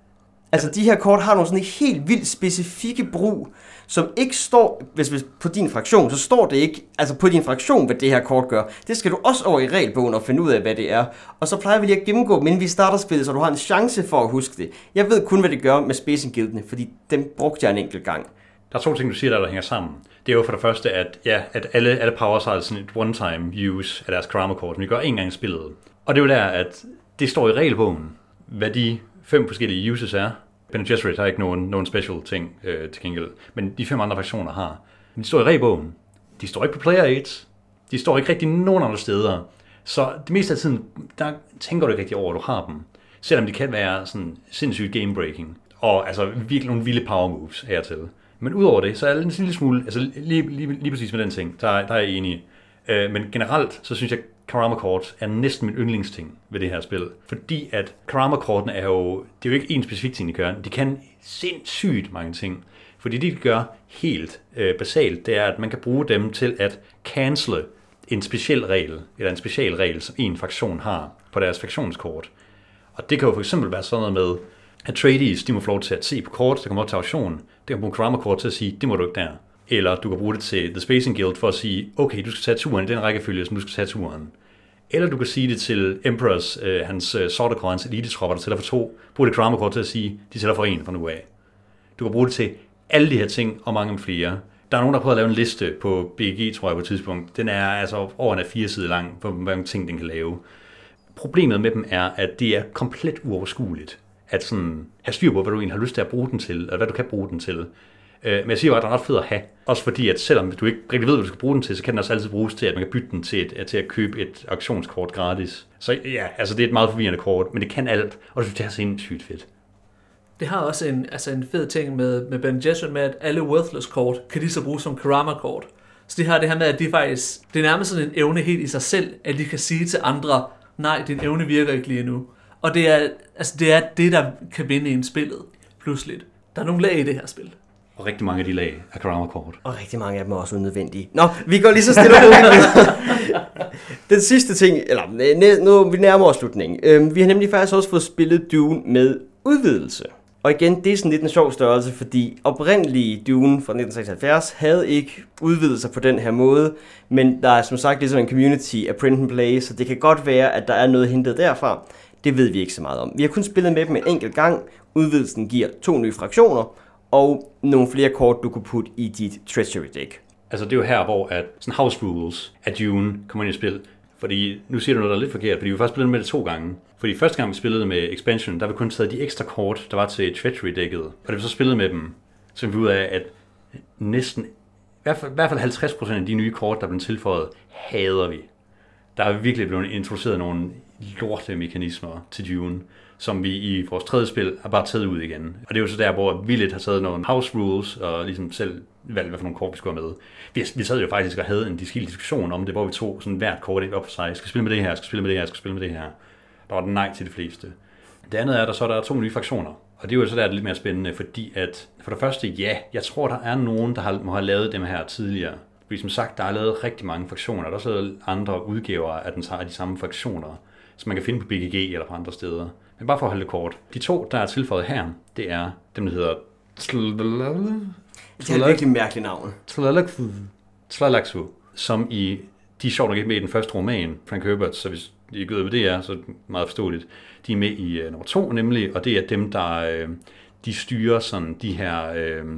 Altså, 0.53 0.71
de 0.71 0.83
her 0.83 0.97
kort 0.97 1.23
har 1.23 1.35
nogle 1.35 1.49
sådan 1.49 1.65
helt 1.65 2.09
vildt 2.09 2.27
specifikke 2.27 3.05
brug, 3.05 3.49
som 3.89 4.09
ikke 4.17 4.37
står, 4.37 4.83
hvis, 4.95 5.09
hvis 5.09 5.25
på 5.41 5.49
din 5.49 5.71
fraktion, 5.71 6.11
så 6.11 6.19
står 6.19 6.47
det 6.47 6.57
ikke, 6.57 6.85
altså 6.99 7.19
på 7.19 7.29
din 7.29 7.45
fraktion, 7.45 7.87
hvad 7.87 7.97
det 7.97 8.11
her 8.11 8.21
kort 8.21 8.49
gør. 8.49 8.63
Det 8.87 8.97
skal 8.97 9.11
du 9.11 9.19
også 9.25 9.45
over 9.45 9.61
i 9.61 9.69
regelbogen 9.69 10.15
og 10.15 10.23
finde 10.23 10.43
ud 10.43 10.51
af, 10.51 10.61
hvad 10.61 10.75
det 10.75 10.93
er. 10.93 11.05
Og 11.41 11.49
så 11.49 11.57
plejer 11.57 11.81
vi 11.81 11.87
lige 11.87 12.01
at 12.01 12.07
gennemgå 12.07 12.39
dem, 12.39 12.47
inden 12.47 12.61
vi 12.61 12.69
starter 12.69 12.99
spillet, 12.99 13.27
så 13.27 13.33
du 13.33 13.39
har 13.39 13.51
en 13.51 13.57
chance 13.57 14.09
for 14.09 14.21
at 14.21 14.31
huske 14.31 14.55
det. 14.57 14.71
Jeg 14.95 15.11
ved 15.11 15.27
kun, 15.27 15.41
hvad 15.41 15.51
det 15.51 15.63
gør 15.63 15.81
med 15.81 15.95
Spacing 15.95 16.35
Guildene, 16.35 16.63
fordi 16.69 16.91
dem 17.11 17.33
brugte 17.37 17.67
jeg 17.67 17.73
en 17.73 17.79
enkelt 17.79 18.05
gang. 18.05 18.27
Der 18.73 18.79
er 18.79 18.83
to 18.83 18.95
ting, 18.95 19.11
du 19.11 19.15
siger, 19.15 19.31
der, 19.31 19.39
der 19.39 19.47
hænger 19.47 19.63
sammen. 19.63 19.93
Det 20.27 20.33
er 20.33 20.37
jo 20.37 20.43
for 20.43 20.53
det 20.53 20.61
første, 20.61 20.91
at, 20.91 21.19
ja, 21.25 21.43
at 21.53 21.67
alle, 21.73 21.99
alle 21.99 22.15
powers 22.19 22.45
har 22.45 22.61
sådan 22.61 22.85
et 22.85 22.91
one-time 22.97 23.71
use 23.71 24.05
af 24.07 24.13
deres 24.13 24.27
karma 24.27 24.55
kort, 24.55 24.77
som 24.77 24.83
de 24.83 24.89
gør 24.89 25.01
en 25.01 25.17
gang 25.17 25.29
i 25.29 25.31
spillet. 25.31 25.61
Og 26.07 26.15
det 26.15 26.21
er 26.21 26.25
jo 26.25 26.29
der, 26.29 26.45
at 26.45 26.85
det 27.19 27.31
står 27.31 27.49
i 27.49 27.53
regelbogen, 27.53 28.11
hvad 28.47 28.71
de 28.71 28.99
fem 29.23 29.47
forskellige 29.47 29.93
uses 29.93 30.15
er. 30.15 30.31
Ben 30.73 30.85
Gesserit 30.85 31.19
har 31.19 31.27
ikke 31.27 31.41
nogen, 31.41 31.61
nogen 31.71 31.87
special 31.87 32.23
ting 32.23 32.57
øh, 32.65 32.91
til 32.91 33.03
gengæld, 33.03 33.31
men 33.55 33.75
de 33.79 33.87
fem 33.87 34.01
andre 34.01 34.17
fraktioner 34.17 34.53
har. 34.53 34.81
Men 35.15 35.23
de 35.23 35.29
står 35.29 35.41
i 35.41 35.45
rebogen. 35.45 35.95
De 36.41 36.47
står 36.47 36.65
ikke 36.65 36.73
på 36.73 36.81
player 36.81 37.03
aids. 37.03 37.49
De 37.91 37.99
står 37.99 38.19
ikke 38.19 38.33
rigtig 38.33 38.49
nogen 38.49 38.83
andre 38.83 38.99
steder. 38.99 39.49
Så 39.85 40.13
det 40.27 40.31
meste 40.31 40.53
af 40.53 40.59
tiden, 40.59 40.85
der 41.19 41.33
tænker 41.61 41.87
du 41.87 41.93
ikke 41.93 42.03
rigtig 42.03 42.17
over, 42.17 42.35
at 42.35 42.41
du 42.41 42.53
har 42.53 42.67
dem. 42.67 42.77
Selvom 43.21 43.47
de 43.47 43.53
kan 43.53 43.73
være 43.73 44.07
sådan 44.07 44.37
sindssygt 44.51 44.93
game 44.93 45.15
breaking. 45.15 45.59
Og 45.79 46.09
altså 46.09 46.27
virkelig 46.27 46.67
nogle 46.67 46.85
vilde 46.85 47.07
power 47.07 47.29
moves 47.29 47.61
hertil. 47.61 48.09
Men 48.41 48.55
udover 48.55 48.81
det, 48.81 48.99
så 48.99 49.07
er 49.07 49.15
det 49.15 49.25
en 49.25 49.31
lille 49.31 49.55
smule, 49.55 49.83
altså 49.85 50.11
lige, 50.17 50.49
lige, 50.49 50.73
lige 50.73 50.91
præcis 50.91 51.13
med 51.13 51.21
den 51.21 51.31
ting, 51.31 51.61
der, 51.61 51.87
der 51.87 51.95
er 51.95 51.99
jeg 51.99 52.09
enig. 52.09 52.45
Øh, 52.89 53.11
men 53.11 53.23
generelt, 53.33 53.81
så 53.83 53.95
synes 53.95 54.13
jeg, 54.13 54.21
Karama 54.49 54.75
Kort 54.75 55.17
er 55.21 55.27
næsten 55.27 55.67
min 55.67 55.77
yndlingsting 55.77 56.39
ved 56.51 56.61
det 56.61 56.71
her 56.71 56.81
spil. 56.81 57.09
Fordi 57.27 57.69
at 57.73 57.95
Karama 58.09 58.37
Kortene 58.37 58.73
er 58.73 58.85
jo, 58.85 59.25
det 59.43 59.49
er 59.49 59.55
jo 59.55 59.61
ikke 59.61 59.75
en 59.75 59.83
specifik 59.83 60.13
ting, 60.13 60.29
de 60.29 60.33
gør. 60.33 60.55
De 60.55 60.71
kan 60.71 61.01
sindssygt 61.21 62.13
mange 62.13 62.33
ting. 62.33 62.65
Fordi 62.99 63.19
det, 63.19 63.33
de 63.33 63.41
gør 63.41 63.65
helt 63.87 64.41
øh, 64.57 64.75
basalt, 64.79 65.27
det 65.27 65.37
er, 65.37 65.45
at 65.45 65.59
man 65.59 65.71
kan 65.71 65.79
bruge 65.79 66.09
dem 66.09 66.33
til 66.33 66.57
at 66.59 66.81
cancele 67.05 67.65
en 68.09 68.23
speciel 68.23 68.67
regel, 68.67 69.01
eller 69.19 69.31
en 69.31 69.37
speciel 69.37 69.77
regel, 69.77 70.03
som 70.03 70.15
en 70.19 70.37
fraktion 70.37 70.81
har 70.81 71.11
på 71.33 71.41
deres 71.41 71.61
fraktionskort. 71.61 72.31
Og 72.95 73.11
det 73.11 73.19
kan 73.19 73.29
jo 73.29 73.35
for 73.35 73.41
eksempel 73.41 73.73
være 73.73 73.83
sådan 73.83 74.13
noget 74.13 74.15
med, 74.15 74.45
at 74.87 74.95
tradies, 74.95 75.45
de 75.45 75.53
må 75.53 75.61
få 75.61 75.71
lov 75.71 75.81
til 75.81 75.95
at 75.95 76.05
se 76.05 76.23
på 76.23 76.31
kort, 76.31 76.59
der 76.63 76.69
kommer 76.69 76.83
op 76.83 76.89
til 76.89 76.97
auktion. 76.97 77.33
Det 77.33 77.67
kan 77.67 77.81
bruge 77.81 77.93
Karama 77.93 78.17
Kort 78.17 78.39
til 78.39 78.47
at 78.47 78.53
sige, 78.53 78.77
det 78.81 78.89
må 78.89 78.97
du 78.97 79.07
ikke 79.07 79.21
der. 79.21 79.29
Eller 79.69 79.97
du 79.97 80.09
kan 80.09 80.19
bruge 80.19 80.35
det 80.35 80.43
til 80.43 80.71
The 80.71 80.81
Spacing 80.81 81.17
Guild 81.17 81.37
for 81.37 81.49
at 81.49 81.55
sige, 81.55 81.93
okay, 81.97 82.25
du 82.25 82.31
skal 82.31 82.43
tage 82.43 82.59
turen 82.59 82.85
i 82.85 82.89
den 82.89 83.03
rækkefølge, 83.03 83.45
som 83.45 83.57
du 83.57 83.61
skal 83.61 83.73
tage 83.73 83.87
turen. 83.87 84.31
Eller 84.91 85.11
du 85.11 85.17
kan 85.17 85.27
sige 85.27 85.49
det 85.49 85.61
til 85.61 85.99
Emperors, 86.05 86.59
øh, 86.63 86.87
hans 86.87 87.15
øh, 87.15 87.31
Sortekor, 87.31 87.71
hans 87.71 87.87
elite-tropper, 87.87 88.35
der 88.35 88.43
tæller 88.43 88.57
for 88.57 88.65
to. 88.65 88.99
Brug 89.15 89.27
det 89.27 89.37
drama 89.37 89.57
kort 89.57 89.73
til 89.73 89.81
at 89.81 89.87
sige, 89.87 90.21
de 90.33 90.39
tæller 90.39 90.55
for 90.55 90.65
en 90.65 90.85
fra 90.85 90.93
nu 90.93 91.09
af. 91.09 91.27
Du 91.99 92.05
kan 92.05 92.13
bruge 92.13 92.27
det 92.27 92.35
til 92.35 92.51
alle 92.91 93.11
de 93.11 93.19
her 93.19 93.29
ting 93.29 93.61
og 93.65 93.75
mange 93.75 93.99
flere. 93.99 94.41
Der 94.73 94.77
er 94.77 94.81
nogen, 94.81 94.95
der 94.95 95.01
har 95.01 95.03
prøvet 95.03 95.17
at 95.17 95.19
lave 95.19 95.29
en 95.29 95.35
liste 95.35 95.75
på 95.81 96.15
BG, 96.17 96.55
tror 96.55 96.69
jeg, 96.69 96.77
på 96.77 96.81
et 96.81 96.87
tidspunkt. 96.87 97.37
Den 97.37 97.49
er 97.49 97.69
altså 97.69 98.09
over 98.19 98.35
en 98.35 98.41
af 98.41 98.47
fire 98.47 98.69
sider 98.69 98.89
lang, 98.89 99.17
hvor 99.21 99.31
mange 99.31 99.65
ting, 99.65 99.89
den 99.89 99.97
kan 99.97 100.07
lave. 100.07 100.39
Problemet 101.15 101.61
med 101.61 101.71
dem 101.71 101.85
er, 101.89 102.03
at 102.03 102.41
det 102.41 102.57
er 102.57 102.63
komplet 102.73 103.15
uoverskueligt 103.25 103.99
at 104.31 104.45
sådan 104.45 104.87
have 105.03 105.13
styr 105.13 105.33
på, 105.33 105.43
hvad 105.43 105.53
du 105.53 105.59
egentlig 105.59 105.75
har 105.75 105.81
lyst 105.81 105.95
til 105.95 106.01
at 106.01 106.09
bruge 106.09 106.31
den 106.31 106.39
til, 106.39 106.57
eller 106.57 106.77
hvad 106.77 106.87
du 106.87 106.93
kan 106.93 107.05
bruge 107.05 107.29
den 107.29 107.41
til. 107.41 107.67
Øh, 108.23 108.41
Men 108.41 108.51
jeg 108.51 108.59
siger 108.59 108.71
bare, 108.71 108.79
at 108.79 108.83
den 108.83 108.93
er 108.93 108.95
ret 108.95 109.07
fed 109.07 109.17
at 109.17 109.25
have. 109.25 109.41
Også 109.67 109.85
fordi, 109.85 110.09
at 110.09 110.21
selvom 110.21 110.53
du 110.53 110.67
ikke 110.67 110.79
rigtig 110.93 111.09
ved, 111.09 111.15
hvad 111.15 111.23
du 111.23 111.29
skal 111.29 111.39
bruge 111.39 111.55
den 111.55 111.63
til, 111.63 111.77
så 111.77 111.83
kan 111.83 111.93
den 111.93 111.99
også 111.99 112.13
altid 112.13 112.29
bruges 112.29 112.55
til, 112.55 112.67
at 112.67 112.75
man 112.75 112.85
kan 112.85 112.93
bytte 112.93 113.09
den 113.11 113.23
til, 113.23 113.41
et, 113.41 113.67
til 113.67 113.79
at 113.79 113.89
købe 113.89 114.21
et 114.21 114.45
auktionskort 114.49 115.13
gratis. 115.13 115.67
Så 115.79 115.93
ja, 116.05 116.27
altså 116.39 116.55
det 116.55 116.63
er 116.63 116.67
et 116.67 116.73
meget 116.73 116.91
forvirrende 116.91 117.19
kort, 117.19 117.47
men 117.53 117.63
det 117.63 117.71
kan 117.71 117.89
alt, 117.89 118.19
og 118.35 118.45
det 118.45 118.61
er 118.61 118.69
sindssygt 118.69 119.23
fedt. 119.23 119.47
Det 120.41 120.49
har 120.49 120.59
også 120.59 120.89
en, 120.89 121.07
altså 121.13 121.31
en 121.31 121.49
fed 121.53 121.67
ting 121.67 121.97
med, 121.97 122.29
med 122.29 122.39
Ben 122.39 122.63
Jessup 122.67 122.91
med, 122.91 123.03
at 123.03 123.15
alle 123.21 123.43
worthless 123.43 123.87
kort 123.87 124.29
kan 124.31 124.43
de 124.43 124.51
så 124.51 124.65
bruge 124.65 124.81
som 124.81 124.97
Karama-kort. 124.97 125.65
Så 126.07 126.23
de 126.23 126.27
har 126.27 126.39
det 126.39 126.49
her 126.49 126.59
med, 126.59 126.67
at 126.67 126.79
de 126.79 126.91
faktisk, 126.91 127.55
det 127.55 127.61
er 127.61 127.71
nærmest 127.71 127.91
sådan 127.91 128.07
en 128.07 128.13
evne 128.15 128.41
helt 128.41 128.61
i 128.61 128.67
sig 128.67 128.83
selv, 128.83 129.15
at 129.25 129.39
de 129.39 129.45
kan 129.45 129.59
sige 129.59 129.85
til 129.85 130.01
andre, 130.03 130.47
nej, 130.77 131.03
din 131.07 131.21
evne 131.23 131.47
virker 131.47 131.73
ikke 131.73 131.89
lige 131.89 132.03
nu. 132.03 132.27
Og 132.63 132.75
det 132.75 132.89
er, 132.89 133.09
altså 133.37 133.55
det 133.59 133.73
er 133.73 133.83
det, 133.97 134.13
der 134.13 134.31
kan 134.55 134.69
vinde 134.69 134.91
en 134.91 135.05
spillet, 135.05 135.39
pludselig. 135.83 136.21
Der 136.57 136.63
er 136.63 136.67
nogle 136.67 136.83
lag 136.83 136.99
i 136.99 137.03
det 137.03 137.15
her 137.15 137.27
spil. 137.27 137.55
Og 137.99 138.07
rigtig 138.07 138.25
mange 138.25 138.39
af 138.39 138.45
de 138.45 138.53
lag 138.53 138.83
er 138.93 138.99
Karama-kort. 138.99 139.55
Og 139.65 139.75
rigtig 139.81 139.99
mange 139.99 140.19
af 140.19 140.25
dem 140.25 140.33
er 140.33 140.37
også 140.37 140.57
unødvendige. 140.57 141.09
Nå, 141.13 141.23
vi 141.47 141.59
går 141.59 141.71
lige 141.71 141.83
så 141.83 141.93
stille 141.93 142.17
og 142.17 142.23
roligt. 142.23 142.89
Den 144.11 144.21
sidste 144.21 144.55
ting, 144.55 144.79
eller 144.87 145.03
nu 145.65 145.91
vi 145.91 145.99
nærmer 145.99 146.27
os 146.27 146.37
slutningen. 146.37 146.81
Øhm, 146.83 147.15
vi 147.15 147.21
har 147.21 147.29
nemlig 147.29 147.51
faktisk 147.51 147.75
også 147.75 147.91
fået 147.91 148.03
spillet 148.03 148.53
Dune 148.53 148.81
med 148.87 149.21
udvidelse. 149.45 150.05
Og 150.43 150.51
igen, 150.51 150.85
det 150.85 150.93
er 150.93 150.97
sådan 150.97 151.11
lidt 151.11 151.23
en 151.23 151.29
sjov 151.29 151.53
størrelse, 151.53 151.93
fordi 151.93 152.41
oprindelige 152.45 153.23
Dune 153.27 153.63
fra 153.63 153.73
1976 153.73 154.51
havde 154.51 154.89
ikke 154.89 155.25
udvidelser 155.41 155.89
på 155.89 156.01
den 156.01 156.19
her 156.19 156.31
måde, 156.31 156.75
men 157.09 157.43
der 157.43 157.51
er 157.51 157.63
som 157.63 157.77
sagt 157.77 158.01
ligesom 158.01 158.21
en 158.21 158.29
community 158.29 158.77
af 158.89 158.97
print 158.97 159.21
and 159.21 159.29
play, 159.29 159.61
så 159.61 159.75
det 159.75 159.87
kan 159.87 159.97
godt 159.97 160.27
være, 160.27 160.55
at 160.55 160.69
der 160.69 160.75
er 160.75 160.87
noget 160.87 161.09
hentet 161.09 161.37
derfra. 161.37 161.81
Det 162.25 162.37
ved 162.37 162.49
vi 162.53 162.61
ikke 162.61 162.75
så 162.75 162.83
meget 162.83 163.01
om. 163.01 163.13
Vi 163.15 163.23
har 163.23 163.29
kun 163.29 163.43
spillet 163.43 163.73
med 163.73 163.87
dem 163.87 163.97
en 163.97 164.03
enkelt 164.07 164.35
gang. 164.35 164.63
Udvidelsen 164.95 165.49
giver 165.49 165.69
to 165.83 165.99
nye 165.99 166.13
fraktioner, 166.13 166.75
og 167.11 167.55
nogle 167.63 167.89
flere 167.93 168.11
kort, 168.11 168.37
du 168.43 168.49
kunne 168.49 168.65
putte 168.65 168.91
i 168.97 169.09
dit 169.09 169.41
treasury 169.47 169.87
deck. 169.95 170.21
Altså 170.51 170.65
det 170.65 170.73
er 170.73 170.77
jo 170.77 170.83
her, 170.83 171.05
hvor 171.05 171.27
at 171.27 171.45
sådan 171.61 171.75
house 171.75 172.03
rules 172.03 172.55
af 172.65 172.73
Dune 172.73 173.19
kommer 173.29 173.45
ind 173.45 173.55
i 173.55 173.59
spil. 173.59 173.81
Fordi 174.19 174.61
nu 174.69 174.79
siger 174.79 174.95
du 174.95 175.01
noget, 175.01 175.11
der 175.11 175.17
er 175.17 175.21
lidt 175.21 175.33
forkert, 175.33 175.59
fordi 175.59 175.71
vi 175.71 175.77
faktisk 175.77 175.95
spillet 175.95 176.11
med 176.11 176.19
det 176.19 176.27
to 176.27 176.43
gange. 176.43 176.77
Fordi 176.99 177.17
første 177.17 177.37
gang 177.37 177.51
vi 177.51 177.55
spillede 177.55 177.87
med 177.87 178.09
expansion, 178.13 178.61
der 178.61 178.67
har 178.67 178.73
vi 178.73 178.77
kun 178.77 178.91
taget 178.91 179.11
de 179.11 179.21
ekstra 179.21 179.45
kort, 179.45 179.87
der 179.91 179.97
var 179.97 180.07
til 180.07 180.37
treasury 180.37 180.69
dækket. 180.69 181.01
Og 181.03 181.29
da 181.29 181.35
vi 181.35 181.41
så 181.41 181.49
spillede 181.49 181.77
med 181.77 181.89
dem, 181.89 182.15
så 182.55 182.67
vi 182.67 182.77
ud 182.77 182.87
af, 182.87 183.09
at 183.13 183.23
næsten, 183.99 184.45
i 184.45 185.03
hvert 185.03 185.17
fald, 185.17 185.33
i 185.33 185.35
hvert 185.35 185.51
fald 185.51 185.61
50% 185.61 186.13
af 186.13 186.27
de 186.27 186.35
nye 186.35 186.51
kort, 186.51 186.81
der 186.81 186.87
blev 186.87 187.01
tilføjet, 187.01 187.49
hader 187.69 188.29
vi. 188.29 188.41
Der 189.17 189.25
er 189.25 189.39
virkelig 189.39 189.69
blevet 189.69 189.91
introduceret 189.91 190.39
nogle 190.39 190.71
lorte 191.21 191.57
mekanismer 191.57 192.27
til 192.31 192.57
Dune, 192.57 192.81
som 193.19 193.43
vi 193.43 193.57
i 193.57 193.83
vores 193.83 194.05
tredje 194.05 194.27
spil 194.27 194.59
har 194.63 194.69
bare 194.69 194.87
taget 194.87 195.07
ud 195.07 195.21
igen. 195.21 195.57
Og 195.63 195.69
det 195.69 195.77
er 195.77 195.81
jo 195.81 195.87
så 195.87 195.97
der, 195.97 196.13
hvor 196.13 196.43
vi 196.43 196.57
lidt 196.57 196.73
har 196.73 196.79
taget 196.79 197.03
nogle 197.03 197.25
house 197.25 197.59
rules, 197.59 197.97
og 197.97 198.25
ligesom 198.25 198.53
selv 198.53 198.83
valgt, 199.05 199.29
hvad 199.29 199.39
for 199.39 199.45
nogle 199.45 199.59
kort 199.59 199.73
vi 199.73 199.77
skulle 199.77 199.97
have 199.97 200.07
med. 200.07 200.15
Vi, 200.55 200.65
vi 200.77 200.85
sad 200.85 201.01
jo 201.01 201.09
faktisk 201.09 201.39
og 201.39 201.45
havde 201.45 201.67
en 201.67 201.77
diskil 201.77 202.07
diskussion 202.07 202.53
om 202.53 202.65
det, 202.65 202.75
hvor 202.75 202.85
vi 202.85 202.93
tog 202.93 203.23
sådan 203.23 203.37
hvert 203.37 203.61
kort 203.61 203.95
op 203.95 204.05
for 204.05 204.11
sig. 204.11 204.29
Jeg 204.29 204.37
skal 204.37 204.49
spille 204.49 204.65
med 204.65 204.73
det 204.73 204.81
her, 204.81 204.89
jeg 204.89 204.99
skal 204.99 205.07
spille 205.07 205.23
med 205.23 205.31
det 205.31 205.37
her, 205.37 205.43
jeg 205.43 205.49
skal 205.49 205.59
spille 205.59 205.75
med 205.75 205.83
det 205.83 205.91
her. 205.91 206.05
Der 206.69 206.75
var 206.75 206.81
den 206.81 206.95
nej 206.95 207.13
til 207.15 207.27
de 207.27 207.31
fleste. 207.31 207.73
Det 208.33 208.39
andet 208.39 208.57
er, 208.57 208.63
at 208.63 208.69
der 208.69 208.75
så 208.75 208.85
er 208.85 208.89
der 208.89 209.03
to 209.03 209.15
nye 209.15 209.31
fraktioner. 209.31 209.71
Og 209.97 210.11
det 210.11 210.17
er 210.17 210.21
jo 210.21 210.27
så 210.27 210.37
der 210.37 210.43
er 210.43 210.47
det 210.47 210.55
lidt 210.55 210.65
mere 210.65 210.75
spændende, 210.75 211.15
fordi 211.15 211.53
at 211.55 211.89
for 212.01 212.11
det 212.11 212.21
første, 212.21 212.49
ja, 212.49 212.77
jeg 212.93 213.03
tror, 213.03 213.29
der 213.29 213.39
er 213.39 213.55
nogen, 213.55 213.97
der 213.97 214.03
har, 214.03 214.21
må 214.23 214.33
have 214.33 214.45
lavet 214.45 214.73
dem 214.73 214.83
her 214.83 215.07
tidligere. 215.07 215.55
Fordi 215.89 216.01
som 216.01 216.09
sagt, 216.09 216.39
der 216.39 216.45
er 216.45 216.53
lavet 216.53 216.85
rigtig 216.85 217.07
mange 217.07 217.29
fraktioner. 217.29 217.63
Der 217.63 217.71
er 217.71 217.75
også 217.75 217.89
lavet 217.89 218.19
andre 218.27 218.67
udgaver 218.67 219.13
af, 219.13 219.33
den, 219.33 219.45
af 219.51 219.67
de 219.67 219.73
samme 219.73 219.99
fraktioner, 219.99 220.61
som 220.97 221.09
man 221.09 221.17
kan 221.17 221.25
finde 221.25 221.41
på 221.41 221.47
BGG 221.47 221.75
eller 221.75 222.07
på 222.07 222.15
andre 222.15 222.33
steder. 222.33 222.69
Men 222.99 223.07
bare 223.07 223.19
for 223.19 223.27
at 223.27 223.31
holde 223.31 223.45
det 223.45 223.51
kort. 223.51 223.79
De 223.95 223.99
to, 223.99 224.29
der 224.31 224.39
er 224.39 224.47
tilføjet 224.47 224.85
her, 224.85 225.09
det 225.37 225.51
er 225.51 225.71
dem, 225.97 226.07
der 226.07 226.13
hedder 226.13 226.35
Det 228.39 228.51
er 228.51 228.55
et 228.55 228.67
virkelig 228.67 228.89
mærkeligt 228.89 229.23
navn. 229.23 229.55
Tlalaxu, 230.89 231.45
som 231.75 232.07
i, 232.11 232.39
de 232.83 232.87
er 232.87 232.91
sjovt 232.91 233.09
nok 233.09 233.17
ikke 233.17 233.29
med 233.29 233.37
i 233.37 233.41
den 233.41 233.49
første 233.49 233.75
roman, 233.75 234.19
Frank 234.27 234.45
Herbert, 234.45 234.77
så 234.77 234.89
hvis 234.89 235.13
er 235.43 235.47
gået 235.47 235.65
ved 235.65 235.71
det 235.71 235.89
er, 235.89 236.01
så 236.01 236.19
meget 236.47 236.69
forståeligt. 236.69 237.07
De 237.47 237.53
er 237.53 237.57
med 237.57 237.71
i 237.71 238.07
uh, 238.07 238.11
nummer 238.11 238.27
to 238.27 238.53
nemlig, 238.53 238.97
og 238.97 239.05
det 239.05 239.19
er 239.19 239.27
dem, 239.27 239.51
der 239.51 240.05
uh, 240.05 240.11
de 240.65 240.75
styrer 240.75 241.19
sådan 241.19 241.55
de 241.63 241.73
her 241.73 242.11
uh, 242.43 242.51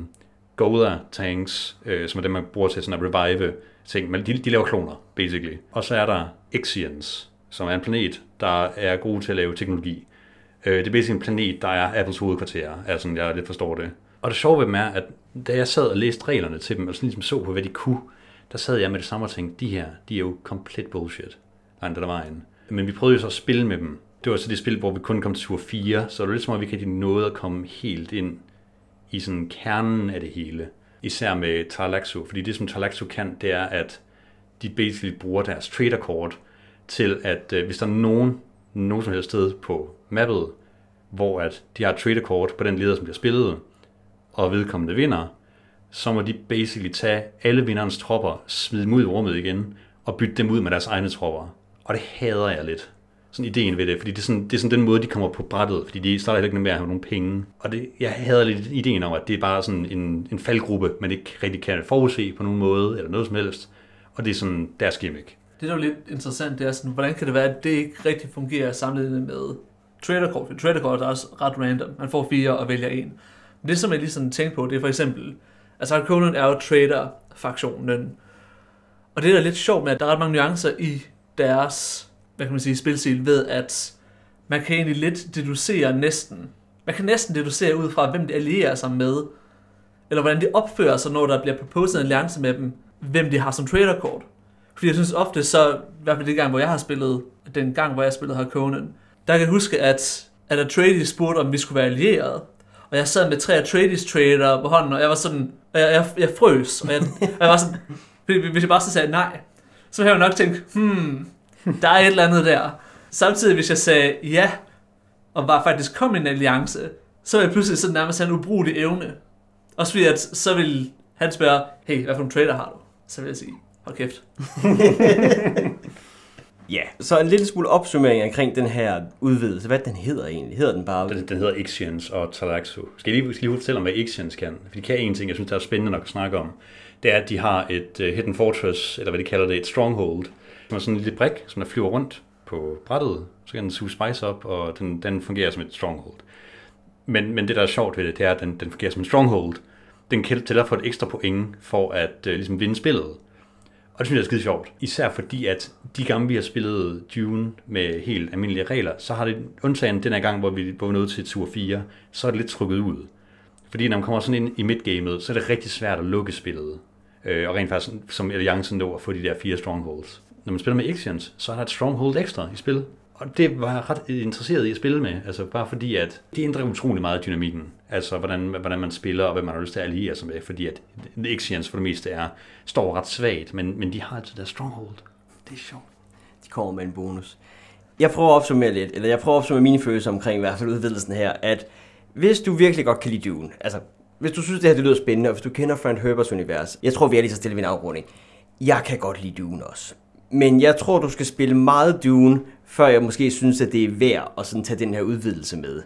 Goda 0.61 0.99
tanks, 1.13 1.77
øh, 1.87 2.09
som 2.09 2.19
er 2.19 2.23
dem, 2.23 2.31
man 2.31 2.45
bruger 2.53 2.69
til 2.69 2.83
sådan 2.83 3.05
at 3.05 3.15
revive 3.15 3.53
ting, 3.85 4.11
men 4.11 4.27
de, 4.27 4.33
de 4.33 4.51
laver 4.51 4.65
kloner, 4.65 5.03
basically. 5.15 5.57
Og 5.73 5.85
så 5.85 5.97
er 5.97 6.07
der 6.07 6.29
Exians, 6.53 7.31
som 7.51 7.69
er 7.69 7.73
en 7.73 7.81
planet, 7.81 8.23
der 8.41 8.65
er 8.77 8.97
god 8.97 9.21
til 9.21 9.33
at 9.33 9.37
lave 9.37 9.55
teknologi. 9.55 10.07
Øh, 10.67 10.79
det 10.79 10.87
er 10.87 10.91
basically 10.91 11.17
en 11.17 11.23
planet, 11.23 11.63
der 11.63 11.69
er 11.69 12.01
Apples 12.01 12.19
hovedkvarter, 12.19 12.71
altså 12.87 13.09
jeg 13.17 13.35
lidt 13.35 13.47
forstår 13.47 13.75
det. 13.75 13.91
Og 14.23 14.31
det 14.31 14.37
sjove 14.37 14.59
ved 14.59 14.67
dem 14.67 14.75
er, 14.75 14.85
at 14.85 15.05
da 15.47 15.57
jeg 15.57 15.69
sad 15.69 15.87
og 15.87 15.97
læste 15.97 16.29
reglerne 16.29 16.59
til 16.59 16.77
dem, 16.77 16.89
og 16.89 16.95
sådan 16.95 17.07
ligesom 17.07 17.23
så 17.23 17.45
på, 17.45 17.53
hvad 17.53 17.63
de 17.63 17.69
kunne, 17.69 18.01
der 18.53 18.59
sad 18.59 18.77
jeg 18.77 18.91
med 18.91 18.99
det 18.99 19.07
samme 19.07 19.27
og 19.27 19.31
tænkte, 19.31 19.67
de 19.67 19.71
her, 19.71 19.87
de 20.09 20.15
er 20.15 20.19
jo 20.19 20.37
komplet 20.43 20.87
bullshit, 20.87 21.39
langt 21.83 21.99
der 21.99 22.07
vejen. 22.07 22.43
Men 22.69 22.87
vi 22.87 22.93
prøvede 22.93 23.15
jo 23.15 23.21
så 23.21 23.27
at 23.27 23.33
spille 23.33 23.67
med 23.67 23.79
dem. 23.79 24.01
Det 24.25 24.33
var 24.33 24.39
så 24.39 24.49
det 24.49 24.59
spil, 24.59 24.79
hvor 24.79 24.93
vi 24.93 24.99
kun 24.99 25.23
kom 25.23 25.35
til 25.35 25.47
tur 25.47 25.59
4, 25.59 26.09
så 26.09 26.23
det 26.23 26.29
var 26.29 26.35
lidt 26.35 26.45
som 26.45 26.55
om, 26.55 26.61
vi 26.61 26.67
ikke 26.67 26.77
rigtig 26.77 26.89
nåede 26.89 27.27
at 27.27 27.33
komme 27.33 27.67
helt 27.67 28.13
ind 28.13 28.39
i 29.11 29.21
sådan 29.21 29.49
kernen 29.49 30.11
af 30.11 30.21
det 30.21 30.31
hele. 30.31 30.69
Især 31.03 31.35
med 31.35 31.71
Talaxo, 31.71 32.27
fordi 32.27 32.41
det 32.41 32.55
som 32.57 32.67
Talaxo 32.67 33.05
kan, 33.05 33.37
det 33.41 33.53
er, 33.53 33.63
at 33.63 34.01
de 34.63 34.69
basically 34.69 35.19
bruger 35.19 35.43
deres 35.43 35.69
traderkort 35.69 36.39
til, 36.89 37.21
at 37.25 37.53
øh, 37.53 37.67
hvis 37.67 37.79
der 37.79 37.87
er 37.87 37.91
nogen, 37.91 38.41
nogen 38.75 39.05
som 39.05 39.13
helst 39.13 39.29
sted 39.29 39.55
på 39.55 39.95
mappet, 40.09 40.47
hvor 41.11 41.41
at 41.41 41.63
de 41.79 41.85
har 41.85 41.93
et 41.93 41.99
traderkort 41.99 42.55
på 42.59 42.65
den 42.65 42.79
leder, 42.79 42.95
som 42.95 43.05
bliver 43.05 43.15
spillet, 43.15 43.59
og 44.33 44.53
vedkommende 44.53 44.95
vinder, 44.95 45.27
så 45.91 46.13
må 46.13 46.23
de 46.23 46.33
basically 46.33 46.93
tage 46.93 47.23
alle 47.43 47.67
vinderens 47.67 47.99
tropper, 47.99 48.43
smide 48.47 48.83
dem 48.83 48.93
ud 48.93 49.03
i 49.03 49.07
rummet 49.07 49.37
igen, 49.37 49.79
og 50.05 50.17
bytte 50.17 50.35
dem 50.35 50.51
ud 50.51 50.61
med 50.61 50.71
deres 50.71 50.87
egne 50.87 51.09
tropper. 51.09 51.57
Og 51.85 51.95
det 51.95 52.03
hader 52.03 52.49
jeg 52.49 52.65
lidt. 52.65 52.91
Sådan 53.31 53.45
ideen 53.45 53.77
ved 53.77 53.87
det, 53.87 53.99
fordi 53.99 54.11
det 54.11 54.19
er 54.19 54.23
sådan, 54.23 54.45
det 54.45 54.53
er 54.53 54.59
sådan 54.59 54.79
den 54.79 54.87
måde, 54.87 55.03
de 55.03 55.07
kommer 55.07 55.29
på 55.29 55.43
brættet, 55.43 55.83
fordi 55.87 55.99
de 55.99 56.19
starter 56.19 56.37
heller 56.37 56.47
ikke 56.47 56.61
med 56.61 56.71
at 56.71 56.77
have 56.77 56.87
nogle 56.87 57.01
penge. 57.01 57.45
Og 57.59 57.73
det, 57.73 57.91
jeg 58.01 58.11
hader 58.11 58.45
lidt 58.45 58.67
ideen 58.67 59.03
om, 59.03 59.13
at 59.13 59.29
det 59.29 59.35
er 59.35 59.41
bare 59.41 59.63
sådan 59.63 59.87
en, 59.87 60.29
en 60.33 60.39
faldgruppe, 60.39 60.91
man 61.01 61.11
ikke 61.11 61.31
rigtig 61.43 61.63
kan 61.63 61.83
forudse 61.85 62.33
på 62.33 62.43
nogen 62.43 62.59
måde, 62.59 62.99
eller 62.99 63.11
noget 63.11 63.27
som 63.27 63.37
helst. 63.37 63.69
Og 64.15 64.25
det 64.25 64.31
er 64.31 64.35
sådan 64.35 64.69
deres 64.81 64.99
gimmick. 64.99 65.37
Det 65.61 65.69
der 65.69 65.75
er 65.75 65.79
jo 65.79 65.83
lidt 65.83 65.97
interessant, 66.09 66.59
det 66.59 66.67
er 66.67 66.73
sådan, 66.73 66.91
hvordan 66.91 67.15
kan 67.15 67.27
det 67.27 67.35
være, 67.35 67.45
at 67.45 67.65
det 67.65 67.71
ikke 67.71 67.95
rigtig 68.07 68.31
fungerer 68.31 68.73
sammenlignet 68.73 69.23
med 69.23 69.57
traderkort? 70.03 70.47
For 70.49 70.55
traderkort 70.55 71.03
er 71.03 71.07
også 71.07 71.27
ret 71.41 71.59
random. 71.59 71.91
Man 71.99 72.09
får 72.11 72.27
fire 72.31 72.59
og 72.59 72.69
vælger 72.69 72.89
en. 72.89 73.13
Men 73.63 73.69
det, 73.69 73.79
som 73.79 73.93
jeg 73.93 73.99
lige 73.99 74.11
sådan 74.11 74.31
tænkte 74.31 74.57
på, 74.57 74.67
det 74.67 74.77
er 74.77 74.81
for 74.81 74.89
eksempel, 74.89 75.35
altså 75.81 75.95
Harkonnen 75.95 76.35
er 76.35 76.47
jo 76.47 76.59
trader-faktionen. 76.59 78.13
Og 79.15 79.23
det 79.23 79.33
der 79.33 79.39
er 79.39 79.43
lidt 79.43 79.57
sjovt 79.57 79.85
med, 79.85 79.93
at 79.93 80.01
der 80.01 80.07
er 80.07 80.11
ret 80.11 80.19
mange 80.19 80.33
nuancer 80.33 80.71
i 80.79 81.03
deres, 81.39 82.10
hvad 82.41 82.47
kan 82.47 82.53
man 82.53 82.61
sige, 82.61 82.77
spilstil 82.77 83.27
ved, 83.27 83.47
at 83.47 83.93
man 84.49 84.63
kan 84.63 84.77
egentlig 84.77 84.97
lidt 84.97 85.35
deducere 85.35 85.97
næsten, 85.97 86.51
man 86.87 86.95
kan 86.95 87.05
næsten 87.05 87.35
deducere 87.35 87.77
ud 87.77 87.91
fra, 87.91 88.11
hvem 88.11 88.27
de 88.27 88.35
allierer 88.35 88.75
sig 88.75 88.91
med, 88.91 89.23
eller 90.11 90.23
hvordan 90.23 90.41
de 90.41 90.47
opfører 90.55 90.97
sig, 90.97 91.13
når 91.13 91.27
der 91.27 91.43
bliver 91.43 91.57
proposed 91.57 91.95
en 91.95 92.01
alliance 92.01 92.41
med 92.41 92.55
dem, 92.55 92.73
hvem 93.01 93.31
de 93.31 93.39
har 93.39 93.51
som 93.51 93.67
traderkort. 93.67 94.23
Fordi 94.75 94.87
jeg 94.87 94.95
synes 94.95 95.13
ofte 95.13 95.45
så, 95.45 95.73
i 95.75 96.03
hvert 96.03 96.17
fald 96.17 96.27
den 96.27 96.37
gang, 96.37 96.51
hvor 96.51 96.59
jeg 96.59 96.69
har 96.69 96.79
spillet, 96.79 97.23
den 97.55 97.75
gang, 97.75 97.95
hvor 97.95 98.03
jeg 98.03 98.13
spillede 98.13 98.37
Harkonnen, 98.37 98.95
der 99.29 99.33
kan 99.33 99.41
jeg 99.41 99.51
huske, 99.51 99.81
at, 99.81 100.29
at 100.49 100.59
Atreides 100.59 101.09
spurgte, 101.09 101.39
om 101.39 101.53
vi 101.53 101.59
skulle 101.59 101.77
være 101.77 101.87
allierede. 101.87 102.43
Og 102.91 102.97
jeg 102.97 103.09
sad 103.09 103.29
med 103.29 103.37
tre 103.37 103.55
Atreides 103.55 104.05
trader 104.05 104.63
på 104.63 104.69
hånden, 104.69 104.93
og 104.93 105.01
jeg 105.01 105.09
var 105.09 105.15
sådan, 105.15 105.53
og 105.75 105.81
jeg, 105.81 105.93
jeg, 105.93 106.07
jeg 106.19 106.31
frøs, 106.39 106.81
og 106.81 106.93
jeg, 106.93 107.01
og 107.21 107.41
jeg 107.41 107.49
var 107.49 107.57
sådan, 107.57 107.77
hvis 108.53 108.63
jeg 108.63 108.69
bare 108.69 108.81
så 108.81 108.91
sagde 108.91 109.11
nej, 109.11 109.41
så 109.91 110.03
havde 110.03 110.17
jeg 110.17 110.29
nok 110.29 110.37
tænkt, 110.37 110.65
hmm, 110.75 111.27
der 111.83 111.89
er 111.89 111.99
et 111.99 112.07
eller 112.07 112.27
andet 112.27 112.45
der. 112.45 112.71
Samtidig, 113.11 113.55
hvis 113.55 113.69
jeg 113.69 113.79
sagde 113.79 114.17
ja, 114.23 114.51
og 115.35 115.49
var 115.49 115.63
faktisk 115.63 115.95
kom 115.95 116.15
i 116.15 116.19
en 116.19 116.27
alliance, 116.27 116.89
så 117.25 117.37
ville 117.37 117.47
jeg 117.47 117.53
pludselig 117.53 117.79
sådan 117.79 117.95
nærmest 117.95 118.19
have 118.19 118.29
en 118.29 118.35
ubrugelig 118.35 118.77
evne. 118.77 119.15
Også 119.77 119.93
fordi, 119.93 120.05
at 120.05 120.21
så 120.21 120.55
ville 120.55 120.91
han 121.15 121.33
spørge, 121.33 121.63
hey, 121.87 122.05
hvad 122.05 122.15
for 122.15 122.23
en 122.23 122.31
trader 122.31 122.55
har 122.55 122.73
du? 122.75 122.79
Så 123.09 123.21
vil 123.21 123.29
jeg 123.29 123.37
sige, 123.37 123.53
hold 123.85 123.97
kæft. 123.97 124.23
Ja, 126.71 126.83
så 127.01 127.19
en 127.19 127.27
lille 127.27 127.47
smule 127.47 127.69
opsummering 127.69 128.23
omkring 128.23 128.57
den 128.57 128.67
her 128.67 129.01
udvidelse. 129.21 129.67
Hvad 129.67 129.79
den 129.79 129.97
hedder 129.97 130.27
egentlig? 130.27 130.59
Hedder 130.59 130.73
den 130.73 130.85
bare... 130.85 131.09
Den, 131.09 131.29
den 131.29 131.39
hedder 131.39 131.55
Ixians 131.55 132.11
og 132.11 132.33
Talaxu. 132.33 132.83
Skal 132.99 133.13
jeg 133.13 133.23
lige, 133.23 133.35
skal 133.35 133.47
jeg 133.47 133.51
lige 133.51 133.61
fortælle 133.61 133.77
om, 133.77 133.83
hvad 133.83 133.93
Ixians 133.93 134.37
kan? 134.37 134.57
For 134.67 134.75
de 134.75 134.81
kan 134.81 134.99
en 134.99 135.15
ting, 135.15 135.29
jeg 135.29 135.35
synes, 135.35 135.49
der 135.49 135.57
er 135.57 135.61
spændende 135.61 135.93
nok 135.93 136.03
at 136.03 136.09
snakke 136.09 136.39
om. 136.39 136.51
Det 137.03 137.13
er, 137.13 137.17
at 137.17 137.29
de 137.29 137.39
har 137.39 137.67
et 137.71 138.01
uh, 138.01 138.07
Hidden 138.07 138.35
Fortress, 138.35 138.99
eller 138.99 139.11
hvad 139.11 139.19
de 139.19 139.25
kalder 139.25 139.47
det, 139.47 139.57
et 139.57 139.67
Stronghold. 139.67 140.27
Som 140.71 140.77
er 140.77 140.81
sådan 140.81 140.95
en 140.95 141.01
lille 141.01 141.17
brik, 141.17 141.33
som 141.47 141.63
der 141.63 141.69
flyver 141.69 141.89
rundt 141.89 142.23
på 142.47 142.79
brættet. 142.87 143.27
Så 143.45 143.53
kan 143.53 143.63
den 143.63 143.71
suge 143.71 143.91
spice 143.91 144.27
op, 144.27 144.45
og 144.45 144.79
den, 144.79 145.03
den 145.03 145.23
fungerer 145.23 145.51
som 145.51 145.63
et 145.63 145.75
Stronghold. 145.75 146.15
Men, 147.07 147.35
men 147.35 147.49
det, 147.49 147.57
der 147.57 147.63
er 147.63 147.67
sjovt 147.67 147.97
ved 147.97 148.05
det, 148.05 148.19
det 148.19 148.27
er, 148.27 148.31
at 148.31 148.41
den, 148.41 148.57
den 148.57 148.71
fungerer 148.71 148.91
som 148.91 149.01
en 149.01 149.05
Stronghold. 149.05 149.57
Den 150.11 150.23
kan 150.23 150.45
tæller 150.45 150.65
for 150.65 150.77
et 150.77 150.87
ekstra 150.87 151.07
point 151.07 151.47
for 151.61 151.93
at 151.93 152.27
øh, 152.27 152.35
ligesom 152.35 152.61
vinde 152.61 152.75
spillet. 152.75 153.05
Og 153.95 153.99
det 153.99 154.07
synes 154.07 154.17
jeg 154.17 154.23
er 154.23 154.25
skide 154.25 154.43
sjovt. 154.43 154.73
Især 154.81 155.11
fordi, 155.11 155.47
at 155.47 155.73
de 155.97 156.05
gange, 156.05 156.29
vi 156.29 156.35
har 156.35 156.43
spillet 156.43 157.05
Dune 157.15 157.53
med 157.67 158.01
helt 158.01 158.33
almindelige 158.33 158.65
regler, 158.65 158.93
så 158.99 159.15
har 159.15 159.25
det 159.25 159.37
undtagen 159.63 160.03
den 160.03 160.13
her 160.13 160.21
gang, 160.21 160.39
hvor 160.39 160.51
vi, 160.51 160.71
hvor 160.71 160.87
vi 160.87 160.93
nåede 160.93 161.09
til 161.09 161.25
tur 161.25 161.49
4, 161.55 161.83
så 162.13 162.27
er 162.27 162.31
det 162.31 162.41
lidt 162.41 162.51
trykket 162.51 162.79
ud. 162.79 163.07
Fordi 163.71 163.89
når 163.89 163.97
man 163.97 164.05
kommer 164.05 164.21
sådan 164.21 164.43
ind 164.43 164.59
i 164.59 164.63
midtgamet, 164.63 165.23
så 165.23 165.33
er 165.33 165.39
det 165.39 165.51
rigtig 165.51 165.71
svært 165.71 165.99
at 165.99 166.05
lukke 166.05 166.33
spillet. 166.33 166.79
Øh, 167.25 167.49
og 167.49 167.55
rent 167.55 167.69
faktisk, 167.69 167.91
som 168.09 168.31
Alliancen 168.31 168.79
lå, 168.79 168.95
at 168.95 169.01
få 169.01 169.13
de 169.13 169.23
der 169.23 169.35
fire 169.43 169.57
strongholds. 169.57 170.23
Når 170.51 170.53
man 170.53 170.59
spiller 170.59 170.77
med 170.77 170.85
Ixians, 170.85 171.35
så 171.37 171.53
er 171.53 171.57
der 171.57 171.63
et 171.63 171.71
stronghold 171.71 172.17
ekstra 172.17 172.49
i 172.53 172.57
spil. 172.57 172.85
Og 173.15 173.37
det 173.37 173.61
var 173.61 173.73
jeg 173.73 173.91
ret 173.91 174.03
interesseret 174.09 174.67
i 174.67 174.71
at 174.71 174.77
spille 174.77 175.01
med, 175.01 175.15
altså 175.27 175.45
bare 175.45 175.67
fordi, 175.69 175.97
at 175.97 176.21
det 176.37 176.45
ændrer 176.45 176.63
utrolig 176.63 177.01
meget 177.01 177.27
dynamikken. 177.27 177.63
Altså, 177.91 178.19
hvordan, 178.19 178.41
hvordan 178.61 178.79
man 178.79 178.91
spiller, 178.91 179.25
og 179.25 179.33
hvad 179.33 179.43
man 179.43 179.55
har 179.55 179.61
lyst 179.61 179.73
til 179.73 179.81
at 179.81 179.87
alliere 179.87 180.15
sig 180.15 180.29
med, 180.29 180.41
fordi 180.43 180.67
at 180.67 180.83
Ixians 181.25 181.69
for 181.69 181.77
det 181.77 181.83
meste 181.83 182.11
er, 182.11 182.29
står 182.65 182.97
ret 182.97 183.07
svagt, 183.07 183.55
men, 183.55 183.79
men 183.79 183.93
de 183.93 184.03
har 184.03 184.17
altid 184.17 184.37
deres 184.37 184.49
stronghold. 184.49 184.89
Det 185.49 185.55
er 185.55 185.59
sjovt. 185.59 185.85
De 186.45 186.49
kommer 186.49 186.73
med 186.73 186.85
en 186.85 186.93
bonus. 186.93 187.39
Jeg 188.01 188.11
prøver 188.11 188.29
at 188.29 188.35
opsummere 188.35 188.73
lidt, 188.73 188.93
eller 188.95 189.09
jeg 189.09 189.19
prøver 189.19 189.39
at 189.39 189.43
opsummere 189.43 189.63
mine 189.63 189.83
følelser 189.83 190.11
omkring 190.11 190.37
i 190.37 190.41
hvert 190.41 190.59
fald 190.59 190.71
udvidelsen 190.71 191.15
her, 191.15 191.33
at 191.43 191.67
hvis 192.13 192.41
du 192.41 192.53
virkelig 192.53 192.85
godt 192.85 193.01
kan 193.01 193.11
lide 193.11 193.31
Dune, 193.31 193.51
altså 193.61 193.81
hvis 194.19 194.33
du 194.33 194.43
synes, 194.43 194.61
det 194.61 194.69
her 194.69 194.75
det 194.75 194.85
lyder 194.85 194.97
spændende, 194.97 195.31
og 195.31 195.35
hvis 195.35 195.43
du 195.43 195.51
kender 195.51 195.77
Frank 195.77 196.03
Herberts 196.03 196.33
univers, 196.33 196.79
jeg 196.83 196.95
tror, 196.95 197.09
vi 197.09 197.17
er 197.17 197.21
lige 197.21 197.31
så 197.31 197.37
stille 197.37 197.57
ved 197.57 197.63
en 197.63 197.69
afrunding. 197.69 198.07
Jeg 198.61 198.83
kan 198.87 198.99
godt 198.99 199.23
lide 199.23 199.43
Dune 199.43 199.67
også. 199.67 199.95
Men 200.31 200.61
jeg 200.61 200.77
tror, 200.77 200.99
du 200.99 201.09
skal 201.09 201.27
spille 201.27 201.57
meget 201.57 202.05
Dune, 202.05 202.41
før 202.65 202.87
jeg 202.87 203.03
måske 203.03 203.31
synes, 203.31 203.61
at 203.61 203.73
det 203.73 203.85
er 203.85 203.91
værd 203.91 204.33
at 204.39 204.47
sådan 204.47 204.65
tage 204.65 204.79
den 204.79 204.95
her 204.95 205.01
udvidelse 205.01 205.57
med. 205.57 205.83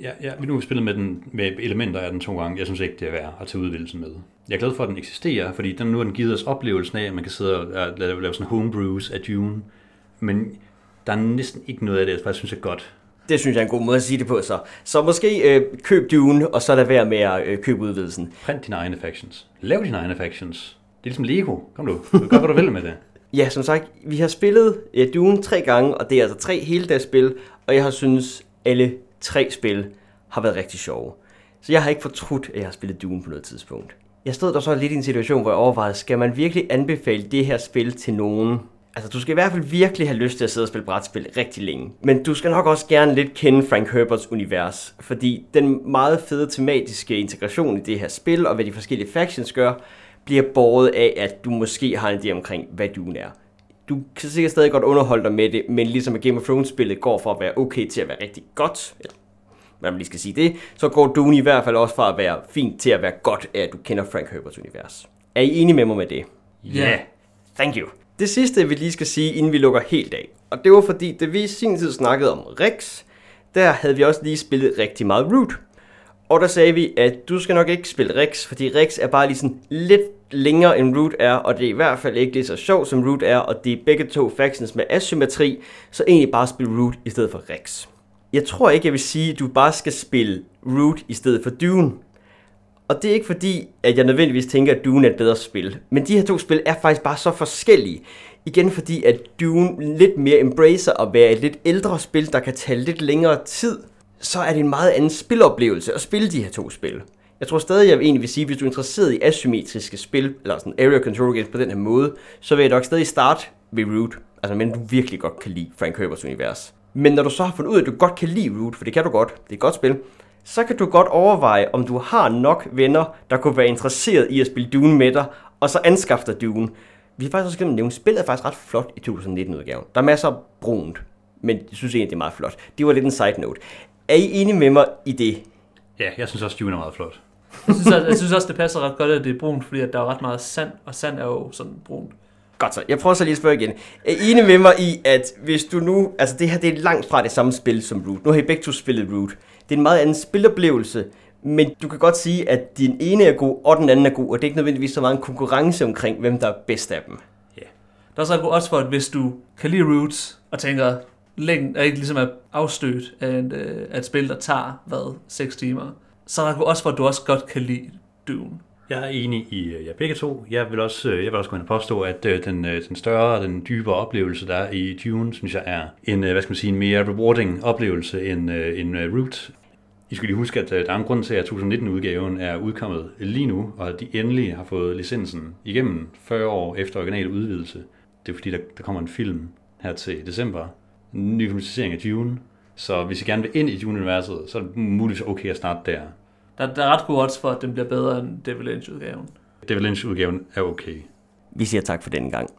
Ja, 0.00 0.10
ja, 0.22 0.32
vi 0.40 0.46
nu 0.46 0.54
har 0.54 0.60
spillet 0.60 0.84
med, 0.84 0.94
den, 0.94 1.24
med 1.32 1.52
elementer 1.58 2.00
af 2.00 2.10
den 2.10 2.20
to 2.20 2.38
gange. 2.38 2.58
Jeg 2.58 2.66
synes 2.66 2.80
ikke, 2.80 2.94
det 3.00 3.08
er 3.08 3.12
værd 3.12 3.34
at 3.40 3.46
tage 3.46 3.62
udvidelsen 3.62 4.00
med. 4.00 4.10
Jeg 4.48 4.54
er 4.54 4.58
glad 4.58 4.74
for, 4.74 4.82
at 4.82 4.88
den 4.88 4.98
eksisterer, 4.98 5.52
fordi 5.52 5.72
den 5.72 5.86
nu 5.86 5.96
har 5.96 6.04
den 6.04 6.12
givet 6.12 6.34
os 6.34 6.42
oplevelsen 6.42 6.98
af, 6.98 7.04
at 7.04 7.14
man 7.14 7.24
kan 7.24 7.30
sidde 7.30 7.60
og 7.60 7.98
lave, 7.98 8.22
lave 8.22 8.34
sådan 8.34 8.46
homebrews 8.46 9.10
af 9.10 9.20
Dune. 9.20 9.62
Men 10.20 10.58
der 11.06 11.12
er 11.12 11.16
næsten 11.16 11.62
ikke 11.66 11.84
noget 11.84 11.98
af 11.98 12.06
det, 12.06 12.12
jeg 12.12 12.20
faktisk 12.24 12.38
synes 12.38 12.52
er 12.52 12.60
godt. 12.60 12.94
Det 13.28 13.40
synes 13.40 13.54
jeg 13.54 13.60
er 13.60 13.64
en 13.64 13.70
god 13.70 13.84
måde 13.84 13.96
at 13.96 14.02
sige 14.02 14.18
det 14.18 14.26
på, 14.26 14.40
så. 14.42 14.58
Så 14.84 15.02
måske 15.02 15.56
øh, 15.56 15.62
køb 15.82 16.10
Dune, 16.10 16.48
og 16.48 16.62
så 16.62 16.74
lad 16.74 16.84
være 16.84 17.06
med 17.06 17.18
at 17.18 17.46
øh, 17.46 17.58
købe 17.58 17.80
udvidelsen. 17.80 18.32
Print 18.44 18.66
dine 18.66 18.76
egne 18.76 18.96
factions. 18.96 19.46
Lav 19.60 19.84
dine 19.84 19.96
egne 19.96 20.16
factions. 20.16 20.78
Det 21.04 21.10
er 21.10 21.10
ligesom 21.10 21.24
Lego. 21.24 21.56
Kom 21.74 21.86
du. 21.86 22.00
Du 22.12 22.28
gøre, 22.28 22.40
hvad 22.40 22.48
du 22.48 22.54
vil 22.54 22.72
med 22.72 22.82
det. 22.82 22.94
Ja, 23.32 23.48
som 23.48 23.62
sagt, 23.62 23.84
vi 24.06 24.16
har 24.16 24.28
spillet 24.28 24.80
ja, 24.94 25.06
Dune 25.14 25.42
tre 25.42 25.60
gange, 25.60 25.94
og 25.94 26.10
det 26.10 26.18
er 26.18 26.22
altså 26.22 26.38
tre 26.38 26.60
hele 26.60 26.86
dags 26.86 27.02
spil, 27.02 27.34
og 27.66 27.74
jeg 27.74 27.82
har 27.82 27.90
synes 27.90 28.42
alle 28.64 28.92
tre 29.20 29.48
spil 29.50 29.86
har 30.28 30.40
været 30.40 30.56
rigtig 30.56 30.80
sjove. 30.80 31.12
Så 31.62 31.72
jeg 31.72 31.82
har 31.82 31.90
ikke 31.90 32.02
fortrudt, 32.02 32.50
at 32.54 32.56
jeg 32.56 32.64
har 32.64 32.72
spillet 32.72 33.02
Dune 33.02 33.22
på 33.22 33.30
noget 33.30 33.44
tidspunkt. 33.44 33.96
Jeg 34.24 34.34
stod 34.34 34.52
der 34.52 34.60
så 34.60 34.74
lidt 34.74 34.92
i 34.92 34.94
en 34.94 35.02
situation, 35.02 35.42
hvor 35.42 35.50
jeg 35.50 35.58
overvejede, 35.58 35.94
skal 35.94 36.18
man 36.18 36.36
virkelig 36.36 36.66
anbefale 36.70 37.22
det 37.22 37.46
her 37.46 37.58
spil 37.58 37.92
til 37.92 38.14
nogen? 38.14 38.58
Altså, 38.96 39.10
du 39.10 39.20
skal 39.20 39.32
i 39.32 39.34
hvert 39.34 39.52
fald 39.52 39.64
virkelig 39.64 40.08
have 40.08 40.18
lyst 40.18 40.36
til 40.36 40.44
at 40.44 40.50
sidde 40.50 40.64
og 40.64 40.68
spille 40.68 40.84
brætspil 40.84 41.26
rigtig 41.36 41.64
længe. 41.64 41.92
Men 42.04 42.22
du 42.22 42.34
skal 42.34 42.50
nok 42.50 42.66
også 42.66 42.86
gerne 42.86 43.14
lidt 43.14 43.34
kende 43.34 43.66
Frank 43.66 43.92
Herberts 43.92 44.32
univers, 44.32 44.94
fordi 45.00 45.46
den 45.54 45.92
meget 45.92 46.20
fede 46.20 46.50
tematiske 46.50 47.18
integration 47.18 47.78
i 47.78 47.80
det 47.80 48.00
her 48.00 48.08
spil, 48.08 48.46
og 48.46 48.54
hvad 48.54 48.64
de 48.64 48.72
forskellige 48.72 49.12
factions 49.12 49.52
gør, 49.52 49.74
bliver 50.24 50.42
båret 50.54 50.88
af, 50.88 51.14
at 51.16 51.44
du 51.44 51.50
måske 51.50 51.96
har 51.96 52.10
en 52.10 52.18
idé 52.18 52.30
omkring, 52.30 52.66
hvad 52.70 52.88
Dune 52.88 53.18
er. 53.18 53.30
Du 53.88 53.98
kan 54.16 54.28
sikkert 54.28 54.52
stadig 54.52 54.70
godt 54.70 54.84
underholde 54.84 55.24
dig 55.24 55.32
med 55.32 55.52
det, 55.52 55.64
men 55.68 55.86
ligesom 55.86 56.14
at 56.14 56.22
Game 56.22 56.36
of 56.36 56.42
Thrones-spillet 56.42 57.00
går 57.00 57.18
fra 57.18 57.30
at 57.30 57.40
være 57.40 57.52
okay 57.56 57.88
til 57.88 58.00
at 58.00 58.08
være 58.08 58.22
rigtig 58.22 58.42
godt, 58.54 58.94
eller 59.00 59.14
hvad 59.78 59.90
man 59.90 59.98
lige 59.98 60.06
skal 60.06 60.20
sige 60.20 60.32
det, 60.32 60.56
så 60.76 60.88
går 60.88 61.06
Dune 61.06 61.36
i 61.36 61.40
hvert 61.40 61.64
fald 61.64 61.76
også 61.76 61.94
fra 61.94 62.12
at 62.12 62.18
være 62.18 62.38
fint 62.48 62.80
til 62.80 62.90
at 62.90 63.02
være 63.02 63.12
godt 63.22 63.46
af, 63.54 63.60
at 63.60 63.72
du 63.72 63.78
kender 63.84 64.04
Frank 64.04 64.30
Herberts 64.30 64.58
univers. 64.58 65.08
Er 65.34 65.40
I 65.40 65.58
enige 65.58 65.76
med 65.76 65.84
mig 65.84 65.96
med 65.96 66.06
det? 66.06 66.24
Ja. 66.64 66.80
Yeah. 66.80 66.98
Thank 67.56 67.76
you. 67.76 67.88
Det 68.18 68.28
sidste, 68.28 68.68
vi 68.68 68.74
lige 68.74 68.92
skal 68.92 69.06
sige, 69.06 69.32
inden 69.32 69.52
vi 69.52 69.58
lukker 69.58 69.80
helt 69.88 70.14
af, 70.14 70.28
og 70.50 70.64
det 70.64 70.72
var 70.72 70.80
fordi, 70.80 71.12
da 71.12 71.24
vi 71.24 71.42
i 71.42 71.46
sin 71.46 71.78
tid 71.78 71.92
snakkede 71.92 72.32
om 72.32 72.38
Rex, 72.38 73.02
der 73.54 73.70
havde 73.70 73.96
vi 73.96 74.02
også 74.02 74.20
lige 74.22 74.36
spillet 74.36 74.74
rigtig 74.78 75.06
meget 75.06 75.32
Root. 75.32 75.52
Og 76.30 76.40
der 76.40 76.46
sagde 76.46 76.72
vi, 76.72 76.92
at 76.96 77.28
du 77.28 77.38
skal 77.38 77.54
nok 77.54 77.68
ikke 77.68 77.88
spille 77.88 78.16
Rex, 78.16 78.46
fordi 78.46 78.70
Rex 78.74 78.98
er 79.00 79.06
bare 79.06 79.26
lige 79.26 79.36
sådan 79.38 79.60
lidt 79.68 80.02
længere 80.30 80.78
end 80.78 80.96
Root 80.96 81.12
er, 81.18 81.34
og 81.34 81.58
det 81.58 81.64
er 81.64 81.68
i 81.68 81.72
hvert 81.72 81.98
fald 81.98 82.16
ikke 82.16 82.32
lige 82.32 82.46
så 82.46 82.56
sjovt 82.56 82.88
som 82.88 83.04
Root 83.04 83.22
er, 83.22 83.36
og 83.36 83.64
det 83.64 83.72
er 83.72 83.76
begge 83.86 84.04
to 84.04 84.32
factions 84.36 84.74
med 84.74 84.84
asymmetri, 84.90 85.58
så 85.90 86.04
egentlig 86.08 86.30
bare 86.30 86.46
spil 86.46 86.66
Root 86.66 86.94
i 87.04 87.10
stedet 87.10 87.30
for 87.30 87.42
Rex. 87.50 87.86
Jeg 88.32 88.44
tror 88.44 88.70
ikke, 88.70 88.86
jeg 88.86 88.92
vil 88.92 89.00
sige, 89.00 89.32
at 89.32 89.38
du 89.38 89.48
bare 89.48 89.72
skal 89.72 89.92
spille 89.92 90.42
Root 90.66 91.00
i 91.08 91.14
stedet 91.14 91.42
for 91.42 91.50
Dune. 91.50 91.92
Og 92.88 93.02
det 93.02 93.10
er 93.10 93.14
ikke 93.14 93.26
fordi, 93.26 93.68
at 93.82 93.96
jeg 93.96 94.04
nødvendigvis 94.04 94.46
tænker, 94.46 94.74
at 94.74 94.84
Dune 94.84 95.06
er 95.06 95.10
et 95.10 95.16
bedre 95.16 95.36
spil. 95.36 95.78
Men 95.90 96.06
de 96.06 96.16
her 96.16 96.24
to 96.24 96.38
spil 96.38 96.62
er 96.66 96.74
faktisk 96.82 97.02
bare 97.02 97.16
så 97.16 97.32
forskellige. 97.32 98.02
Igen 98.46 98.70
fordi, 98.70 99.04
at 99.04 99.20
Dune 99.40 99.98
lidt 99.98 100.18
mere 100.18 100.40
embracer 100.40 100.92
at 100.92 101.12
være 101.12 101.32
et 101.32 101.40
lidt 101.40 101.58
ældre 101.64 101.98
spil, 101.98 102.32
der 102.32 102.40
kan 102.40 102.54
tage 102.54 102.78
lidt 102.78 103.02
længere 103.02 103.38
tid. 103.44 103.78
Så 104.20 104.40
er 104.40 104.52
det 104.52 104.60
en 104.60 104.68
meget 104.68 104.90
anden 104.90 105.10
spiloplevelse 105.10 105.94
at 105.94 106.00
spille 106.00 106.28
de 106.30 106.42
her 106.42 106.50
to 106.50 106.70
spil. 106.70 107.02
Jeg 107.40 107.48
tror 107.48 107.58
stadig, 107.58 107.88
jeg 107.90 107.98
egentlig 107.98 108.20
vil 108.20 108.28
sige, 108.28 108.42
at 108.42 108.48
hvis 108.48 108.58
du 108.58 108.64
er 108.64 108.68
interesseret 108.68 109.12
i 109.12 109.18
asymmetriske 109.22 109.96
spil, 109.96 110.34
eller 110.42 110.58
sådan 110.58 110.74
area 110.78 111.00
control 111.00 111.34
games 111.34 111.48
på 111.48 111.58
den 111.58 111.70
her 111.70 111.76
måde, 111.76 112.14
så 112.40 112.56
vil 112.56 112.62
jeg 112.62 112.70
nok 112.70 112.84
stadig 112.84 113.06
starte 113.06 113.46
ved 113.72 113.84
Root. 113.84 114.18
Altså, 114.42 114.54
men 114.54 114.72
du 114.72 114.80
virkelig 114.88 115.20
godt 115.20 115.38
kan 115.40 115.50
lide 115.50 115.70
Frank 115.76 115.98
Herberts 115.98 116.24
univers. 116.24 116.74
Men 116.94 117.12
når 117.12 117.22
du 117.22 117.30
så 117.30 117.44
har 117.44 117.52
fundet 117.56 117.70
ud 117.70 117.76
af, 117.76 117.80
at 117.80 117.86
du 117.86 117.92
godt 117.92 118.14
kan 118.14 118.28
lide 118.28 118.50
Root, 118.60 118.76
for 118.76 118.84
det 118.84 118.92
kan 118.92 119.04
du 119.04 119.10
godt, 119.10 119.28
det 119.28 119.50
er 119.50 119.54
et 119.54 119.60
godt 119.60 119.74
spil, 119.74 119.98
så 120.44 120.64
kan 120.64 120.76
du 120.76 120.86
godt 120.86 121.08
overveje, 121.08 121.68
om 121.72 121.86
du 121.86 121.98
har 121.98 122.28
nok 122.28 122.68
venner, 122.72 123.04
der 123.30 123.36
kunne 123.36 123.56
være 123.56 123.66
interesseret 123.66 124.26
i 124.30 124.40
at 124.40 124.46
spille 124.46 124.70
Dune 124.70 124.98
med 124.98 125.12
dig, 125.12 125.24
og 125.60 125.70
så 125.70 125.80
anskaffe 125.84 126.26
dig 126.26 126.40
Dune. 126.40 126.68
Vi 127.16 127.24
har 127.24 127.30
faktisk 127.30 127.46
også 127.46 127.58
glemt 127.58 127.70
at 127.70 127.76
nævne, 127.76 127.92
spillet 127.92 128.20
er 128.20 128.26
faktisk 128.26 128.44
ret 128.44 128.54
flot 128.54 128.90
i 128.96 129.10
2019-udgaven. 129.10 129.84
Der 129.94 130.00
er 130.00 130.04
masser 130.04 130.28
af 130.28 130.34
brunt, 130.60 131.02
men 131.42 131.56
jeg 131.56 131.76
synes 131.76 131.94
egentlig, 131.94 132.10
det 132.10 132.14
er 132.14 132.18
meget 132.18 132.32
flot. 132.32 132.56
Det 132.78 132.86
var 132.86 132.92
lidt 132.92 133.04
en 133.04 133.10
side 133.10 133.40
note. 133.40 133.60
Er 134.10 134.14
I 134.14 134.32
enige 134.32 134.56
med 134.56 134.70
mig 134.70 134.86
i 135.04 135.12
det? 135.12 135.42
Ja, 135.98 136.10
jeg 136.18 136.28
synes 136.28 136.42
også, 136.42 136.56
Dune 136.60 136.72
er 136.72 136.78
meget 136.78 136.94
flot. 136.94 137.20
Jeg 137.66 137.74
synes, 137.74 137.86
også, 137.86 138.06
jeg 138.06 138.16
synes 138.16 138.32
også, 138.32 138.48
det 138.48 138.56
passer 138.56 138.80
ret 138.80 138.98
godt, 138.98 139.10
at 139.10 139.24
det 139.24 139.34
er 139.34 139.38
brunt, 139.38 139.64
fordi 139.64 139.80
at 139.80 139.92
der 139.92 140.00
er 140.00 140.04
ret 140.04 140.22
meget 140.22 140.40
sand, 140.40 140.70
og 140.84 140.94
sand 140.94 141.18
er 141.18 141.24
jo 141.24 141.52
sådan 141.52 141.72
brunt. 141.84 142.10
Godt 142.58 142.74
så, 142.74 142.82
jeg 142.88 142.98
prøver 142.98 143.14
så 143.14 143.24
lige 143.24 143.32
at 143.32 143.38
spørge 143.38 143.54
igen. 143.54 143.70
Er 144.04 144.12
I 144.12 144.30
enige 144.30 144.46
med 144.46 144.58
mig 144.58 144.72
i, 144.78 145.00
at 145.04 145.32
hvis 145.44 145.64
du 145.64 145.80
nu... 145.80 146.12
Altså 146.18 146.36
det 146.38 146.50
her, 146.50 146.58
det 146.58 146.74
er 146.74 146.80
langt 146.80 147.08
fra 147.08 147.22
det 147.22 147.30
samme 147.30 147.52
spil 147.52 147.82
som 147.82 148.04
Root. 148.08 148.24
Nu 148.24 148.32
har 148.32 148.38
I 148.38 148.42
begge 148.42 148.62
to 148.62 148.72
spillet 148.72 149.08
Root. 149.12 149.30
Det 149.68 149.74
er 149.74 149.76
en 149.76 149.82
meget 149.82 149.98
anden 149.98 150.14
spiloplevelse, 150.14 151.04
men 151.42 151.74
du 151.82 151.88
kan 151.88 151.98
godt 151.98 152.16
sige, 152.16 152.48
at 152.48 152.78
din 152.78 152.96
ene 153.00 153.24
er 153.24 153.32
god, 153.32 153.60
og 153.64 153.76
den 153.76 153.88
anden 153.88 154.06
er 154.06 154.10
god, 154.10 154.30
og 154.30 154.38
det 154.38 154.44
er 154.44 154.48
ikke 154.48 154.56
nødvendigvis 154.56 154.92
så 154.92 155.00
meget 155.00 155.14
en 155.14 155.22
konkurrence 155.22 155.84
omkring, 155.84 156.20
hvem 156.20 156.38
der 156.38 156.48
er 156.48 156.54
bedst 156.66 156.92
af 156.92 157.02
dem. 157.06 157.18
Ja. 157.58 157.66
Der 158.16 158.22
er 158.22 158.26
så 158.26 158.38
også 158.38 158.68
for, 158.68 158.78
at 158.78 158.86
hvis 158.86 159.08
du 159.08 159.32
kan 159.60 159.70
lide 159.70 159.82
Roots, 159.82 160.38
og 160.50 160.58
tænker, 160.58 160.96
længden 161.40 161.76
er 161.76 161.82
ikke 161.82 161.96
ligesom 161.96 162.16
er 162.16 162.26
afstødt 162.52 163.14
af 163.20 163.38
et, 163.38 163.52
øh, 163.52 163.86
af 163.90 163.98
et 163.98 164.04
spil, 164.04 164.28
der 164.28 164.38
tager, 164.38 164.82
hvad, 164.86 165.16
6 165.28 165.56
timer, 165.56 165.90
så 166.26 166.42
er 166.42 166.54
der 166.54 166.60
også 166.60 166.82
for, 166.82 166.90
du 166.90 167.06
også 167.06 167.24
godt 167.26 167.46
kan 167.46 167.62
lide 167.62 167.90
Dune. 168.28 168.60
Jeg 168.90 169.04
er 169.04 169.08
enig 169.08 169.46
i 169.50 169.74
øh, 169.74 169.86
jer 169.86 169.92
begge 169.92 170.14
to. 170.14 170.46
Jeg 170.50 170.70
vil 170.70 170.80
også, 170.80 171.10
øh, 171.10 171.24
jeg 171.24 171.32
vil 171.32 171.38
også 171.38 171.50
gå 171.50 171.56
ind 171.56 171.62
og 171.62 171.68
påstå, 171.68 172.00
at 172.00 172.26
øh, 172.26 172.44
den, 172.44 172.64
øh, 172.64 172.88
den 172.88 172.96
større 172.96 173.38
og 173.38 173.44
den 173.44 173.66
dybere 173.68 173.94
oplevelse, 173.94 174.46
der 174.46 174.54
er 174.54 174.70
i 174.70 174.98
Dune, 175.04 175.34
synes 175.34 175.54
jeg 175.54 175.62
er 175.66 175.82
en, 176.04 176.20
hvad 176.20 176.42
skal 176.42 176.50
man 176.50 176.56
sige, 176.56 176.72
en 176.72 176.78
mere 176.78 177.04
rewarding 177.08 177.64
oplevelse 177.64 178.26
end, 178.26 178.50
end 178.50 178.96
Root. 178.96 179.50
I 180.10 180.14
skal 180.14 180.26
lige 180.26 180.36
huske, 180.36 180.60
at 180.60 180.70
der 180.70 180.84
er 180.88 180.96
en 180.96 181.04
grund 181.04 181.24
til, 181.24 181.34
at 181.34 181.44
2019-udgaven 181.44 182.40
er 182.40 182.56
udkommet 182.56 183.10
lige 183.18 183.46
nu, 183.46 183.72
og 183.78 183.88
at 183.88 184.00
de 184.00 184.08
endelig 184.12 184.56
har 184.56 184.64
fået 184.64 184.96
licensen 184.96 185.54
igennem 185.64 186.08
40 186.22 186.46
år 186.46 186.76
efter 186.76 187.00
original 187.00 187.28
udvidelse. 187.28 187.82
Det 188.26 188.32
er 188.32 188.36
fordi, 188.36 188.50
der, 188.50 188.58
der 188.76 188.82
kommer 188.82 189.00
en 189.00 189.08
film 189.08 189.48
her 189.80 189.92
til 189.92 190.26
december. 190.26 190.68
Ny 191.12 191.46
filmatisering 191.46 191.94
af 191.94 192.00
Dune. 192.00 192.38
Så 192.74 193.04
hvis 193.04 193.22
I 193.22 193.24
gerne 193.24 193.42
vil 193.42 193.50
ind 193.54 193.68
i 193.68 193.78
Dune-universet, 193.78 194.40
så 194.46 194.58
er 194.58 194.62
det 194.62 194.76
muligvis 194.76 195.22
okay 195.22 195.50
at 195.50 195.56
starte 195.56 195.92
der. 195.92 196.00
Der, 196.58 196.74
der 196.74 196.84
er 196.84 196.88
ret 196.88 197.06
gode 197.06 197.22
odds 197.22 197.38
for, 197.38 197.50
at 197.50 197.62
den 197.62 197.72
bliver 197.72 197.88
bedre 197.88 198.18
end 198.18 198.42
Devil 198.44 198.66
Lynch-udgaven. 198.66 199.28
Devil 199.68 199.82
Lynch-udgaven 199.82 200.46
er 200.54 200.62
okay. 200.62 200.96
Vi 201.56 201.64
siger 201.64 201.80
tak 201.80 202.02
for 202.02 202.10
denne 202.10 202.30
gang. 202.30 202.50